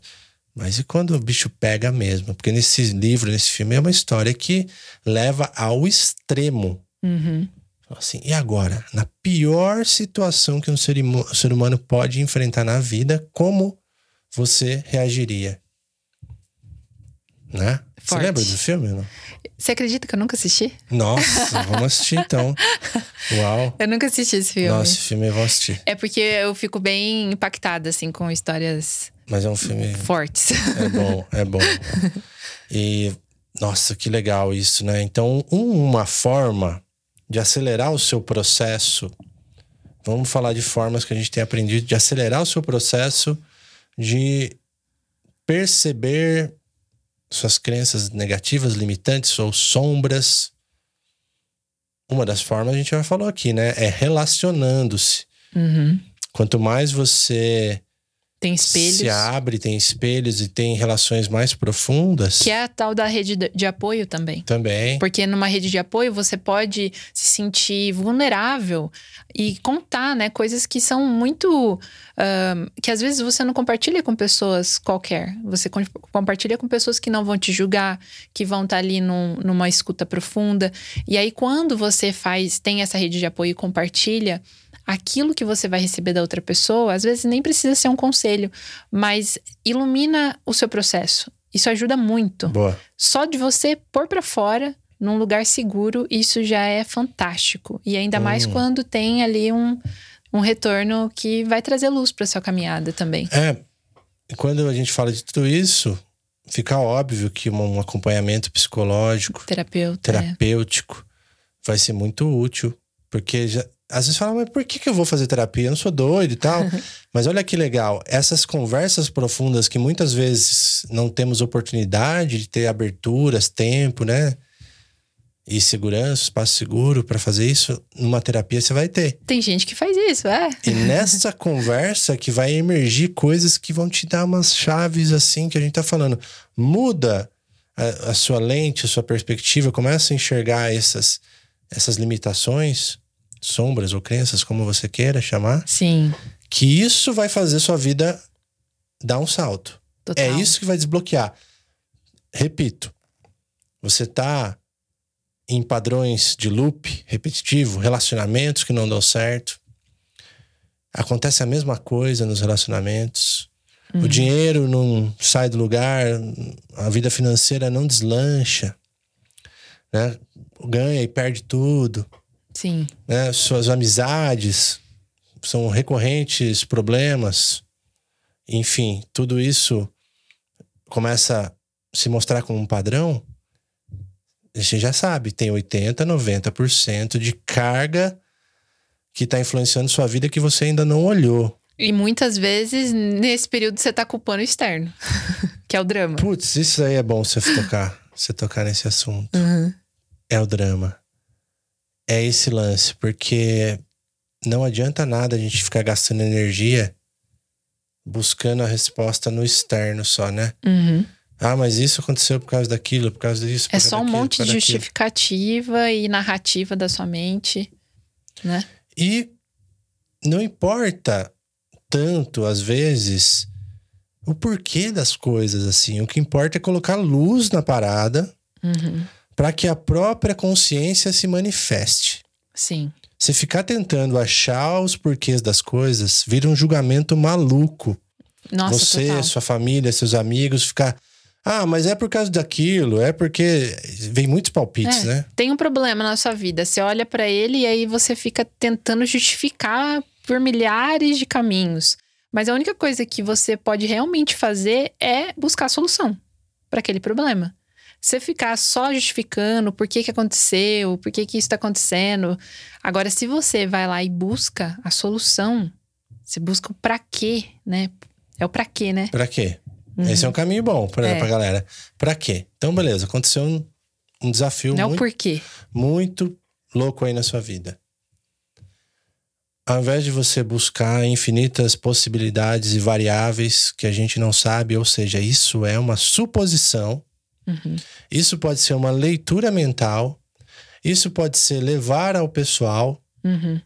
Mas 0.54 0.78
e 0.78 0.84
quando 0.84 1.16
o 1.16 1.18
bicho 1.18 1.50
pega 1.50 1.90
mesmo? 1.90 2.32
Porque 2.32 2.52
nesse 2.52 2.92
livro, 2.92 3.28
nesse 3.32 3.50
filme, 3.50 3.74
é 3.74 3.80
uma 3.80 3.90
história 3.90 4.32
que 4.32 4.68
leva 5.04 5.50
ao 5.56 5.84
extremo. 5.84 6.80
Uhum. 7.02 7.48
Assim, 7.90 8.20
e 8.24 8.32
agora? 8.32 8.84
Na 8.94 9.04
pior 9.20 9.84
situação 9.84 10.60
que 10.60 10.70
um 10.70 10.76
ser, 10.76 11.02
um 11.02 11.34
ser 11.34 11.52
humano 11.52 11.76
pode 11.76 12.20
enfrentar 12.20 12.62
na 12.62 12.78
vida, 12.78 13.28
como 13.32 13.76
você 14.32 14.84
reagiria? 14.86 15.60
Né? 17.52 17.80
Você 18.02 18.14
lembra 18.16 18.42
do 18.42 18.58
filme? 18.58 18.88
Não? 18.88 19.06
Você 19.56 19.72
acredita 19.72 20.06
que 20.06 20.14
eu 20.14 20.18
nunca 20.18 20.36
assisti? 20.36 20.72
Nossa, 20.90 21.62
vamos 21.66 21.84
assistir 21.84 22.18
então. 22.18 22.54
Uau. 23.32 23.74
Eu 23.78 23.88
nunca 23.88 24.06
assisti 24.06 24.36
esse 24.36 24.52
filme. 24.52 24.68
Nossa, 24.68 24.92
esse 24.92 25.00
filme 25.00 25.26
eu 25.28 25.32
vou 25.32 25.42
assistir. 25.42 25.82
É 25.84 25.94
porque 25.94 26.20
eu 26.20 26.54
fico 26.54 26.78
bem 26.78 27.32
impactada, 27.32 27.88
assim, 27.88 28.12
com 28.12 28.30
histórias. 28.30 29.10
Mas 29.28 29.44
é 29.44 29.50
um 29.50 29.56
filme. 29.56 29.92
Fortes. 29.94 30.50
É 30.52 30.88
bom, 30.88 31.26
é 31.32 31.44
bom. 31.44 31.58
E, 32.70 33.12
nossa, 33.60 33.96
que 33.96 34.08
legal 34.08 34.54
isso, 34.54 34.84
né? 34.84 35.02
Então, 35.02 35.44
uma 35.50 36.06
forma 36.06 36.82
de 37.28 37.38
acelerar 37.38 37.92
o 37.92 37.98
seu 37.98 38.20
processo. 38.20 39.10
Vamos 40.04 40.30
falar 40.30 40.52
de 40.52 40.62
formas 40.62 41.04
que 41.04 41.12
a 41.12 41.16
gente 41.16 41.30
tem 41.30 41.42
aprendido 41.42 41.86
de 41.86 41.94
acelerar 41.94 42.40
o 42.42 42.46
seu 42.46 42.62
processo 42.62 43.36
de 43.98 44.56
perceber 45.44 46.54
suas 47.30 47.58
crenças 47.58 48.10
negativas, 48.10 48.74
limitantes 48.74 49.38
ou 49.38 49.52
sombras. 49.52 50.52
Uma 52.10 52.24
das 52.24 52.40
formas 52.40 52.74
a 52.74 52.78
gente 52.78 52.90
já 52.90 53.04
falou 53.04 53.28
aqui, 53.28 53.52
né? 53.52 53.74
É 53.76 53.88
relacionando-se. 53.88 55.26
Uhum. 55.54 56.00
Quanto 56.32 56.58
mais 56.58 56.90
você 56.92 57.82
tem 58.40 58.54
espelhos. 58.54 58.98
Se 58.98 59.08
abre, 59.08 59.58
tem 59.58 59.76
espelhos 59.76 60.40
e 60.40 60.48
tem 60.48 60.76
relações 60.76 61.26
mais 61.26 61.54
profundas. 61.54 62.38
Que 62.38 62.50
é 62.50 62.62
a 62.62 62.68
tal 62.68 62.94
da 62.94 63.04
rede 63.06 63.34
de 63.36 63.66
apoio 63.66 64.06
também. 64.06 64.42
Também. 64.42 64.96
Porque 65.00 65.26
numa 65.26 65.48
rede 65.48 65.68
de 65.68 65.76
apoio 65.76 66.14
você 66.14 66.36
pode 66.36 66.92
se 67.12 67.28
sentir 67.30 67.92
vulnerável 67.92 68.92
e 69.34 69.58
contar, 69.58 70.14
né? 70.14 70.30
Coisas 70.30 70.66
que 70.66 70.80
são 70.80 71.04
muito. 71.04 71.74
Uh, 71.74 72.70
que 72.80 72.92
às 72.92 73.00
vezes 73.00 73.20
você 73.20 73.42
não 73.42 73.52
compartilha 73.52 74.04
com 74.04 74.14
pessoas 74.14 74.78
qualquer. 74.78 75.34
Você 75.44 75.68
compartilha 76.12 76.56
com 76.56 76.68
pessoas 76.68 77.00
que 77.00 77.10
não 77.10 77.24
vão 77.24 77.36
te 77.36 77.52
julgar, 77.52 77.98
que 78.32 78.44
vão 78.44 78.64
estar 78.64 78.76
tá 78.76 78.80
ali 78.80 79.00
num, 79.00 79.34
numa 79.44 79.68
escuta 79.68 80.06
profunda. 80.06 80.72
E 81.08 81.18
aí, 81.18 81.32
quando 81.32 81.76
você 81.76 82.12
faz, 82.12 82.60
tem 82.60 82.82
essa 82.82 82.96
rede 82.96 83.18
de 83.18 83.26
apoio 83.26 83.50
e 83.50 83.54
compartilha 83.54 84.40
aquilo 84.88 85.34
que 85.34 85.44
você 85.44 85.68
vai 85.68 85.80
receber 85.80 86.14
da 86.14 86.22
outra 86.22 86.40
pessoa, 86.40 86.94
às 86.94 87.02
vezes 87.02 87.24
nem 87.24 87.42
precisa 87.42 87.74
ser 87.74 87.90
um 87.90 87.94
conselho, 87.94 88.50
mas 88.90 89.38
ilumina 89.62 90.40
o 90.46 90.54
seu 90.54 90.66
processo. 90.66 91.30
Isso 91.52 91.68
ajuda 91.68 91.94
muito. 91.94 92.48
Boa. 92.48 92.78
Só 92.96 93.26
de 93.26 93.36
você 93.36 93.76
pôr 93.92 94.08
para 94.08 94.22
fora 94.22 94.74
num 94.98 95.18
lugar 95.18 95.44
seguro, 95.44 96.06
isso 96.10 96.42
já 96.42 96.64
é 96.64 96.84
fantástico. 96.84 97.78
E 97.84 97.98
ainda 97.98 98.18
hum. 98.18 98.22
mais 98.22 98.46
quando 98.46 98.82
tem 98.82 99.22
ali 99.22 99.52
um, 99.52 99.78
um 100.32 100.40
retorno 100.40 101.12
que 101.14 101.44
vai 101.44 101.60
trazer 101.60 101.90
luz 101.90 102.10
para 102.10 102.26
sua 102.26 102.40
caminhada 102.40 102.90
também. 102.90 103.28
É. 103.30 103.58
Quando 104.38 104.66
a 104.66 104.72
gente 104.72 104.90
fala 104.90 105.12
de 105.12 105.22
tudo 105.22 105.46
isso, 105.46 105.98
fica 106.46 106.78
óbvio 106.78 107.30
que 107.30 107.50
um 107.50 107.78
acompanhamento 107.78 108.50
psicológico, 108.50 109.42
é. 109.50 109.54
terapêutico, 110.00 111.04
é. 111.06 111.66
vai 111.66 111.76
ser 111.76 111.92
muito 111.92 112.26
útil, 112.26 112.74
porque 113.10 113.46
já, 113.46 113.64
às 113.90 114.06
vezes 114.06 114.18
fala, 114.18 114.34
mas 114.34 114.48
por 114.50 114.64
que, 114.64 114.78
que 114.78 114.88
eu 114.88 114.94
vou 114.94 115.04
fazer 115.04 115.26
terapia? 115.26 115.64
Eu 115.64 115.70
não 115.70 115.76
sou 115.76 115.90
doido 115.90 116.32
e 116.32 116.36
tal. 116.36 116.62
mas 117.12 117.26
olha 117.26 117.42
que 117.42 117.56
legal, 117.56 118.02
essas 118.06 118.44
conversas 118.44 119.08
profundas 119.08 119.68
que 119.68 119.78
muitas 119.78 120.12
vezes 120.12 120.86
não 120.90 121.08
temos 121.08 121.40
oportunidade 121.40 122.38
de 122.38 122.48
ter 122.48 122.66
aberturas, 122.66 123.48
tempo, 123.48 124.04
né? 124.04 124.34
E 125.50 125.62
segurança, 125.62 126.24
espaço 126.24 126.56
seguro 126.56 127.02
para 127.02 127.18
fazer 127.18 127.50
isso, 127.50 127.82
numa 127.96 128.20
terapia 128.20 128.60
você 128.60 128.74
vai 128.74 128.86
ter. 128.86 129.18
Tem 129.26 129.40
gente 129.40 129.64
que 129.64 129.74
faz 129.74 129.96
isso, 129.96 130.28
é. 130.28 130.50
E 130.66 130.70
nessa 130.70 131.32
conversa 131.32 132.18
que 132.18 132.30
vai 132.30 132.52
emergir 132.52 133.08
coisas 133.14 133.56
que 133.56 133.72
vão 133.72 133.88
te 133.88 134.06
dar 134.06 134.26
umas 134.26 134.54
chaves 134.54 135.10
assim 135.10 135.48
que 135.48 135.56
a 135.56 135.60
gente 135.60 135.72
tá 135.72 135.82
falando. 135.82 136.20
Muda 136.54 137.30
a, 137.74 138.10
a 138.10 138.14
sua 138.14 138.38
lente, 138.38 138.84
a 138.84 138.88
sua 138.88 139.02
perspectiva, 139.02 139.72
começa 139.72 140.12
a 140.12 140.16
enxergar 140.16 140.74
essas 140.74 141.18
essas 141.70 141.96
limitações, 141.96 142.98
sombras 143.40 143.92
ou 143.92 144.00
crenças, 144.00 144.44
como 144.44 144.64
você 144.64 144.88
queira 144.88 145.20
chamar, 145.20 145.62
Sim. 145.66 146.12
que 146.50 146.80
isso 146.80 147.12
vai 147.12 147.28
fazer 147.28 147.60
sua 147.60 147.76
vida 147.76 148.20
dar 149.02 149.18
um 149.18 149.26
salto. 149.26 149.80
Total. 150.04 150.24
É 150.24 150.30
isso 150.40 150.58
que 150.58 150.64
vai 150.66 150.76
desbloquear. 150.76 151.34
Repito, 152.32 152.92
você 153.80 154.06
tá 154.06 154.56
em 155.48 155.62
padrões 155.62 156.36
de 156.38 156.48
loop 156.48 157.04
repetitivo, 157.06 157.78
relacionamentos 157.78 158.64
que 158.64 158.72
não 158.72 158.88
dão 158.88 159.00
certo. 159.00 159.58
Acontece 160.92 161.42
a 161.42 161.46
mesma 161.46 161.78
coisa 161.78 162.26
nos 162.26 162.40
relacionamentos. 162.40 163.48
O 163.94 164.06
dinheiro 164.06 164.68
não 164.68 165.14
sai 165.18 165.48
do 165.48 165.56
lugar, 165.56 166.04
a 166.76 166.90
vida 166.90 167.10
financeira 167.10 167.70
não 167.70 167.86
deslancha, 167.86 168.76
né? 169.90 170.18
Ganha 170.66 171.02
e 171.02 171.08
perde 171.08 171.42
tudo, 171.42 172.04
Sim. 172.58 172.88
né? 173.06 173.32
Suas 173.32 173.68
amizades 173.68 174.80
são 175.40 175.68
recorrentes 175.68 176.64
problemas. 176.64 177.62
Enfim, 178.48 179.00
tudo 179.12 179.40
isso 179.40 179.88
começa 180.90 181.46
a 181.46 181.96
se 181.96 182.08
mostrar 182.08 182.42
como 182.42 182.58
um 182.58 182.66
padrão. 182.66 183.22
A 184.56 184.58
gente 184.58 184.80
já 184.80 184.92
sabe, 184.92 185.30
tem 185.30 185.52
80, 185.52 186.04
90% 186.04 187.16
de 187.16 187.32
carga 187.46 188.18
que 189.14 189.22
está 189.22 189.38
influenciando 189.38 189.88
sua 189.88 190.08
vida 190.08 190.28
que 190.28 190.40
você 190.40 190.64
ainda 190.64 190.84
não 190.84 191.04
olhou. 191.04 191.56
E 191.78 191.92
muitas 191.92 192.36
vezes, 192.36 192.92
nesse 192.92 193.48
período, 193.48 193.78
você 193.78 193.92
tá 193.92 194.04
culpando 194.04 194.40
o 194.40 194.44
externo, 194.44 194.92
que 195.68 195.76
é 195.76 195.80
o 195.80 195.84
drama. 195.84 196.16
Putz, 196.16 196.56
isso 196.56 196.82
aí 196.82 196.94
é 196.94 197.02
bom 197.04 197.22
você 197.22 197.40
tocar, 197.54 197.96
você 198.12 198.32
tocar 198.32 198.64
nesse 198.64 198.88
assunto. 198.88 199.30
É 200.28 200.40
o 200.40 200.46
drama. 200.46 200.98
É 202.08 202.22
esse 202.24 202.48
lance, 202.50 202.94
porque 202.94 203.78
não 204.46 204.64
adianta 204.64 205.04
nada 205.04 205.36
a 205.36 205.38
gente 205.38 205.62
ficar 205.62 205.82
gastando 205.82 206.22
energia 206.22 206.94
buscando 208.06 208.62
a 208.62 208.66
resposta 208.66 209.30
no 209.30 209.44
externo 209.44 210.02
só, 210.04 210.30
né? 210.30 210.54
Uhum. 210.64 211.04
Ah, 211.38 211.54
mas 211.54 211.76
isso 211.76 212.00
aconteceu 212.00 212.40
por 212.40 212.46
causa 212.46 212.70
daquilo, 212.70 213.12
por 213.12 213.18
causa 213.18 213.46
disso. 213.46 213.68
por 213.68 213.76
É 213.76 213.78
causa 213.78 213.88
só 213.90 213.96
um 213.98 214.00
daquilo, 214.00 214.18
monte 214.18 214.32
de 214.32 214.38
causa 214.38 214.52
daquilo. 214.54 214.60
justificativa 214.78 215.90
e 215.92 216.08
narrativa 216.08 216.74
da 216.74 216.88
sua 216.88 217.06
mente, 217.06 217.70
né? 218.42 218.64
E 218.96 219.30
não 220.24 220.40
importa 220.40 221.30
tanto, 221.90 222.44
às 222.44 222.60
vezes, 222.60 223.46
o 224.26 224.34
porquê 224.34 224.90
das 224.90 225.14
coisas, 225.14 225.66
assim. 225.66 226.00
O 226.00 226.06
que 226.06 226.18
importa 226.18 226.56
é 226.56 226.60
colocar 226.60 226.96
luz 226.96 227.50
na 227.50 227.62
parada 227.62 228.34
Uhum. 228.64 229.06
Para 229.38 229.52
que 229.52 229.68
a 229.68 229.76
própria 229.76 230.34
consciência 230.34 231.12
se 231.12 231.28
manifeste. 231.28 232.22
Sim. 232.52 232.90
Você 233.16 233.32
ficar 233.32 233.62
tentando 233.62 234.18
achar 234.18 234.80
os 234.80 234.96
porquês 234.96 235.40
das 235.40 235.62
coisas 235.62 236.24
vira 236.26 236.48
um 236.48 236.56
julgamento 236.56 237.16
maluco. 237.16 237.96
Nossa, 238.50 238.76
Você, 238.76 239.06
total. 239.06 239.22
sua 239.22 239.40
família, 239.40 239.92
seus 239.92 240.12
amigos, 240.12 240.64
ficar. 240.66 240.96
Ah, 241.44 241.64
mas 241.64 241.86
é 241.86 241.94
por 241.94 242.08
causa 242.08 242.28
daquilo, 242.32 243.00
é 243.00 243.12
porque. 243.12 243.76
Vem 244.10 244.26
muitos 244.26 244.50
palpites, 244.50 245.04
É. 245.04 245.06
né? 245.06 245.24
Tem 245.36 245.52
um 245.52 245.56
problema 245.56 246.02
na 246.02 246.16
sua 246.16 246.34
vida. 246.34 246.64
Você 246.64 246.80
olha 246.80 247.06
pra 247.06 247.28
ele 247.28 247.58
e 247.58 247.66
aí 247.66 247.86
você 247.86 248.16
fica 248.16 248.44
tentando 248.58 249.06
justificar 249.06 250.02
por 250.26 250.40
milhares 250.40 251.16
de 251.16 251.24
caminhos. 251.24 251.96
Mas 252.32 252.48
a 252.48 252.54
única 252.54 252.74
coisa 252.74 253.06
que 253.06 253.22
você 253.22 253.56
pode 253.56 253.86
realmente 253.86 254.34
fazer 254.34 254.92
é 255.00 255.32
buscar 255.38 255.66
a 255.66 255.68
solução 255.68 256.16
para 256.68 256.80
aquele 256.80 256.98
problema. 256.98 257.54
Você 258.00 258.20
ficar 258.20 258.56
só 258.56 258.92
justificando 258.94 259.72
por 259.72 259.88
que, 259.88 260.04
que 260.04 260.10
aconteceu, 260.10 260.96
por 260.98 261.10
que, 261.10 261.26
que 261.26 261.36
isso 261.36 261.46
está 261.46 261.56
acontecendo. 261.56 262.38
Agora, 262.82 263.10
se 263.10 263.26
você 263.26 263.66
vai 263.66 263.86
lá 263.86 264.02
e 264.02 264.08
busca 264.08 264.78
a 264.84 264.90
solução, 264.90 265.70
você 266.24 266.38
busca 266.38 266.70
o 266.70 266.74
pra 266.74 266.98
quê, 266.98 267.44
né? 267.66 267.90
É 268.38 268.44
o 268.46 268.48
pra 268.48 268.64
quê, 268.64 268.92
né? 268.92 269.08
Pra 269.08 269.26
quê? 269.26 269.58
Esse 269.98 270.24
é 270.24 270.28
um 270.28 270.32
caminho 270.32 270.62
bom 270.62 270.86
pra, 270.86 271.08
É. 271.08 271.18
pra 271.18 271.26
galera. 271.26 271.66
Pra 271.96 272.14
quê? 272.14 272.46
Então, 272.56 272.72
beleza, 272.72 273.06
aconteceu 273.06 273.42
um, 273.42 273.66
um 274.22 274.30
desafio 274.30 274.74
Não 274.74 274.84
é 274.84 274.86
muito, 274.86 274.98
porquê. 274.98 275.42
muito 275.74 276.38
louco 276.72 277.04
aí 277.04 277.12
na 277.12 277.24
sua 277.24 277.40
vida. 277.40 277.80
Ao 279.66 279.80
invés 279.80 280.04
de 280.04 280.10
você 280.12 280.42
buscar 280.42 281.04
infinitas 281.04 281.74
possibilidades 281.74 282.74
e 282.74 282.78
variáveis 282.78 283.70
que 283.72 283.86
a 283.86 283.92
gente 283.92 284.18
não 284.20 284.32
sabe, 284.32 284.76
ou 284.76 284.84
seja, 284.84 285.18
isso 285.20 285.66
é 285.66 285.78
uma 285.78 285.96
suposição, 285.96 287.02
Isso 288.10 288.38
pode 288.38 288.60
ser 288.60 288.74
uma 288.74 288.90
leitura 288.90 289.50
mental, 289.50 290.20
isso 290.84 291.10
pode 291.10 291.38
ser 291.38 291.60
levar 291.60 292.16
ao 292.16 292.28
pessoal, 292.28 293.02
Uhum. 293.24 293.60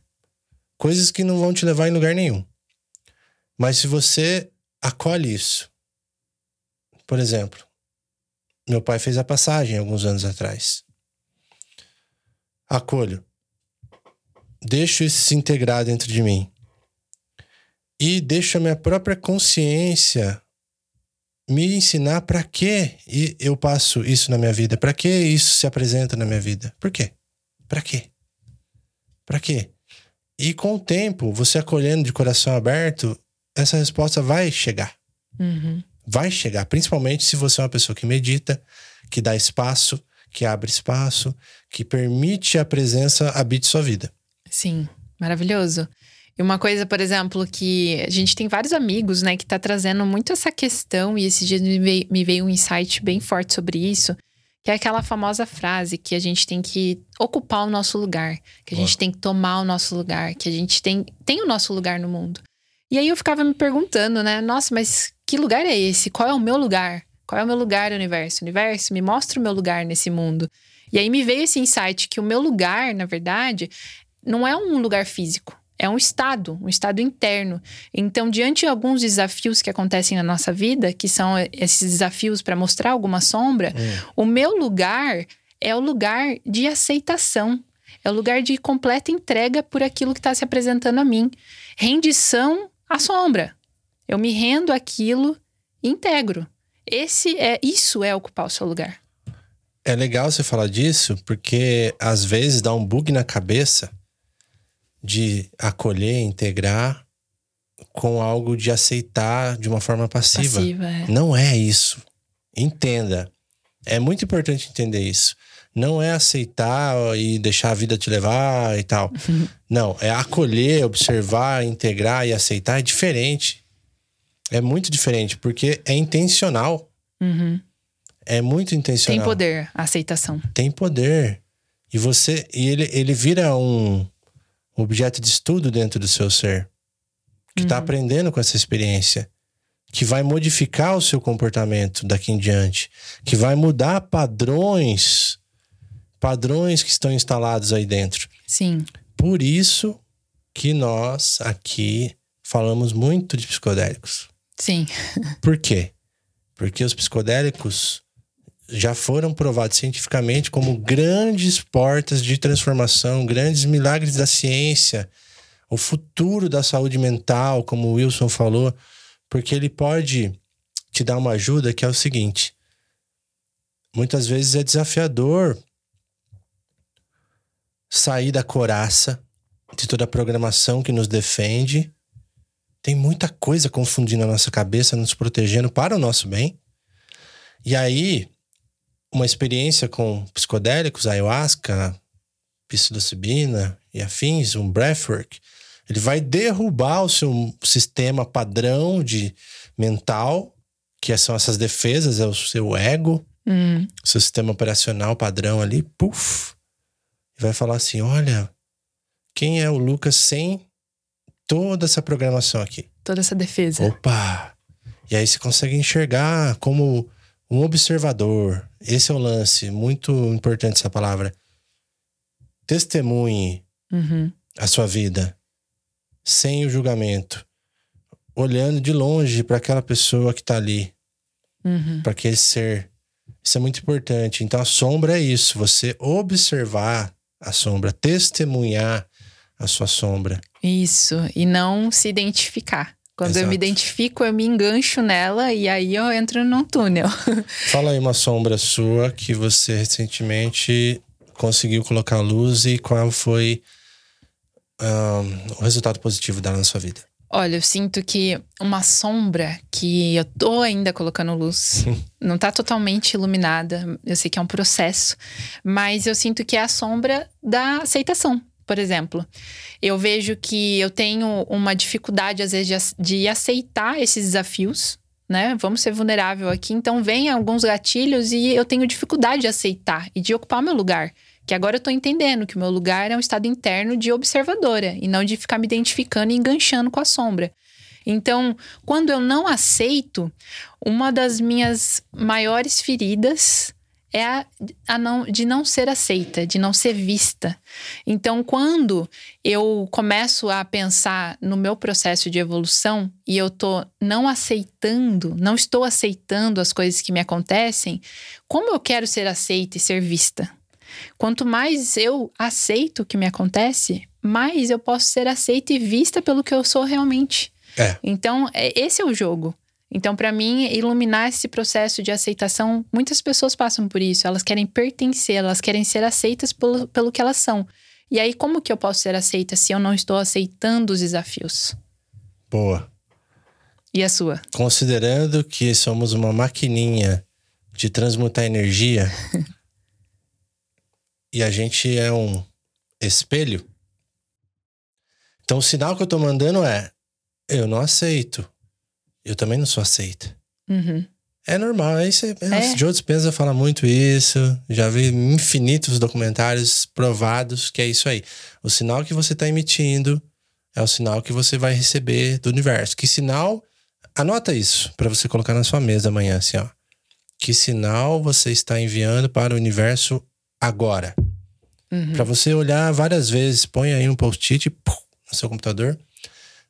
coisas 0.79 1.11
que 1.11 1.23
não 1.23 1.39
vão 1.39 1.53
te 1.53 1.65
levar 1.65 1.89
em 1.89 1.93
lugar 1.93 2.15
nenhum. 2.15 2.45
Mas 3.59 3.77
se 3.79 3.87
você 3.87 4.51
acolhe 4.81 5.33
isso, 5.33 5.71
por 7.07 7.19
exemplo, 7.19 7.65
meu 8.69 8.81
pai 8.81 8.99
fez 8.99 9.19
a 9.19 9.25
passagem 9.25 9.77
alguns 9.79 10.05
anos 10.05 10.25
atrás. 10.25 10.83
Acolho. 12.69 13.25
Deixo 14.63 15.05
isso 15.05 15.21
se 15.21 15.35
integrar 15.35 15.85
dentro 15.85 16.09
de 16.09 16.23
mim. 16.23 16.51
E 18.01 18.21
deixo 18.21 18.57
a 18.57 18.61
minha 18.61 18.77
própria 18.77 19.15
consciência 19.17 20.41
me 21.53 21.77
ensinar 21.77 22.23
para 22.23 22.43
que 22.43 22.97
eu 23.39 23.57
passo 23.57 24.05
isso 24.05 24.31
na 24.31 24.39
minha 24.39 24.53
vida, 24.53 24.77
para 24.77 24.93
que 24.93 25.09
isso 25.09 25.55
se 25.55 25.67
apresenta 25.67 26.17
na 26.17 26.25
minha 26.25 26.41
vida. 26.41 26.75
Por 26.81 26.91
quê? 26.91 27.13
Para 27.69 27.81
quê? 27.81 28.07
Para 29.25 29.39
quê? 29.39 29.71
E 30.39 30.53
com 30.55 30.75
o 30.75 30.81
tempo, 30.81 31.33
você 31.33 31.59
acolhendo 31.59 32.05
de 32.05 32.13
coração 32.13 32.57
aberto, 32.57 33.19
essa 33.55 33.77
resposta 33.77 34.21
vai 34.21 34.51
chegar. 34.51 34.95
Uhum. 35.39 35.83
Vai 36.07 36.31
chegar, 36.31 36.67
principalmente 36.67 37.23
se 37.23 37.37
você 37.37 37.61
é 37.61 37.65
uma 37.65 37.71
pessoa 37.71 37.95
que 37.95 38.05
medita, 38.07 38.61
que 39.11 39.21
dá 39.21 39.37
espaço, 39.37 40.03
que 40.33 40.45
abre 40.45 40.71
espaço, 40.71 41.35
que 41.71 41.85
permite 41.85 42.59
a 42.59 42.65
presença 42.65 43.31
habite 43.31 43.67
sua 43.67 43.83
vida. 43.83 44.13
Sim, 44.51 44.89
maravilhoso. 45.21 45.87
E 46.43 46.45
uma 46.45 46.59
coisa, 46.59 46.85
por 46.85 47.01
exemplo, 47.01 47.47
que 47.47 48.03
a 48.05 48.11
gente 48.11 48.35
tem 48.35 48.49
vários 48.49 48.73
amigos, 48.73 49.23
né, 49.23 49.37
que 49.37 49.47
tá 49.47 49.61
trazendo 49.61 50.05
muito 50.05 50.33
essa 50.33 50.51
questão, 50.51 51.17
e 51.17 51.25
esse 51.25 51.47
dia 51.47 51.61
me 51.61 51.79
veio, 51.79 52.07
me 52.11 52.25
veio 52.25 52.45
um 52.45 52.49
insight 52.49 53.01
bem 53.01 53.21
forte 53.21 53.55
sobre 53.55 53.79
isso, 53.79 54.17
que 54.65 54.71
é 54.73 54.75
aquela 54.75 55.05
famosa 55.05 55.47
frase 55.47 55.97
que 55.97 56.17
a 56.17 56.19
gente 56.19 56.45
tem 56.45 56.61
que 56.61 57.01
ocupar 57.17 57.65
o 57.65 57.71
nosso 57.71 57.97
lugar, 57.97 58.37
que 58.67 58.75
a 58.75 58.77
Boa. 58.77 58.85
gente 58.85 58.99
tem 58.99 59.13
que 59.13 59.19
tomar 59.19 59.61
o 59.61 59.65
nosso 59.65 59.95
lugar, 59.95 60.35
que 60.35 60.49
a 60.49 60.53
gente 60.53 60.83
tem, 60.83 61.07
tem 61.25 61.41
o 61.43 61.47
nosso 61.47 61.73
lugar 61.73 62.01
no 62.01 62.09
mundo. 62.09 62.41
E 62.91 62.99
aí 62.99 63.07
eu 63.07 63.17
ficava 63.17 63.45
me 63.45 63.55
perguntando, 63.55 64.21
né, 64.21 64.41
nossa, 64.41 64.75
mas 64.75 65.13
que 65.25 65.39
lugar 65.39 65.65
é 65.65 65.79
esse? 65.79 66.11
Qual 66.11 66.29
é 66.29 66.35
o 66.35 66.41
meu 66.41 66.57
lugar? 66.57 67.05
Qual 67.25 67.41
é 67.41 67.45
o 67.45 67.47
meu 67.47 67.57
lugar 67.57 67.91
no 67.91 67.97
universo? 67.97 68.43
Universo, 68.43 68.93
me 68.93 69.01
mostra 69.01 69.39
o 69.39 69.43
meu 69.43 69.53
lugar 69.53 69.85
nesse 69.85 70.11
mundo. 70.11 70.51
E 70.93 70.99
aí 70.99 71.09
me 71.09 71.23
veio 71.23 71.45
esse 71.45 71.61
insight 71.61 72.09
que 72.09 72.19
o 72.19 72.23
meu 72.23 72.41
lugar, 72.41 72.93
na 72.97 73.07
verdade, 73.07 73.71
não 74.27 74.47
é 74.47 74.57
um 74.57 74.79
lugar 74.79 75.07
físico, 75.07 75.62
é 75.83 75.89
um 75.89 75.97
estado, 75.97 76.57
um 76.63 76.69
estado 76.69 77.01
interno. 77.01 77.61
Então, 77.93 78.31
diante 78.31 78.61
de 78.61 78.67
alguns 78.67 79.01
desafios 79.01 79.61
que 79.61 79.69
acontecem 79.69 80.17
na 80.17 80.23
nossa 80.23 80.53
vida, 80.53 80.93
que 80.93 81.09
são 81.09 81.35
esses 81.53 81.91
desafios 81.91 82.41
para 82.41 82.55
mostrar 82.55 82.93
alguma 82.93 83.21
sombra, 83.21 83.75
o 84.15 84.25
meu 84.25 84.57
lugar 84.57 85.27
é 85.61 85.75
o 85.75 85.81
lugar 85.81 86.37
de 86.47 86.69
aceitação, 86.69 87.61
é 88.05 88.09
o 88.09 88.15
lugar 88.15 88.43
de 88.43 88.57
completa 88.59 89.11
entrega 89.11 89.61
por 89.61 89.83
aquilo 89.83 90.15
que 90.15 90.21
está 90.21 90.33
se 90.33 90.45
apresentando 90.45 91.01
a 91.01 91.05
mim. 91.05 91.29
Rendição 91.77 92.71
à 92.89 93.01
sombra. 93.01 93.53
Eu 94.07 94.19
me 94.19 94.31
rendo 94.31 94.73
àquilo 94.73 95.37
e 95.83 95.89
integro. 95.89 96.47
Esse 96.87 97.37
é 97.37 97.59
isso 97.61 98.05
é 98.05 98.15
ocupar 98.15 98.47
o 98.47 98.51
seu 98.51 98.69
lugar. 98.69 99.01
É 99.85 99.97
legal 99.97 100.31
você 100.31 100.45
falar 100.45 100.69
disso, 100.69 101.17
porque 101.27 101.93
às 101.99 102.25
vezes 102.25 102.63
dá 102.63 102.73
um 102.73 102.87
bug 102.87 103.11
na 103.11 103.25
cabeça 103.25 103.91
de 105.03 105.51
acolher, 105.59 106.21
integrar 106.21 107.05
com 107.93 108.23
algo 108.23 108.57
de 108.57 108.71
aceitar 108.71 109.57
de 109.57 109.69
uma 109.69 109.81
forma 109.81 110.09
passiva. 110.09 110.61
Passiva, 110.61 110.87
é. 110.89 111.07
Não 111.09 111.37
é 111.37 111.57
isso. 111.57 112.01
Entenda. 112.57 113.31
É 113.85 113.99
muito 113.99 114.25
importante 114.25 114.69
entender 114.71 115.01
isso. 115.01 115.35
Não 115.75 116.03
é 116.03 116.13
aceitar 116.13 116.95
e 117.17 117.39
deixar 117.39 117.71
a 117.71 117.75
vida 117.75 117.97
te 117.97 118.11
levar 118.11 118.79
e 118.79 118.83
tal. 118.83 119.11
Não, 119.69 119.97
é 120.01 120.11
acolher, 120.11 120.85
observar, 120.85 121.65
integrar 121.65 122.27
e 122.27 122.33
aceitar 122.33 122.79
é 122.79 122.83
diferente. 122.83 123.65
É 124.51 124.61
muito 124.61 124.91
diferente, 124.91 125.39
porque 125.39 125.81
é 125.87 125.95
intencional. 125.95 126.91
Uhum. 127.21 127.59
É 128.27 128.43
muito 128.43 128.69
Tem 128.69 128.79
intencional. 128.79 129.25
poder, 129.25 129.71
a 129.75 129.83
aceitação. 129.83 130.41
Tem 130.53 130.71
poder. 130.71 131.41
E 131.93 131.99
você. 131.99 132.47
E 132.53 132.69
ele, 132.69 132.89
ele 132.93 133.15
vira 133.15 133.57
um 133.57 134.07
objeto 134.77 135.21
de 135.21 135.29
estudo 135.29 135.71
dentro 135.71 135.99
do 136.01 136.09
seu 136.09 136.31
ser. 136.31 136.69
Que 137.55 137.65
está 137.65 137.77
aprendendo 137.77 138.33
com 138.33 138.41
essa 138.41 138.57
experiência. 138.57 139.31
Que 139.93 140.05
vai 140.05 140.23
modificar 140.23 140.97
o 140.97 141.03
seu 141.03 141.21
comportamento 141.21 142.07
daqui 142.07 142.33
em 142.33 142.39
diante. 142.39 142.91
Que 143.25 143.37
vai 143.37 143.55
mudar 143.55 144.01
padrões 144.01 145.39
padrões 146.23 146.85
que 146.85 146.91
estão 146.91 147.11
instalados 147.11 147.73
aí 147.73 147.85
dentro. 147.85 148.29
Sim. 148.47 148.85
Por 149.17 149.43
isso 149.43 149.99
que 150.55 150.73
nós 150.73 151.41
aqui 151.41 152.15
falamos 152.45 152.93
muito 152.93 153.37
de 153.37 153.45
psicodélicos. 153.45 154.29
Sim. 154.57 154.87
Por 155.43 155.59
quê? 155.59 155.91
Porque 156.55 156.85
os 156.85 156.95
psicodélicos 156.95 158.03
já 158.69 158.95
foram 158.95 159.35
provados 159.35 159.77
cientificamente 159.77 160.51
como 160.51 160.79
grandes 160.79 161.61
portas 161.61 162.23
de 162.23 162.39
transformação, 162.39 163.27
grandes 163.27 163.65
milagres 163.65 164.15
da 164.15 164.27
ciência, 164.27 165.11
o 165.69 165.77
futuro 165.77 166.49
da 166.49 166.63
saúde 166.63 166.99
mental, 166.99 167.65
como 167.65 167.89
o 167.89 167.95
Wilson 167.95 168.29
falou, 168.29 168.75
porque 169.29 169.55
ele 169.55 169.69
pode 169.69 170.33
te 170.91 171.03
dar 171.03 171.17
uma 171.17 171.33
ajuda 171.33 171.73
que 171.73 171.85
é 171.85 171.89
o 171.89 171.95
seguinte: 171.95 172.55
muitas 173.95 174.27
vezes 174.27 174.55
é 174.55 174.63
desafiador 174.63 175.59
sair 177.91 178.33
da 178.33 178.43
coraça 178.43 179.23
de 179.77 179.87
toda 179.87 180.05
a 180.05 180.09
programação 180.09 180.83
que 180.83 180.93
nos 180.93 181.09
defende. 181.09 181.93
Tem 182.83 182.95
muita 182.95 183.29
coisa 183.29 183.69
confundindo 183.69 184.25
a 184.25 184.27
nossa 184.27 184.51
cabeça, 184.51 184.97
nos 184.97 185.15
protegendo 185.15 185.71
para 185.71 185.95
o 185.95 185.99
nosso 185.99 186.27
bem. 186.27 186.59
E 187.65 187.77
aí, 187.77 188.29
uma 189.13 189.27
experiência 189.27 189.89
com 189.89 190.25
psicodélicos, 190.33 191.07
ayahuasca, 191.07 191.95
psilocibina 192.69 193.79
e 193.93 194.01
afins, 194.01 194.55
um 194.55 194.71
breathwork, 194.71 195.39
ele 195.89 196.01
vai 196.01 196.21
derrubar 196.21 197.03
o 197.03 197.09
seu 197.09 197.55
sistema 197.63 198.25
padrão 198.25 199.03
de 199.05 199.35
mental, 199.77 200.57
que 201.01 201.17
são 201.19 201.35
essas 201.35 201.59
defesas, 201.59 202.21
é 202.21 202.27
o 202.27 202.35
seu 202.35 202.77
ego, 202.77 203.25
Hum. 203.45 203.89
seu 204.05 204.21
sistema 204.21 204.53
operacional 204.53 205.17
padrão 205.17 205.61
ali, 205.61 205.83
puf, 205.83 206.55
e 207.37 207.43
vai 207.43 207.53
falar 207.53 207.75
assim: 207.75 208.01
olha, 208.01 208.49
quem 209.35 209.61
é 209.61 209.69
o 209.69 209.77
Lucas 209.77 210.15
sem 210.15 210.65
toda 211.49 211.85
essa 211.85 212.01
programação 212.01 212.63
aqui? 212.63 212.89
Toda 213.03 213.21
essa 213.21 213.35
defesa. 213.35 213.83
Opa! 213.85 214.55
E 215.11 215.17
aí 215.17 215.27
você 215.27 215.41
consegue 215.41 215.75
enxergar 215.75 216.55
como 216.57 217.11
um 217.53 217.63
observador. 217.63 218.67
Esse 218.81 219.11
é 219.11 219.15
o 219.15 219.19
lance, 219.19 219.71
muito 219.71 220.11
importante 220.33 220.77
essa 220.79 220.91
palavra. 220.91 221.33
Testemunhe 222.67 223.63
Uhum. 223.93 224.33
a 224.59 224.67
sua 224.67 224.87
vida 224.87 225.37
sem 226.25 226.65
o 226.65 226.71
julgamento, 226.71 227.45
olhando 228.35 228.81
de 228.81 228.91
longe 228.93 229.43
para 229.43 229.59
aquela 229.59 229.83
pessoa 229.83 230.33
que 230.33 230.41
está 230.41 230.57
ali, 230.57 230.95
Uhum. 231.65 232.01
para 232.03 232.13
aquele 232.13 232.37
ser. 232.37 232.91
Isso 233.45 233.59
é 233.59 233.61
muito 233.61 233.81
importante. 233.81 234.43
Então 234.45 234.61
a 234.61 234.65
sombra 234.65 235.19
é 235.19 235.21
isso, 235.21 235.59
você 235.59 235.95
observar 235.99 237.13
a 237.41 237.53
sombra, 237.53 237.93
testemunhar 237.93 239.07
a 239.59 239.67
sua 239.67 239.87
sombra. 239.87 240.41
Isso. 240.63 241.17
E 241.35 241.45
não 241.45 241.91
se 241.91 242.09
identificar. 242.09 242.97
Quando 243.23 243.37
eu 243.37 243.47
me 243.47 243.55
Exato. 243.55 243.55
identifico, 243.55 244.25
eu 244.25 244.33
me 244.33 244.45
engancho 244.45 245.01
nela 245.01 245.53
e 245.53 245.69
aí 245.69 245.95
eu 245.95 246.11
entro 246.11 246.45
num 246.45 246.65
túnel. 246.65 247.09
Fala 247.71 247.93
aí 247.93 247.99
uma 247.99 248.13
sombra 248.13 248.59
sua 248.59 249.13
que 249.13 249.33
você 249.33 249.77
recentemente 249.77 251.01
conseguiu 251.35 251.85
colocar 251.85 252.17
à 252.17 252.21
luz 252.21 252.67
e 252.67 252.79
qual 252.79 253.13
foi 253.13 253.63
ahn, 254.81 255.39
o 255.61 255.63
resultado 255.63 256.01
positivo 256.01 256.41
dela 256.41 256.57
na 256.57 256.65
sua 256.65 256.81
vida. 256.81 257.01
Olha, 257.31 257.57
eu 257.57 257.63
sinto 257.63 258.05
que 258.05 258.39
uma 258.61 258.83
sombra 258.83 259.57
que 259.71 260.17
eu 260.17 260.25
tô 260.25 260.61
ainda 260.61 260.93
colocando 260.93 261.33
luz, 261.33 261.85
não 262.21 262.37
tá 262.37 262.51
totalmente 262.51 263.15
iluminada, 263.15 263.99
eu 264.05 264.17
sei 264.17 264.29
que 264.29 264.39
é 264.39 264.43
um 264.43 264.47
processo, 264.47 265.17
mas 265.63 266.09
eu 266.09 266.15
sinto 266.15 266.45
que 266.45 266.57
é 266.57 266.61
a 266.63 266.69
sombra 266.69 267.29
da 267.41 267.79
aceitação. 267.79 268.43
Por 268.73 268.79
exemplo, 268.79 269.27
eu 269.83 269.99
vejo 269.99 270.35
que 270.35 270.81
eu 270.81 270.89
tenho 270.89 271.43
uma 271.43 271.75
dificuldade, 271.75 272.43
às 272.43 272.53
vezes, 272.53 272.95
de, 272.99 273.05
de 273.05 273.29
aceitar 273.29 274.01
esses 274.01 274.25
desafios, 274.25 274.99
né? 275.29 275.55
Vamos 275.61 275.83
ser 275.83 275.93
vulnerável 275.93 276.49
aqui. 276.49 276.73
Então, 276.73 277.03
vem 277.03 277.29
alguns 277.29 277.65
gatilhos 277.65 278.33
e 278.33 278.55
eu 278.55 278.65
tenho 278.65 278.87
dificuldade 278.87 279.43
de 279.43 279.47
aceitar 279.47 280.09
e 280.15 280.23
de 280.23 280.33
ocupar 280.33 280.63
meu 280.63 280.73
lugar. 280.73 281.13
Que 281.45 281.53
agora 281.53 281.77
eu 281.77 281.81
tô 281.81 281.91
entendendo 281.91 282.47
que 282.47 282.57
o 282.57 282.59
meu 282.59 282.71
lugar 282.71 283.11
é 283.11 283.17
um 283.17 283.21
estado 283.21 283.47
interno 283.47 283.95
de 283.95 284.11
observadora 284.11 284.97
e 284.99 285.07
não 285.07 285.23
de 285.23 285.37
ficar 285.37 285.59
me 285.59 285.67
identificando 285.67 286.33
e 286.33 286.37
enganchando 286.37 286.91
com 286.91 286.99
a 286.99 287.05
sombra. 287.05 287.53
Então, 288.07 288.57
quando 288.87 289.11
eu 289.11 289.21
não 289.21 289.47
aceito, 289.47 290.33
uma 290.81 291.13
das 291.13 291.43
minhas 291.43 292.03
maiores 292.11 292.81
feridas 292.81 293.72
é 294.13 294.25
a, 294.25 294.47
a 294.87 294.99
não, 294.99 295.25
de 295.25 295.45
não 295.45 295.65
ser 295.65 295.89
aceita, 295.89 296.47
de 296.47 296.59
não 296.59 296.73
ser 296.73 296.93
vista. 296.93 297.57
Então, 298.07 298.45
quando 298.45 299.09
eu 299.43 299.89
começo 299.91 300.51
a 300.51 300.65
pensar 300.65 301.37
no 301.41 301.57
meu 301.57 301.75
processo 301.75 302.29
de 302.29 302.39
evolução 302.39 303.11
e 303.27 303.37
eu 303.37 303.49
tô 303.49 303.85
não 304.01 304.29
aceitando, 304.29 305.35
não 305.39 305.55
estou 305.55 305.83
aceitando 305.85 306.61
as 306.61 306.73
coisas 306.73 307.01
que 307.01 307.13
me 307.13 307.21
acontecem, 307.21 308.01
como 308.47 308.75
eu 308.75 308.79
quero 308.79 309.07
ser 309.07 309.27
aceita 309.27 309.77
e 309.77 309.81
ser 309.81 310.01
vista? 310.01 310.51
Quanto 311.17 311.47
mais 311.47 311.97
eu 311.97 312.31
aceito 312.39 313.01
o 313.03 313.07
que 313.07 313.17
me 313.17 313.27
acontece, 313.27 314.07
mais 314.21 314.71
eu 314.71 314.79
posso 314.79 315.07
ser 315.07 315.27
aceita 315.27 315.73
e 315.73 315.79
vista 315.79 316.21
pelo 316.21 316.45
que 316.45 316.55
eu 316.55 316.63
sou 316.63 316.85
realmente. 316.85 317.53
É. 317.79 317.97
Então, 318.03 318.49
é- 318.53 318.79
esse 318.79 319.01
é 319.01 319.05
o 319.05 319.15
jogo. 319.15 319.55
Então, 319.95 320.17
para 320.17 320.33
mim, 320.33 320.65
iluminar 320.73 321.29
esse 321.29 321.47
processo 321.47 322.03
de 322.03 322.11
aceitação, 322.11 322.85
muitas 322.93 323.21
pessoas 323.21 323.55
passam 323.55 323.89
por 323.89 324.01
isso. 324.01 324.27
Elas 324.27 324.43
querem 324.43 324.67
pertencer, 324.67 325.37
elas 325.37 325.61
querem 325.61 325.85
ser 325.85 326.03
aceitas 326.03 326.53
pelo, 326.53 326.89
pelo 326.89 327.13
que 327.13 327.21
elas 327.21 327.37
são. 327.37 327.67
E 328.11 328.19
aí, 328.19 328.33
como 328.33 328.63
que 328.63 328.73
eu 328.73 328.77
posso 328.77 329.01
ser 329.01 329.15
aceita 329.15 329.55
se 329.55 329.73
eu 329.73 329.79
não 329.79 329.93
estou 329.93 330.17
aceitando 330.17 330.93
os 330.93 331.01
desafios? 331.01 331.75
Boa. 332.51 332.91
E 333.93 334.03
a 334.03 334.09
sua? 334.09 334.41
Considerando 334.55 335.45
que 335.45 335.75
somos 335.75 336.15
uma 336.15 336.33
maquininha 336.33 337.25
de 337.75 337.91
transmutar 337.91 338.45
energia 338.45 339.11
e 341.33 341.43
a 341.43 341.51
gente 341.51 341.99
é 341.99 342.11
um 342.11 342.43
espelho, 343.01 343.67
então 345.45 345.59
o 345.59 345.63
sinal 345.63 345.95
que 345.95 346.03
eu 346.03 346.07
tô 346.07 346.19
mandando 346.19 346.65
é: 346.65 346.91
eu 347.47 347.67
não 347.67 347.79
aceito. 347.79 348.49
Eu 349.25 349.35
também 349.35 349.59
não 349.59 349.67
sou 349.67 349.83
aceita. 349.83 350.37
Uhum. 350.69 351.05
É 351.47 351.59
normal, 351.59 352.01
isso. 352.03 352.27
É, 352.27 352.37
É. 352.41 352.77
Joe 352.77 352.93
Dispenza 352.93 353.33
fala 353.33 353.53
muito 353.53 353.85
isso. 353.85 354.39
Já 354.71 354.89
vi 354.89 355.09
infinitos 355.09 355.99
documentários 355.99 356.87
provados 356.87 357.71
que 357.71 357.83
é 357.83 357.87
isso 357.87 358.09
aí. 358.09 358.23
O 358.63 358.71
sinal 358.71 359.05
que 359.05 359.15
você 359.15 359.33
está 359.33 359.49
emitindo 359.49 360.23
é 360.75 360.81
o 360.81 360.87
sinal 360.87 361.21
que 361.21 361.33
você 361.33 361.59
vai 361.59 361.75
receber 361.75 362.39
do 362.39 362.49
universo. 362.49 362.97
Que 362.97 363.07
sinal? 363.07 363.63
Anota 364.15 364.53
isso 364.55 364.93
para 364.97 365.09
você 365.09 365.29
colocar 365.29 365.55
na 365.55 365.65
sua 365.65 365.81
mesa 365.81 366.09
amanhã, 366.09 366.37
assim, 366.37 366.57
ó. 366.59 366.69
Que 367.39 367.53
sinal 367.53 368.23
você 368.23 368.53
está 368.53 368.81
enviando 368.81 369.29
para 369.29 369.53
o 369.53 369.57
universo 369.57 370.23
agora? 370.61 371.15
Uhum. 371.91 372.13
Para 372.13 372.25
você 372.25 372.55
olhar 372.55 372.93
várias 372.93 373.29
vezes, 373.29 373.67
põe 373.67 373.93
aí 373.93 374.09
um 374.09 374.15
post-it 374.15 374.71
no 374.87 375.37
seu 375.37 375.49
computador, 375.49 375.99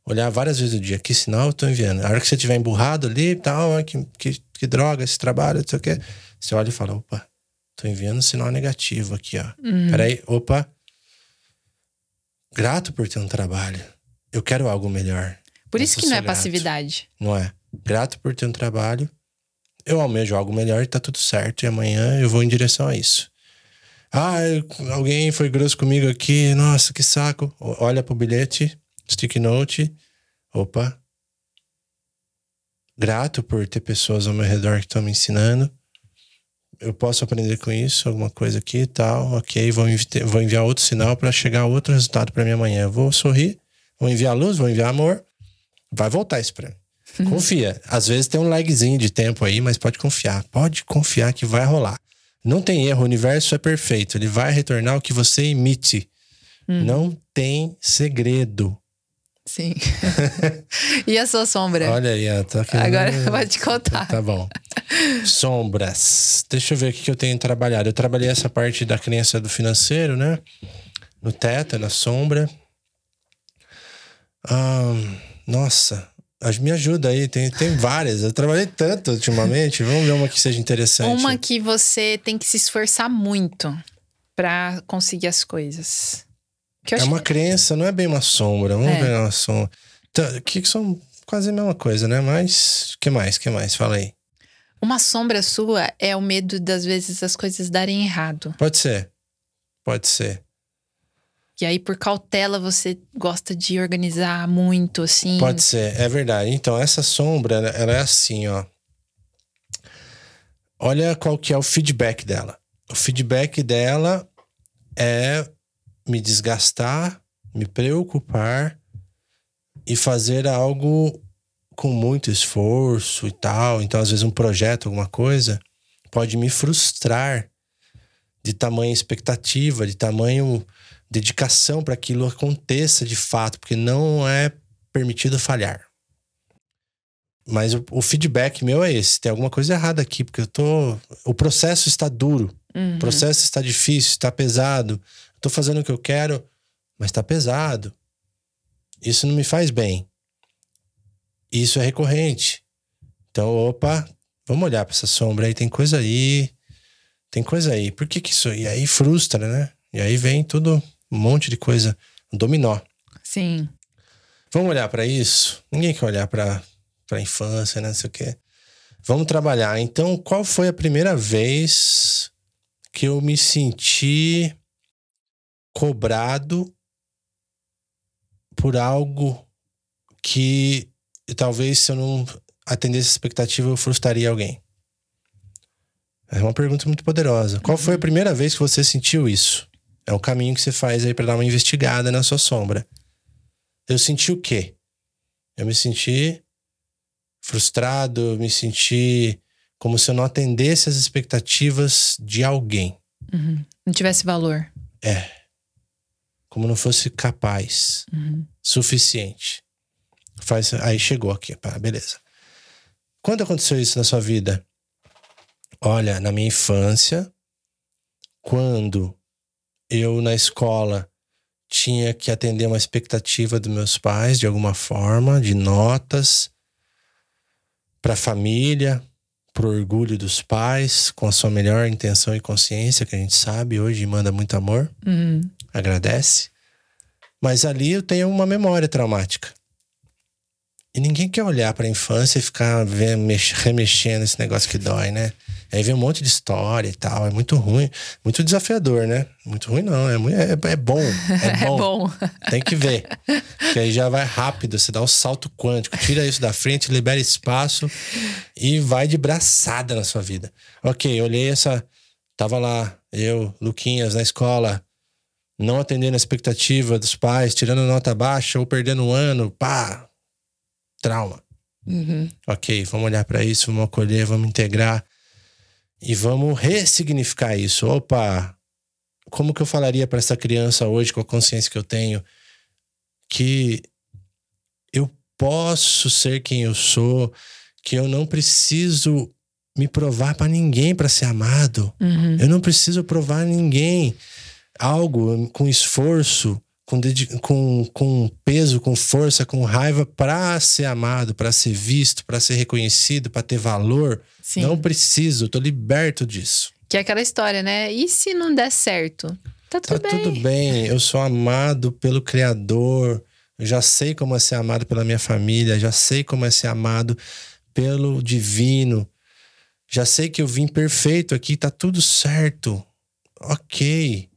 olhar 0.07 0.29
várias 0.31 0.59
vezes 0.59 0.75
do 0.75 0.81
dia, 0.81 0.99
que 0.99 1.15
sinal 1.15 1.49
eu 1.49 1.53
tô 1.53 1.67
enviando. 1.69 2.05
A 2.05 2.09
hora 2.09 2.21
que 2.21 2.27
você 2.27 2.35
estiver 2.35 2.57
emburrado 2.57 3.07
ali 3.07 3.31
e 3.31 3.37
tal, 3.37 3.77
ah, 3.77 3.83
que, 3.83 4.05
que, 4.19 4.43
que 4.55 4.67
droga 4.67 5.05
esse 5.05 5.19
trabalho, 5.19 5.61
não 5.61 5.69
sei 5.69 5.79
o 5.79 5.81
quê, 5.83 5.99
você 6.41 6.55
olha 6.55 6.69
e 6.69 6.73
fala, 6.73 6.95
opa, 6.95 7.27
tô 7.77 7.87
enviando 7.89 8.19
um 8.19 8.23
sinal 8.23 8.51
negativo 8.51 9.15
aqui, 9.15 9.39
ó. 9.39 9.45
Uhum. 9.63 9.91
Peraí, 9.91 10.23
opa, 10.27 10.69
grato 12.55 12.93
por 12.93 13.09
ter 13.09 13.19
um 13.19 13.29
trabalho. 13.29 13.83
Eu 14.33 14.43
quero 14.43 14.69
algo 14.69 14.89
melhor. 14.89 15.37
Por 15.71 15.81
isso 15.81 15.99
que 15.99 16.07
não 16.07 16.17
é 16.17 16.21
grato. 16.21 16.37
passividade. 16.37 17.09
Não 17.21 17.37
é? 17.37 17.53
Grato 17.85 18.19
por 18.21 18.35
ter 18.35 18.47
um 18.47 18.53
trabalho. 18.53 19.09
Eu 19.85 20.01
almejo 20.01 20.35
algo 20.37 20.53
melhor 20.53 20.83
e 20.83 20.87
tá 20.87 21.01
tudo 21.01 21.19
certo. 21.19 21.63
E 21.63 21.67
amanhã 21.67 22.21
eu 22.21 22.29
vou 22.29 22.43
em 22.43 22.49
direção 22.49 22.87
a 22.89 22.95
isso. 22.97 23.31
Ah, 24.13 24.37
alguém 24.93 25.33
foi 25.33 25.49
grosso 25.49 25.77
comigo 25.77 26.09
aqui. 26.09 26.55
Nossa, 26.55 26.93
que 26.93 27.03
saco. 27.03 27.55
O- 27.59 27.77
Olha 27.85 28.03
pro 28.03 28.15
bilhete, 28.15 28.79
stick 29.09 29.37
note. 29.37 29.93
Opa. 30.55 30.99
Grato 32.99 33.43
por 33.43 33.67
ter 33.67 33.81
pessoas 33.81 34.27
ao 34.27 34.35
meu 34.35 34.45
redor 34.45 34.79
que 34.79 34.85
estão 34.87 35.03
me 35.03 35.11
ensinando. 35.11 35.71
Eu 36.79 36.93
posso 36.93 37.23
aprender 37.25 37.57
com 37.59 37.71
isso, 37.73 38.09
alguma 38.09 38.29
coisa 38.31 38.59
aqui 38.59 38.79
e 38.79 38.87
tal. 38.87 39.33
Ok, 39.35 39.71
vou, 39.71 39.89
envi- 39.89 40.07
vou 40.25 40.43
enviar 40.43 40.65
outro 40.65 40.85
sinal 40.85 41.17
para 41.17 41.31
chegar 41.33 41.65
outro 41.65 41.93
resultado 41.93 42.33
para 42.33 42.45
mim 42.45 42.51
amanhã. 42.51 42.89
Vou 42.89 43.11
sorrir, 43.13 43.59
vou 43.99 44.09
enviar 44.09 44.37
luz, 44.37 44.59
vou 44.59 44.69
enviar 44.69 44.91
amor. 44.91 45.25
Vai 45.91 46.11
voltar 46.11 46.41
isso 46.41 46.53
pra 46.55 46.69
mim. 46.71 46.75
Confia. 47.29 47.81
Às 47.87 48.09
vezes 48.09 48.27
tem 48.27 48.41
um 48.41 48.49
lagzinho 48.49 48.99
de 48.99 49.11
tempo 49.11 49.45
aí, 49.45 49.61
mas 49.61 49.77
pode 49.79 49.99
confiar. 49.99 50.43
Pode 50.45 50.85
confiar 50.85 51.33
que 51.33 51.45
vai 51.47 51.65
rolar. 51.65 51.99
Não 52.45 52.61
tem 52.61 52.87
erro, 52.87 53.03
o 53.03 53.05
universo 53.05 53.55
é 53.55 53.59
perfeito. 53.59 54.17
Ele 54.17 54.27
vai 54.27 54.51
retornar 54.51 54.97
o 54.97 55.01
que 55.01 55.13
você 55.13 55.45
emite. 55.45 56.09
Não 56.85 57.17
tem 57.35 57.77
segredo. 57.81 58.77
Sim. 59.45 59.74
e 61.07 61.18
a 61.18 61.26
sua 61.26 61.47
sombra? 61.47 61.90
Olha 61.90 62.11
aí, 62.11 62.26
tá. 62.45 62.64
Agora 62.80 63.11
pode 63.30 63.59
contar. 63.59 64.07
Tá 64.07 64.22
bom. 64.22 64.49
Sombras. 65.24 66.45
Deixa 66.49 66.74
eu 66.74 66.78
ver 66.78 66.90
o 66.90 66.93
que 66.93 67.11
eu 67.11 67.16
tenho 67.16 67.36
trabalhado. 67.38 67.88
Eu 67.88 67.93
trabalhei 67.93 68.28
essa 68.28 68.49
parte 68.49 68.84
da 68.84 68.99
crença 68.99 69.40
do 69.40 69.49
financeiro, 69.49 70.16
né? 70.16 70.38
No 71.20 71.32
teto, 71.32 71.78
na 71.78 71.88
sombra. 71.88 72.49
Ah, 74.49 74.95
nossa, 75.47 76.09
me 76.61 76.70
ajuda 76.70 77.09
aí, 77.09 77.28
tem, 77.28 77.51
tem 77.51 77.76
várias. 77.76 78.22
Eu 78.22 78.32
trabalhei 78.32 78.66
tanto 78.66 79.12
ultimamente. 79.12 79.82
Vamos 79.82 80.05
ver 80.05 80.12
uma 80.12 80.28
que 80.28 80.40
seja 80.40 80.59
interessante. 80.59 81.20
Uma 81.20 81.36
que 81.36 81.61
você 81.61 82.18
tem 82.22 82.38
que 82.38 82.47
se 82.47 82.57
esforçar 82.57 83.09
muito 83.09 83.76
para 84.34 84.82
conseguir 84.86 85.28
as 85.28 85.45
coisas. 85.45 86.24
É 86.91 87.05
uma 87.05 87.20
crença, 87.20 87.76
não 87.76 87.87
é 87.87 87.93
bem 87.93 88.07
uma 88.07 88.20
sombra. 88.20 88.76
Vamos 88.76 88.93
é. 88.93 89.03
ver 89.03 89.16
uma 89.18 89.30
sombra. 89.30 89.70
Então, 90.11 90.41
que 90.41 90.64
são 90.64 91.01
quase 91.24 91.49
a 91.49 91.53
mesma 91.53 91.74
coisa, 91.74 92.09
né? 92.09 92.20
Mas 92.20 92.97
que 93.01 93.09
mais? 93.09 93.39
que 93.39 93.49
mais? 93.49 93.74
Fala 93.74 93.97
aí. 93.97 94.12
Uma 94.80 94.99
sombra 94.99 95.43
sua 95.43 95.93
é 95.99 96.16
o 96.16 96.20
medo 96.20 96.59
das 96.59 96.85
vezes 96.85 97.22
as 97.22 97.37
coisas 97.37 97.70
darem 97.70 98.05
errado. 98.05 98.55
Pode 98.59 98.76
ser. 98.76 99.11
Pode 99.85 100.09
ser. 100.09 100.43
E 101.61 101.64
aí, 101.64 101.78
por 101.78 101.97
cautela, 101.97 102.59
você 102.59 102.99
gosta 103.16 103.55
de 103.55 103.78
organizar 103.78 104.49
muito, 104.49 105.03
assim. 105.03 105.39
Pode 105.39 105.62
ser, 105.62 105.95
é 106.01 106.09
verdade. 106.09 106.51
Então, 106.51 106.76
essa 106.76 107.05
sombra, 107.05 107.55
ela 107.55 107.93
é 107.93 108.01
assim, 108.01 108.49
ó. 108.49 108.64
Olha 110.76 111.14
qual 111.14 111.39
que 111.39 111.53
é 111.53 111.57
o 111.57 111.62
feedback 111.62 112.26
dela. 112.26 112.59
O 112.91 112.97
feedback 112.97 113.62
dela 113.62 114.28
é 114.97 115.49
me 116.13 116.21
desgastar, 116.21 117.21
me 117.55 117.67
preocupar 117.67 118.79
e 119.87 119.97
fazer 119.97 120.47
algo 120.47 121.19
com 121.75 121.89
muito 121.89 122.31
esforço 122.31 123.27
e 123.27 123.33
tal. 123.33 123.81
Então, 123.83 123.99
às 123.99 124.11
vezes, 124.11 124.23
um 124.23 124.31
projeto, 124.31 124.87
alguma 124.87 125.09
coisa, 125.09 125.59
pode 126.11 126.37
me 126.37 126.51
frustrar 126.51 127.49
de 128.45 128.53
tamanha 128.53 128.93
expectativa, 128.93 129.87
de 129.87 129.97
tamanho 129.97 130.65
dedicação 131.11 131.83
para 131.83 131.95
aquilo 131.95 132.27
aconteça 132.27 133.07
de 133.07 133.17
fato, 133.17 133.59
porque 133.59 133.77
não 133.77 134.29
é 134.29 134.53
permitido 134.93 135.39
falhar. 135.39 135.87
Mas 137.47 137.75
o, 137.75 137.85
o, 137.91 138.03
feedback 138.03 138.65
meu 138.65 138.85
é 138.85 138.93
esse: 138.93 139.21
tem 139.21 139.31
alguma 139.31 139.51
coisa 139.51 139.75
errada 139.75 140.03
aqui, 140.03 140.23
porque 140.23 140.43
eu 140.43 140.47
tô. 140.47 140.97
O 141.25 141.35
processo 141.35 141.89
está 141.89 142.09
duro, 142.09 142.55
uhum. 142.75 142.97
o 142.97 142.99
processo 142.99 143.43
está 143.43 143.61
difícil, 143.61 144.11
está 144.11 144.31
pesado. 144.31 145.01
Estou 145.43 145.51
fazendo 145.51 145.80
o 145.80 145.84
que 145.84 145.90
eu 145.90 145.99
quero, 145.99 146.49
mas 146.97 147.09
está 147.09 147.20
pesado. 147.20 147.93
Isso 149.05 149.26
não 149.26 149.34
me 149.34 149.43
faz 149.43 149.72
bem. 149.72 150.09
Isso 151.51 151.80
é 151.80 151.84
recorrente. 151.84 152.62
Então, 153.28 153.53
opa, 153.53 154.09
vamos 154.47 154.62
olhar 154.62 154.84
para 154.84 154.95
essa 154.95 155.09
sombra 155.09 155.49
aí, 155.49 155.53
tem 155.53 155.68
coisa 155.68 155.99
aí. 155.99 156.49
Tem 157.28 157.43
coisa 157.43 157.72
aí. 157.72 157.90
Por 157.90 158.07
que, 158.07 158.20
que 158.20 158.30
isso. 158.30 158.55
E 158.55 158.68
aí 158.68 158.86
frustra, 158.86 159.49
né? 159.49 159.72
E 159.93 160.01
aí 160.01 160.16
vem 160.16 160.45
tudo 160.45 160.80
um 161.11 161.18
monte 161.18 161.51
de 161.51 161.57
coisa, 161.57 161.99
um 162.32 162.38
dominó. 162.38 162.78
Sim. 163.24 163.68
Vamos 164.53 164.70
olhar 164.70 164.88
para 164.90 165.05
isso? 165.05 165.64
Ninguém 165.72 165.93
quer 165.93 166.07
olhar 166.07 166.28
para 166.28 166.62
a 167.11 167.20
infância, 167.20 167.80
né? 167.80 167.88
Não 167.88 167.95
sei 167.97 168.07
o 168.07 168.12
quê. 168.12 168.36
Vamos 169.05 169.26
trabalhar. 169.26 169.76
Então, 169.80 170.16
qual 170.16 170.45
foi 170.45 170.68
a 170.68 170.72
primeira 170.72 171.16
vez 171.16 172.30
que 172.93 173.09
eu 173.09 173.20
me 173.20 173.36
senti 173.36 174.57
cobrado 175.75 176.73
por 178.57 178.77
algo 178.77 179.47
que 180.23 180.89
talvez 181.37 181.79
se 181.81 181.93
eu 181.93 181.97
não 181.97 182.27
atendesse 182.66 183.09
a 183.09 183.12
expectativa 183.12 183.68
eu 183.68 183.77
frustraria 183.77 184.31
alguém? 184.31 184.62
É 186.31 186.41
uma 186.41 186.55
pergunta 186.55 186.87
muito 186.87 187.05
poderosa. 187.05 187.61
Qual 187.61 187.77
foi 187.77 187.95
a 187.95 187.97
uhum. 187.97 188.01
primeira 188.01 188.33
vez 188.35 188.55
que 188.55 188.61
você 188.61 188.83
sentiu 188.83 189.29
isso? 189.29 189.68
É 190.07 190.12
o 190.12 190.20
caminho 190.20 190.55
que 190.55 190.61
você 190.61 190.73
faz 190.73 191.05
aí 191.05 191.12
para 191.12 191.27
dar 191.27 191.35
uma 191.35 191.45
investigada 191.45 192.11
na 192.11 192.23
sua 192.23 192.39
sombra. 192.39 192.87
Eu 193.89 193.99
senti 193.99 194.33
o 194.33 194.41
quê? 194.41 194.75
Eu 195.57 195.66
me 195.66 195.75
senti 195.75 196.43
frustrado, 197.43 198.20
eu 198.33 198.39
me 198.39 198.49
senti 198.49 199.39
como 199.79 199.99
se 199.99 200.11
eu 200.11 200.14
não 200.14 200.25
atendesse 200.25 200.89
as 200.89 200.97
expectativas 200.97 202.16
de 202.18 202.43
alguém. 202.43 202.97
Uhum. 203.33 203.64
Não 203.85 203.93
tivesse 203.93 204.25
valor. 204.25 204.73
É. 205.03 205.41
Como 206.53 206.69
não 206.69 206.77
fosse 206.77 207.09
capaz, 207.09 208.05
uhum. 208.13 208.47
suficiente. 208.63 209.63
Faz, 210.43 210.75
aí 210.75 210.99
chegou 210.99 211.31
aqui, 211.31 211.57
pá, 211.57 211.79
beleza. 211.79 212.21
Quando 213.23 213.43
aconteceu 213.43 213.81
isso 213.81 213.97
na 213.97 214.05
sua 214.05 214.21
vida? 214.21 214.63
Olha, 215.81 216.21
na 216.21 216.31
minha 216.31 216.49
infância, 216.49 217.33
quando 218.43 219.17
eu 219.89 220.21
na 220.21 220.35
escola 220.35 221.09
tinha 221.71 222.13
que 222.13 222.31
atender 222.31 222.67
uma 222.67 222.77
expectativa 222.77 223.59
dos 223.59 223.73
meus 223.73 223.97
pais 223.97 224.39
de 224.39 224.47
alguma 224.47 224.75
forma, 224.75 225.41
de 225.41 225.55
notas 225.55 226.51
para 228.03 228.13
a 228.13 228.17
família, 228.17 229.03
pro 229.55 229.71
orgulho 229.71 230.19
dos 230.19 230.43
pais, 230.43 231.11
com 231.13 231.27
a 231.27 231.33
sua 231.33 231.49
melhor 231.49 231.89
intenção 231.89 232.37
e 232.37 232.41
consciência, 232.41 233.07
que 233.07 233.17
a 233.17 233.19
gente 233.19 233.35
sabe 233.35 233.81
hoje 233.81 234.05
manda 234.05 234.31
muito 234.31 234.55
amor, 234.55 234.91
uhum. 235.07 235.41
Agradece. 235.73 236.51
Mas 237.43 237.64
ali 237.64 237.93
eu 237.93 238.03
tenho 238.03 238.29
uma 238.29 238.47
memória 238.47 238.89
traumática. 238.89 239.49
E 240.95 241.01
ninguém 241.01 241.27
quer 241.27 241.43
olhar 241.43 241.73
para 241.73 241.87
a 241.87 241.91
infância 241.91 242.39
e 242.39 242.43
ficar 242.43 242.85
vendo, 242.85 243.27
remexendo 243.55 244.25
esse 244.25 244.39
negócio 244.39 244.68
que 244.68 244.77
dói, 244.77 245.11
né? 245.11 245.33
Aí 245.73 245.83
vem 245.83 245.95
um 245.95 245.99
monte 245.99 246.23
de 246.23 246.29
história 246.29 246.87
e 246.87 246.95
tal. 246.95 247.27
É 247.27 247.31
muito 247.31 247.57
ruim, 247.57 247.89
muito 248.23 248.45
desafiador, 248.45 249.07
né? 249.07 249.27
Muito 249.47 249.70
ruim 249.70 249.81
não, 249.81 250.11
é, 250.11 250.16
é, 250.35 250.73
é 250.73 250.77
bom. 250.77 251.01
É, 251.01 251.64
é 251.64 251.66
bom. 251.66 251.75
é 251.75 251.79
bom. 251.79 252.12
Tem 252.51 252.61
que 252.61 252.77
ver. 252.77 253.07
Porque 253.59 253.79
aí 253.79 253.91
já 253.91 254.11
vai 254.11 254.23
rápido, 254.27 254.79
você 254.79 254.93
dá 254.93 255.01
um 255.01 255.07
salto 255.07 255.49
quântico, 255.57 255.97
tira 255.97 256.27
isso 256.27 256.43
da 256.43 256.53
frente, 256.53 256.93
libera 256.93 257.18
espaço 257.18 257.91
e 258.55 258.79
vai 258.79 259.09
de 259.09 259.16
braçada 259.16 259.95
na 259.95 260.05
sua 260.05 260.20
vida. 260.20 260.53
Ok, 260.83 261.23
olhei 261.23 261.49
essa. 261.49 261.83
Tava 262.37 262.59
lá, 262.59 262.95
eu, 263.11 263.55
Luquinhas, 263.59 264.14
na 264.14 264.20
escola, 264.20 264.85
não 265.63 265.81
atendendo 265.81 266.15
a 266.15 266.17
expectativa 266.17 266.99
dos 266.99 267.15
pais, 267.15 267.55
tirando 267.55 267.87
nota 267.87 268.15
baixa 268.15 268.59
ou 268.59 268.67
perdendo 268.67 269.05
um 269.05 269.13
ano, 269.13 269.51
pá, 269.51 270.09
trauma. 271.01 271.43
Uhum. 271.87 272.29
Ok, 272.47 272.85
vamos 272.85 273.07
olhar 273.07 273.25
para 273.25 273.45
isso, 273.45 273.67
vamos 273.67 273.85
acolher, 273.85 274.25
vamos 274.25 274.49
integrar 274.49 275.05
e 276.01 276.15
vamos 276.15 276.59
ressignificar 276.59 277.57
isso. 277.57 277.87
Opa, 277.87 278.57
como 279.31 279.55
que 279.55 279.63
eu 279.63 279.67
falaria 279.67 280.07
para 280.07 280.19
essa 280.19 280.37
criança 280.37 280.87
hoje, 280.87 281.13
com 281.13 281.21
a 281.21 281.25
consciência 281.25 281.71
que 281.71 281.79
eu 281.79 281.85
tenho, 281.85 282.23
que 283.29 283.83
eu 284.93 285.11
posso 285.37 286.11
ser 286.11 286.41
quem 286.41 286.63
eu 286.63 286.75
sou, 286.75 287.33
que 287.83 287.97
eu 287.97 288.07
não 288.07 288.27
preciso 288.27 289.33
me 289.77 289.89
provar 289.89 290.35
para 290.35 290.49
ninguém 290.49 290.95
para 290.95 291.09
ser 291.09 291.25
amado. 291.25 291.93
Uhum. 291.99 292.37
Eu 292.39 292.49
não 292.49 292.61
preciso 292.61 293.03
provar 293.03 293.45
ninguém 293.45 294.15
algo 294.79 295.49
com 295.51 295.68
esforço 295.68 296.61
com, 296.87 297.01
com, 297.41 297.85
com 297.93 298.31
peso, 298.45 298.81
com 298.81 298.95
força, 298.95 299.47
com 299.47 299.64
raiva 299.64 300.05
para 300.05 300.59
ser 300.61 300.85
amado, 300.85 301.35
para 301.35 301.53
ser 301.53 301.73
visto, 301.73 302.25
para 302.25 302.41
ser 302.41 302.55
reconhecido, 302.55 303.31
para 303.31 303.43
ter 303.43 303.59
valor. 303.59 304.20
Sim. 304.43 304.62
Não 304.62 304.77
preciso, 304.77 305.49
tô 305.49 305.59
liberto 305.59 306.27
disso. 306.27 306.70
Que 306.89 306.97
é 306.97 307.01
aquela 307.01 307.23
história, 307.23 307.62
né? 307.62 307.91
E 307.91 308.09
se 308.09 308.35
não 308.35 308.55
der 308.55 308.70
certo? 308.70 309.27
Tá 309.70 309.81
tudo 309.81 310.01
tá 310.01 310.11
bem. 310.11 310.23
tudo 310.23 310.41
bem. 310.41 310.87
Eu 310.87 311.01
sou 311.01 311.20
amado 311.20 311.93
pelo 311.93 312.20
Criador. 312.20 313.23
Eu 313.59 313.64
já 313.64 313.81
sei 313.81 314.14
como 314.14 314.37
é 314.37 314.39
ser 314.39 314.57
amado 314.57 314.85
pela 314.85 315.05
minha 315.05 315.18
família. 315.18 315.79
Já 315.79 315.93
sei 315.93 316.23
como 316.23 316.45
é 316.45 316.51
ser 316.51 316.66
amado 316.66 317.16
pelo 317.73 318.23
Divino. 318.23 319.09
Já 319.91 320.05
sei 320.05 320.29
que 320.29 320.43
eu 320.43 320.47
vim 320.47 320.66
perfeito 320.66 321.35
aqui, 321.35 321.57
tá 321.57 321.70
tudo 321.70 322.03
certo. 322.03 322.85
Ok 323.41 324.32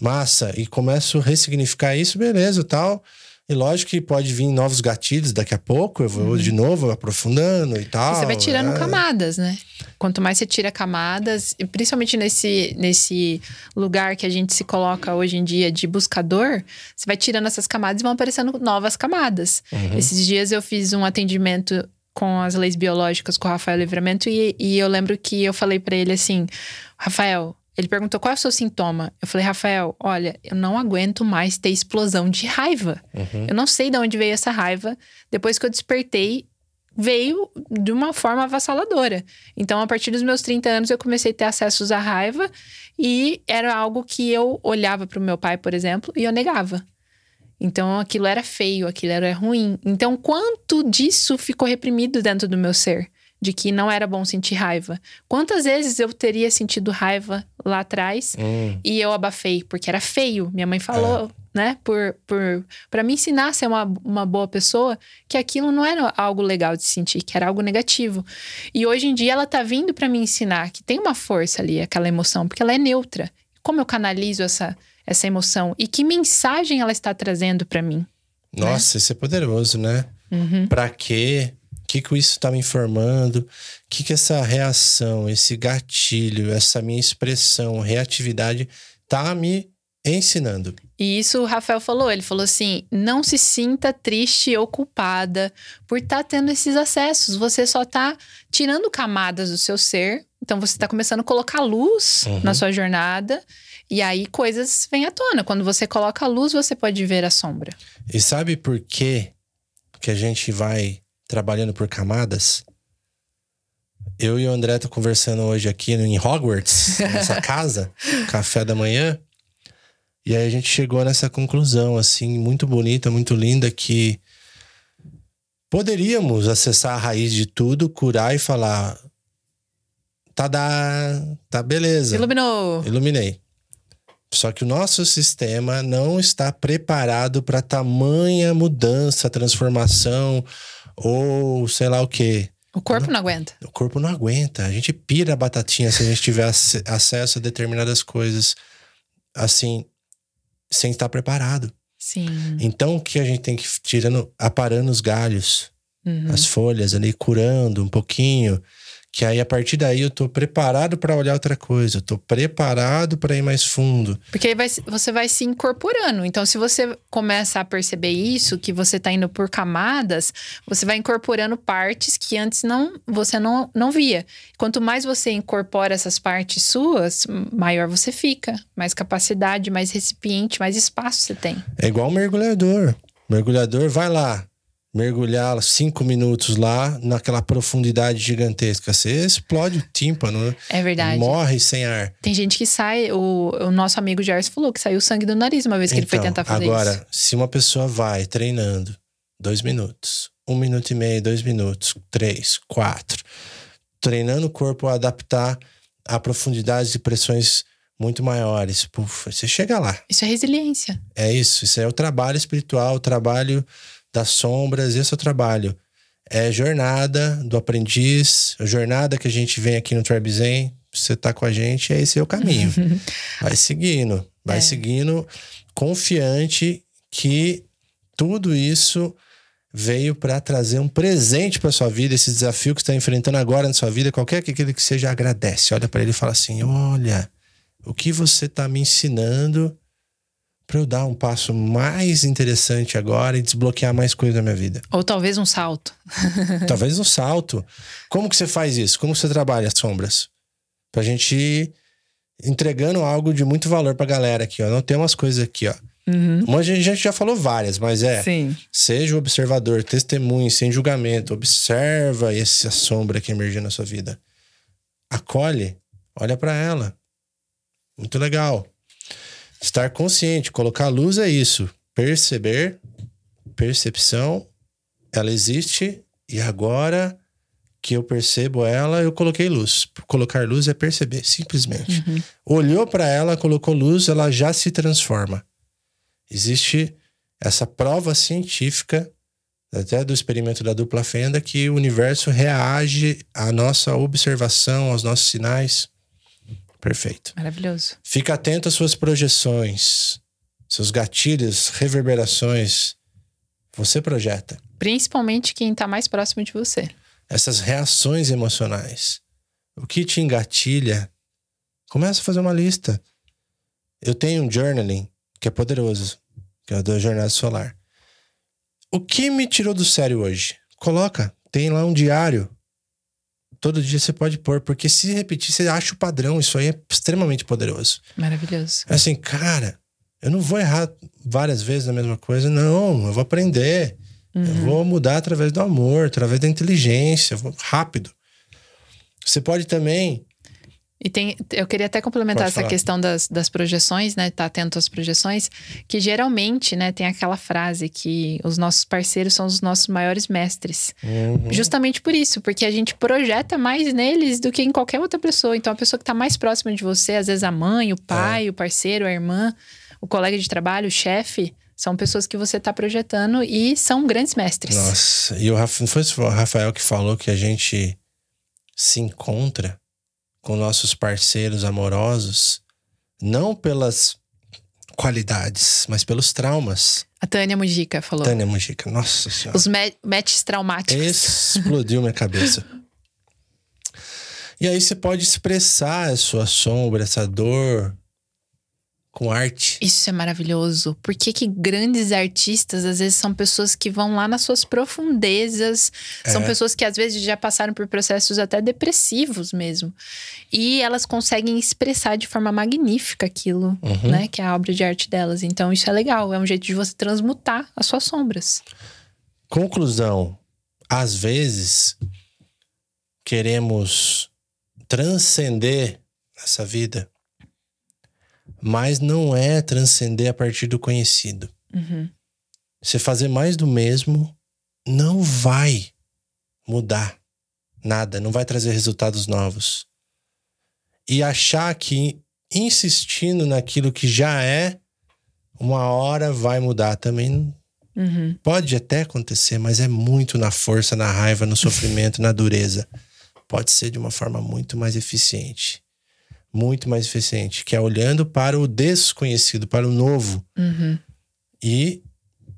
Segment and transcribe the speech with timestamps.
[0.00, 3.02] massa, e começo a ressignificar isso, beleza, tal.
[3.46, 6.36] E lógico que pode vir novos gatilhos daqui a pouco, eu vou uhum.
[6.36, 8.14] de novo aprofundando e tal.
[8.14, 8.78] E você vai tirando é.
[8.78, 9.58] camadas, né?
[9.98, 13.42] Quanto mais você tira camadas, principalmente nesse, nesse
[13.76, 16.62] lugar que a gente se coloca hoje em dia de buscador,
[16.96, 19.62] você vai tirando essas camadas e vão aparecendo novas camadas.
[19.70, 19.98] Uhum.
[19.98, 24.56] Esses dias eu fiz um atendimento com as leis biológicas com o Rafael Livramento e,
[24.58, 26.46] e eu lembro que eu falei para ele assim:
[26.96, 29.12] Rafael, ele perguntou qual é o seu sintoma.
[29.20, 33.02] Eu falei, Rafael, olha, eu não aguento mais ter explosão de raiva.
[33.12, 33.46] Uhum.
[33.48, 34.96] Eu não sei de onde veio essa raiva.
[35.30, 36.46] Depois que eu despertei,
[36.96, 39.24] veio de uma forma avassaladora.
[39.56, 42.48] Então, a partir dos meus 30 anos, eu comecei a ter acessos à raiva
[42.98, 46.84] e era algo que eu olhava para o meu pai, por exemplo, e eu negava.
[47.60, 49.78] Então, aquilo era feio, aquilo era ruim.
[49.84, 53.10] Então, quanto disso ficou reprimido dentro do meu ser?
[53.40, 54.98] De que não era bom sentir raiva.
[55.28, 58.78] Quantas vezes eu teria sentido raiva lá atrás Hum.
[58.82, 60.50] e eu abafei, porque era feio.
[60.54, 64.98] Minha mãe falou, né, por, por, para me ensinar a ser uma, uma boa pessoa,
[65.28, 68.24] que aquilo não era algo legal de sentir, que era algo negativo.
[68.74, 71.80] E hoje em dia ela tá vindo para me ensinar que tem uma força ali,
[71.80, 73.30] aquela emoção, porque ela é neutra.
[73.62, 74.76] Como eu canalizo essa,
[75.06, 78.06] essa emoção e que mensagem ela está trazendo para mim?
[78.56, 80.06] Nossa, isso é poderoso, né?
[80.30, 80.66] Uhum.
[80.66, 81.52] Pra quê?
[81.84, 83.40] O que, que isso tá me informando?
[83.40, 83.46] O
[83.88, 88.68] que, que essa reação, esse gatilho, essa minha expressão, reatividade
[89.08, 89.70] tá me
[90.04, 90.74] ensinando?
[90.98, 92.10] E isso o Rafael falou.
[92.10, 95.52] Ele falou assim: não se sinta triste ou culpada
[95.86, 97.36] por estar tendo esses acessos.
[97.36, 98.16] Você só tá
[98.50, 100.26] tirando camadas do seu ser.
[100.42, 102.40] Então você tá começando a colocar luz Uhum.
[102.42, 103.42] na sua jornada.
[103.90, 105.44] E aí coisas vêm à tona.
[105.44, 107.72] Quando você coloca a luz, você pode ver a sombra.
[108.12, 109.32] E sabe por quê
[110.00, 112.64] que a gente vai trabalhando por camadas?
[114.18, 117.92] Eu e o André tô conversando hoje aqui em Hogwarts, nessa casa,
[118.30, 119.18] café da manhã.
[120.26, 124.20] E aí a gente chegou nessa conclusão, assim, muito bonita, muito linda, que
[125.68, 128.98] poderíamos acessar a raiz de tudo, curar e falar.
[130.34, 132.16] Tá, dá, tá beleza.
[132.16, 132.84] Iluminou.
[132.84, 133.40] Iluminei.
[134.32, 140.44] Só que o nosso sistema não está preparado para tamanha mudança, transformação
[140.96, 142.48] ou sei lá o quê.
[142.74, 143.52] O corpo não aguenta.
[143.64, 144.64] O corpo não aguenta.
[144.66, 148.54] A gente pira a batatinha se a gente tiver ac- acesso a determinadas coisas
[149.34, 149.84] assim,
[150.70, 151.72] sem estar preparado.
[151.98, 152.26] Sim.
[152.60, 155.70] Então, o que a gente tem que ir tirando, aparando os galhos,
[156.04, 156.30] Uhum.
[156.32, 158.62] as folhas ali, curando um pouquinho.
[159.14, 161.98] Que aí, a partir daí, eu tô preparado para olhar outra coisa.
[161.98, 164.18] Eu tô preparado para ir mais fundo.
[164.32, 166.24] Porque aí vai, você vai se incorporando.
[166.24, 170.32] Então, se você começa a perceber isso, que você tá indo por camadas,
[170.66, 174.26] você vai incorporando partes que antes não você não, não via.
[174.58, 178.56] Quanto mais você incorpora essas partes suas, maior você fica.
[178.74, 181.62] Mais capacidade, mais recipiente, mais espaço você tem.
[181.78, 182.92] É igual um mergulhador.
[183.30, 184.44] Mergulhador vai lá,
[184.94, 188.92] mergulhar cinco minutos lá naquela profundidade gigantesca.
[188.92, 190.56] Você explode o tímpano, né?
[190.70, 191.18] É verdade.
[191.18, 192.12] morre sem ar.
[192.22, 195.66] Tem gente que sai, o, o nosso amigo Gerson falou que saiu sangue do nariz
[195.66, 197.04] uma vez que ele foi Então, tentar fazer agora, isso.
[197.10, 198.96] se uma pessoa vai treinando
[199.40, 203.22] dois minutos, um minuto e meio, dois minutos, três, quatro,
[204.00, 205.58] treinando o corpo a adaptar
[206.06, 207.64] a profundidades e pressões
[207.98, 209.98] muito maiores, puf, você chega lá.
[210.08, 211.00] Isso é resiliência.
[211.16, 213.64] É isso, isso é o trabalho espiritual, o trabalho
[214.14, 215.76] das sombras, esse é o trabalho.
[216.30, 221.14] É jornada do aprendiz, a jornada que a gente vem aqui no Tribe Zen, você
[221.16, 222.72] tá com a gente, é esse é o caminho.
[223.42, 224.60] vai seguindo, vai É.
[224.60, 225.26] seguindo,
[225.74, 227.64] confiante que
[228.16, 229.14] tudo isso
[229.72, 233.66] veio para trazer um presente para sua vida, esse desafio que você está enfrentando agora
[233.66, 235.74] na sua vida, qualquer que aquele que seja, agradece.
[235.74, 237.28] Olha para ele e fala assim: Olha,
[237.84, 239.76] o que você está me ensinando
[240.66, 244.80] para eu dar um passo mais interessante agora e desbloquear mais coisas na minha vida.
[244.90, 245.94] Ou talvez um salto.
[246.66, 247.64] Talvez um salto.
[248.08, 248.98] Como que você faz isso?
[248.98, 250.28] Como você trabalha as sombras?
[250.90, 251.72] Pra gente ir
[252.42, 254.68] entregando algo de muito valor pra galera aqui, ó.
[254.68, 255.74] Não tem umas coisas aqui, ó.
[256.06, 256.44] Uhum.
[256.46, 258.22] Uma a gente já falou várias, mas é.
[258.22, 258.56] Sim.
[258.70, 261.32] Seja o observador, testemunhe, sem julgamento.
[261.32, 264.18] Observa essa sombra que emergiu na sua vida.
[265.10, 265.76] Acolhe,
[266.18, 266.94] olha pra ela.
[267.98, 268.66] Muito legal.
[269.64, 271.70] Estar consciente, colocar luz é isso.
[271.94, 272.78] Perceber,
[273.56, 274.46] percepção,
[275.10, 277.18] ela existe e agora
[277.80, 279.88] que eu percebo ela, eu coloquei luz.
[280.06, 282.04] Colocar luz é perceber, simplesmente.
[282.06, 282.22] Uhum.
[282.44, 285.42] Olhou para ela, colocou luz, ela já se transforma.
[286.30, 286.94] Existe
[287.42, 289.10] essa prova científica,
[289.72, 295.30] até do experimento da dupla fenda, que o universo reage à nossa observação, aos nossos
[295.30, 295.88] sinais.
[296.84, 297.32] Perfeito.
[297.34, 297.96] Maravilhoso.
[298.04, 300.20] Fica atento às suas projeções,
[300.68, 302.94] seus gatilhos, reverberações.
[303.74, 306.88] Você projeta Principalmente quem tá mais próximo de você.
[307.28, 309.22] essas reações emocionais.
[309.76, 311.10] O que te engatilha?
[311.88, 313.02] Começa a fazer uma lista.
[314.02, 315.08] Eu tenho um journaling
[315.40, 316.18] que é poderoso,
[316.66, 317.74] que é o da jornada solar.
[318.92, 320.56] O que me tirou do sério hoje?
[320.76, 322.48] Coloca, tem lá um diário.
[323.64, 326.38] Todo dia você pode pôr, porque se repetir, você acha o padrão.
[326.38, 328.02] Isso aí é extremamente poderoso.
[328.14, 328.84] Maravilhoso.
[328.86, 329.78] É assim, cara,
[330.20, 330.86] eu não vou errar
[331.24, 333.96] várias vezes na mesma coisa, não, eu vou aprender.
[334.34, 334.44] Uhum.
[334.44, 338.10] Eu vou mudar através do amor, através da inteligência, rápido.
[339.24, 340.26] Você pode também
[341.04, 344.30] e tem, eu queria até complementar essa questão das, das projeções, né?
[344.30, 345.50] Tá atento às projeções,
[345.86, 350.94] que geralmente, né, tem aquela frase que os nossos parceiros são os nossos maiores mestres.
[351.02, 351.52] Uhum.
[351.52, 355.54] Justamente por isso, porque a gente projeta mais neles do que em qualquer outra pessoa.
[355.54, 358.46] Então, a pessoa que tá mais próxima de você, às vezes a mãe, o pai,
[358.46, 358.50] é.
[358.50, 359.54] o parceiro, a irmã,
[360.00, 364.34] o colega de trabalho, o chefe, são pessoas que você está projetando e são grandes
[364.34, 364.74] mestres.
[364.74, 367.98] Nossa, e o Rafa, não foi o Rafael que falou que a gente
[368.74, 369.78] se encontra
[370.44, 372.60] com nossos parceiros amorosos,
[373.20, 374.16] não pelas
[374.94, 377.06] qualidades, mas pelos traumas.
[377.20, 378.24] A Tânia Mujica falou.
[378.24, 379.56] Tânia Mujica, nossa senhora.
[379.56, 379.66] Os
[380.04, 381.56] matches traumáticos.
[381.56, 382.64] Explodiu minha cabeça.
[384.60, 387.94] E aí você pode expressar a sua sombra, essa dor,
[389.14, 389.78] com arte.
[389.80, 390.96] Isso é maravilhoso.
[391.00, 395.92] Por que, que grandes artistas, às vezes, são pessoas que vão lá nas suas profundezas,
[396.24, 396.30] é.
[396.30, 399.94] são pessoas que às vezes já passaram por processos até depressivos mesmo.
[400.52, 404.10] E elas conseguem expressar de forma magnífica aquilo, uhum.
[404.10, 404.26] né?
[404.26, 405.44] Que é a obra de arte delas.
[405.44, 406.34] Então, isso é legal.
[406.34, 408.62] É um jeito de você transmutar as suas sombras.
[409.48, 410.36] Conclusão:
[410.90, 411.96] às vezes
[413.24, 414.28] queremos
[414.88, 416.00] transcender
[416.36, 417.08] essa vida
[418.64, 421.50] mas não é transcender a partir do conhecido.
[421.74, 422.08] Uhum.
[422.82, 424.34] Você fazer mais do mesmo
[424.88, 425.90] não vai
[426.66, 427.18] mudar
[427.84, 429.86] nada, não vai trazer resultados novos.
[431.06, 432.18] E achar que
[432.50, 434.80] insistindo naquilo que já é,
[435.60, 437.54] uma hora vai mudar também.
[437.94, 438.34] Uhum.
[438.42, 442.88] Pode até acontecer, mas é muito na força, na raiva, no sofrimento, na dureza.
[443.46, 445.83] Pode ser de uma forma muito mais eficiente
[446.54, 450.46] muito mais eficiente, que é olhando para o desconhecido, para o novo.
[450.56, 450.96] Uhum.
[451.60, 452.02] E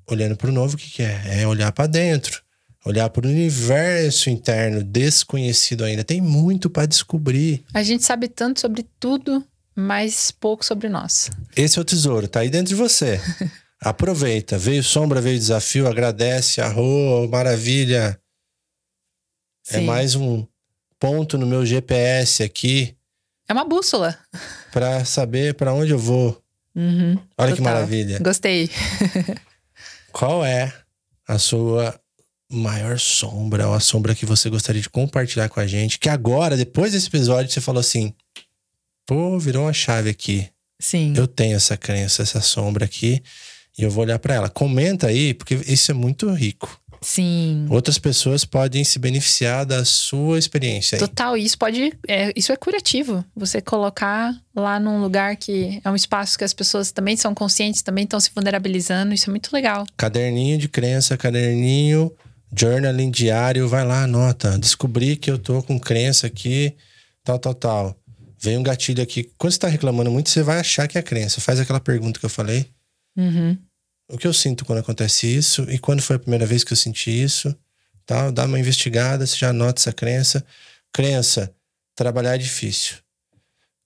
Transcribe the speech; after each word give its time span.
olhando 0.07 0.37
para 0.37 0.51
o 0.51 0.53
novo, 0.53 0.75
o 0.75 0.79
que, 0.79 0.91
que 0.91 1.03
é? 1.03 1.41
É 1.41 1.47
olhar 1.47 1.73
para 1.73 1.87
dentro, 1.87 2.43
olhar 2.85 3.09
para 3.09 3.27
o 3.27 3.31
universo 3.31 4.29
interno 4.29 4.85
desconhecido 4.85 5.83
ainda. 5.83 6.05
Tem 6.05 6.21
muito 6.21 6.69
para 6.69 6.87
descobrir. 6.87 7.65
A 7.73 7.83
gente 7.83 8.05
sabe 8.05 8.29
tanto 8.29 8.61
sobre 8.61 8.85
tudo, 9.01 9.43
mas 9.75 10.31
pouco 10.31 10.65
sobre 10.65 10.91
nós. 10.91 11.31
Esse 11.57 11.79
é 11.79 11.83
o 11.83 11.85
tesouro, 11.85 12.29
tá 12.29 12.41
aí 12.41 12.51
dentro 12.51 12.69
de 12.69 12.75
você. 12.75 13.19
Aproveita. 13.81 14.59
Veio 14.59 14.83
sombra, 14.83 15.21
veio 15.21 15.39
desafio, 15.39 15.87
agradece, 15.87 16.61
arro, 16.61 17.29
maravilha. 17.29 18.19
É 19.69 19.79
Sim. 19.79 19.79
É 19.79 19.81
mais 19.81 20.15
um 20.15 20.47
ponto 20.99 21.37
no 21.37 21.47
meu 21.47 21.65
GPS 21.65 22.43
aqui 22.43 22.97
é 23.49 23.53
uma 23.53 23.65
bússola. 23.65 24.19
Para 24.73 25.05
saber 25.05 25.55
para 25.55 25.73
onde 25.73 25.93
eu 25.93 25.99
vou. 25.99 26.43
Uhum, 26.75 27.13
Olha 27.39 27.51
total. 27.51 27.55
que 27.57 27.63
maravilha. 27.63 28.19
Gostei. 28.19 28.71
Qual 30.13 30.45
é 30.45 30.73
a 31.27 31.39
sua 31.39 31.99
maior 32.51 32.99
sombra 32.99 33.67
ou 33.67 33.75
a 33.75 33.81
sombra 33.81 34.15
que 34.15 34.27
você 34.27 34.49
gostaria 34.49 34.81
de 34.83 34.91
compartilhar 34.91 35.49
com 35.49 35.61
a 35.61 35.67
gente? 35.67 35.99
Que 35.99 36.09
agora, 36.09 36.57
depois 36.57 36.93
desse 36.93 37.09
episódio, 37.09 37.51
você 37.51 37.61
falou 37.61 37.81
assim: 37.81 38.13
pô, 39.07 39.39
virou 39.39 39.65
uma 39.65 39.73
chave 39.73 40.11
aqui. 40.11 40.49
Sim. 40.79 41.15
Eu 41.17 41.27
tenho 41.27 41.57
essa 41.57 41.77
crença, 41.77 42.23
essa 42.23 42.41
sombra 42.41 42.85
aqui, 42.85 43.23
e 43.79 43.83
eu 43.83 43.91
vou 43.91 44.05
olhar 44.05 44.19
para 44.19 44.35
ela. 44.35 44.51
Comenta 44.51 45.07
aí, 45.07 45.33
porque 45.33 45.55
isso 45.67 45.91
é 45.91 45.95
muito 45.95 46.31
rico. 46.33 46.81
Sim. 47.07 47.67
Outras 47.71 48.01
pessoas 48.01 48.45
podem 48.45 48.83
se 48.83 48.99
beneficiar 48.99 49.65
da 49.65 49.85
sua 49.85 50.41
experiência. 50.41 50.97
Aí. 50.97 50.99
Total, 50.99 51.37
isso 51.37 51.57
pode. 51.57 51.93
É, 52.09 52.33
isso 52.35 52.51
é 52.51 52.57
curativo. 52.57 53.25
Você 53.37 53.61
colocar 53.61 54.35
lá 54.53 54.81
num 54.81 55.01
lugar 55.01 55.37
que 55.37 55.81
é 55.85 55.89
um 55.89 55.95
espaço 55.95 56.37
que 56.37 56.43
as 56.43 56.53
pessoas 56.53 56.91
também 56.91 57.17
são 57.17 57.33
conscientes, 57.33 57.81
também 57.81 58.03
estão 58.03 58.19
se 58.19 58.33
vulnerabilizando. 58.35 59.15
Isso 59.15 59.31
é 59.31 59.33
muito 59.33 59.53
legal. 59.53 59.87
Caderninho 59.97 60.59
de 60.59 60.69
crença, 60.69 61.17
caderninho, 61.17 62.13
journaling 62.53 63.13
diário, 63.13 63.69
vai 63.69 63.85
lá, 63.85 64.03
anota. 64.03 64.59
Descobri 64.59 65.15
que 65.15 65.31
eu 65.31 65.39
tô 65.39 65.63
com 65.63 65.79
crença 65.79 66.27
aqui, 66.27 66.75
tal, 67.23 67.39
tal, 67.39 67.55
tal. 67.55 67.97
Vem 68.37 68.59
um 68.59 68.65
gatilho 68.65 69.01
aqui. 69.01 69.31
Quando 69.39 69.53
você 69.53 69.61
tá 69.61 69.69
reclamando 69.69 70.11
muito, 70.11 70.29
você 70.29 70.43
vai 70.43 70.59
achar 70.59 70.89
que 70.89 70.99
é 70.99 71.03
crença. 71.03 71.41
Faz 71.41 71.61
aquela 71.61 71.79
pergunta 71.79 72.19
que 72.19 72.27
eu 72.27 72.31
falei. 72.31 72.67
Uhum 73.17 73.57
o 74.09 74.17
que 74.17 74.27
eu 74.27 74.33
sinto 74.33 74.65
quando 74.65 74.79
acontece 74.79 75.27
isso 75.27 75.67
e 75.71 75.79
quando 75.79 76.03
foi 76.03 76.17
a 76.17 76.19
primeira 76.19 76.47
vez 76.47 76.63
que 76.63 76.73
eu 76.73 76.77
senti 76.77 77.11
isso, 77.11 77.57
tal, 78.05 78.31
dá 78.31 78.45
uma 78.45 78.59
investigada, 78.59 79.27
você 79.27 79.37
já 79.37 79.51
anota 79.51 79.81
essa 79.81 79.93
crença. 79.93 80.45
Crença, 80.93 81.53
trabalhar 81.95 82.37
é 82.37 82.39
difícil. 82.39 82.97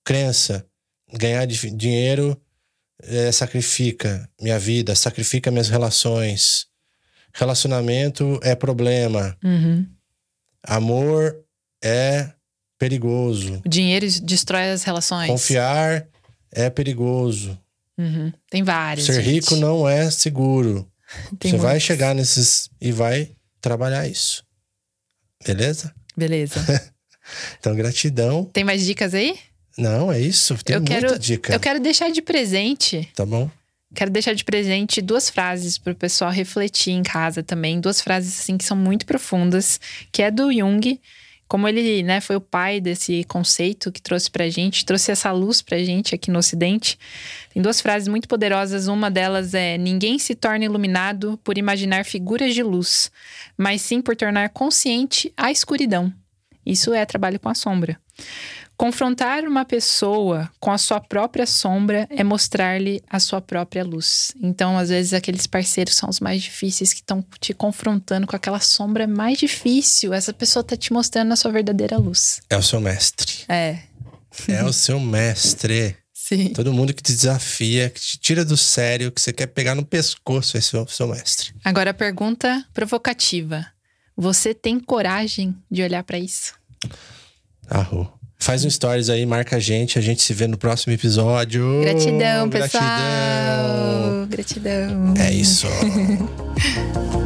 Crença, 0.04 0.66
ganhar 1.12 1.46
dinheiro 1.46 2.40
é, 3.02 3.32
sacrifica 3.32 4.28
minha 4.40 4.58
vida, 4.58 4.94
sacrifica 4.94 5.50
minhas 5.50 5.68
relações. 5.68 6.66
Relacionamento 7.32 8.38
é 8.42 8.54
problema. 8.54 9.36
Uhum. 9.42 9.86
Amor 10.62 11.36
é 11.82 12.30
perigoso. 12.78 13.62
O 13.64 13.68
dinheiro 13.68 14.06
destrói 14.22 14.70
as 14.70 14.82
relações. 14.82 15.30
Confiar 15.30 16.06
é 16.50 16.68
perigoso. 16.68 17.58
Uhum. 18.00 18.32
Tem 18.48 18.62
vários. 18.62 19.04
Ser 19.04 19.22
gente. 19.22 19.26
rico 19.26 19.56
não 19.56 19.86
é 19.86 20.10
seguro. 20.10 20.90
Tem 21.38 21.50
Você 21.50 21.56
muitos. 21.56 21.62
vai 21.62 21.78
chegar 21.78 22.14
nesses 22.14 22.70
e 22.80 22.90
vai 22.90 23.30
trabalhar 23.60 24.08
isso. 24.08 24.42
Beleza? 25.46 25.94
Beleza. 26.16 26.54
então, 27.60 27.74
gratidão. 27.76 28.44
Tem 28.46 28.64
mais 28.64 28.86
dicas 28.86 29.12
aí? 29.12 29.38
Não, 29.76 30.10
é 30.10 30.18
isso. 30.18 30.56
Tem 30.64 30.76
eu 30.76 30.80
muita 30.80 30.94
quero, 30.94 31.18
dica. 31.18 31.52
Eu 31.52 31.60
quero 31.60 31.78
deixar 31.78 32.10
de 32.10 32.22
presente. 32.22 33.06
Tá 33.14 33.26
bom. 33.26 33.50
Quero 33.94 34.10
deixar 34.10 34.34
de 34.34 34.44
presente 34.44 35.02
duas 35.02 35.28
frases 35.28 35.76
para 35.76 35.92
o 35.92 35.96
pessoal 35.96 36.30
refletir 36.30 36.92
em 36.92 37.02
casa 37.02 37.42
também. 37.42 37.80
Duas 37.80 38.00
frases 38.00 38.40
assim 38.40 38.56
que 38.56 38.64
são 38.64 38.76
muito 38.76 39.04
profundas, 39.04 39.78
que 40.12 40.22
é 40.22 40.30
do 40.30 40.50
Jung 40.52 40.98
como 41.50 41.66
ele 41.66 42.04
né, 42.04 42.20
foi 42.20 42.36
o 42.36 42.40
pai 42.40 42.80
desse 42.80 43.24
conceito 43.24 43.90
que 43.90 44.00
trouxe 44.00 44.30
pra 44.30 44.48
gente, 44.48 44.84
trouxe 44.84 45.10
essa 45.10 45.32
luz 45.32 45.60
pra 45.60 45.78
gente 45.78 46.14
aqui 46.14 46.30
no 46.30 46.38
Ocidente, 46.38 46.96
tem 47.52 47.60
duas 47.60 47.80
frases 47.80 48.06
muito 48.06 48.28
poderosas. 48.28 48.86
Uma 48.86 49.10
delas 49.10 49.52
é: 49.52 49.76
Ninguém 49.76 50.16
se 50.16 50.36
torna 50.36 50.64
iluminado 50.64 51.40
por 51.42 51.58
imaginar 51.58 52.04
figuras 52.04 52.54
de 52.54 52.62
luz, 52.62 53.10
mas 53.58 53.82
sim 53.82 54.00
por 54.00 54.14
tornar 54.14 54.50
consciente 54.50 55.32
a 55.36 55.50
escuridão. 55.50 56.12
Isso 56.64 56.94
é 56.94 57.04
trabalho 57.04 57.40
com 57.40 57.48
a 57.48 57.54
sombra. 57.54 57.98
Confrontar 58.80 59.44
uma 59.44 59.62
pessoa 59.62 60.50
com 60.58 60.70
a 60.70 60.78
sua 60.78 61.02
própria 61.02 61.44
sombra 61.44 62.08
é 62.08 62.24
mostrar-lhe 62.24 63.02
a 63.10 63.20
sua 63.20 63.38
própria 63.38 63.84
luz. 63.84 64.32
Então, 64.40 64.78
às 64.78 64.88
vezes, 64.88 65.12
aqueles 65.12 65.46
parceiros 65.46 65.94
são 65.94 66.08
os 66.08 66.18
mais 66.18 66.42
difíceis 66.42 66.94
que 66.94 67.00
estão 67.00 67.22
te 67.38 67.52
confrontando 67.52 68.26
com 68.26 68.34
aquela 68.34 68.58
sombra 68.58 69.06
mais 69.06 69.36
difícil. 69.36 70.14
Essa 70.14 70.32
pessoa 70.32 70.62
está 70.62 70.78
te 70.78 70.94
mostrando 70.94 71.30
a 71.30 71.36
sua 71.36 71.52
verdadeira 71.52 71.98
luz. 71.98 72.40
É 72.48 72.56
o 72.56 72.62
seu 72.62 72.80
mestre. 72.80 73.44
É. 73.50 73.80
É 74.48 74.64
o 74.64 74.72
seu 74.72 74.98
mestre. 74.98 75.94
Sim. 76.14 76.48
Todo 76.54 76.72
mundo 76.72 76.94
que 76.94 77.02
te 77.02 77.12
desafia, 77.12 77.90
que 77.90 78.00
te 78.00 78.18
tira 78.18 78.46
do 78.46 78.56
sério, 78.56 79.12
que 79.12 79.20
você 79.20 79.30
quer 79.30 79.48
pegar 79.48 79.74
no 79.74 79.84
pescoço, 79.84 80.56
esse 80.56 80.74
é 80.74 80.80
o 80.80 80.88
seu 80.88 81.06
mestre. 81.06 81.52
Agora, 81.62 81.90
a 81.90 81.94
pergunta 81.94 82.64
provocativa: 82.72 83.66
Você 84.16 84.54
tem 84.54 84.80
coragem 84.80 85.54
de 85.70 85.82
olhar 85.82 86.02
para 86.02 86.18
isso? 86.18 86.54
Arro. 87.68 88.18
Faz 88.42 88.64
um 88.64 88.70
stories 88.70 89.10
aí, 89.10 89.26
marca 89.26 89.56
a 89.56 89.60
gente. 89.60 89.98
A 89.98 90.02
gente 90.02 90.22
se 90.22 90.32
vê 90.32 90.46
no 90.46 90.56
próximo 90.56 90.94
episódio. 90.94 91.82
Gratidão, 91.82 92.48
pessoal. 92.48 92.84
Gratidão. 94.26 94.26
Gratidão. 94.30 95.14
É 95.18 95.30
isso. 95.30 95.66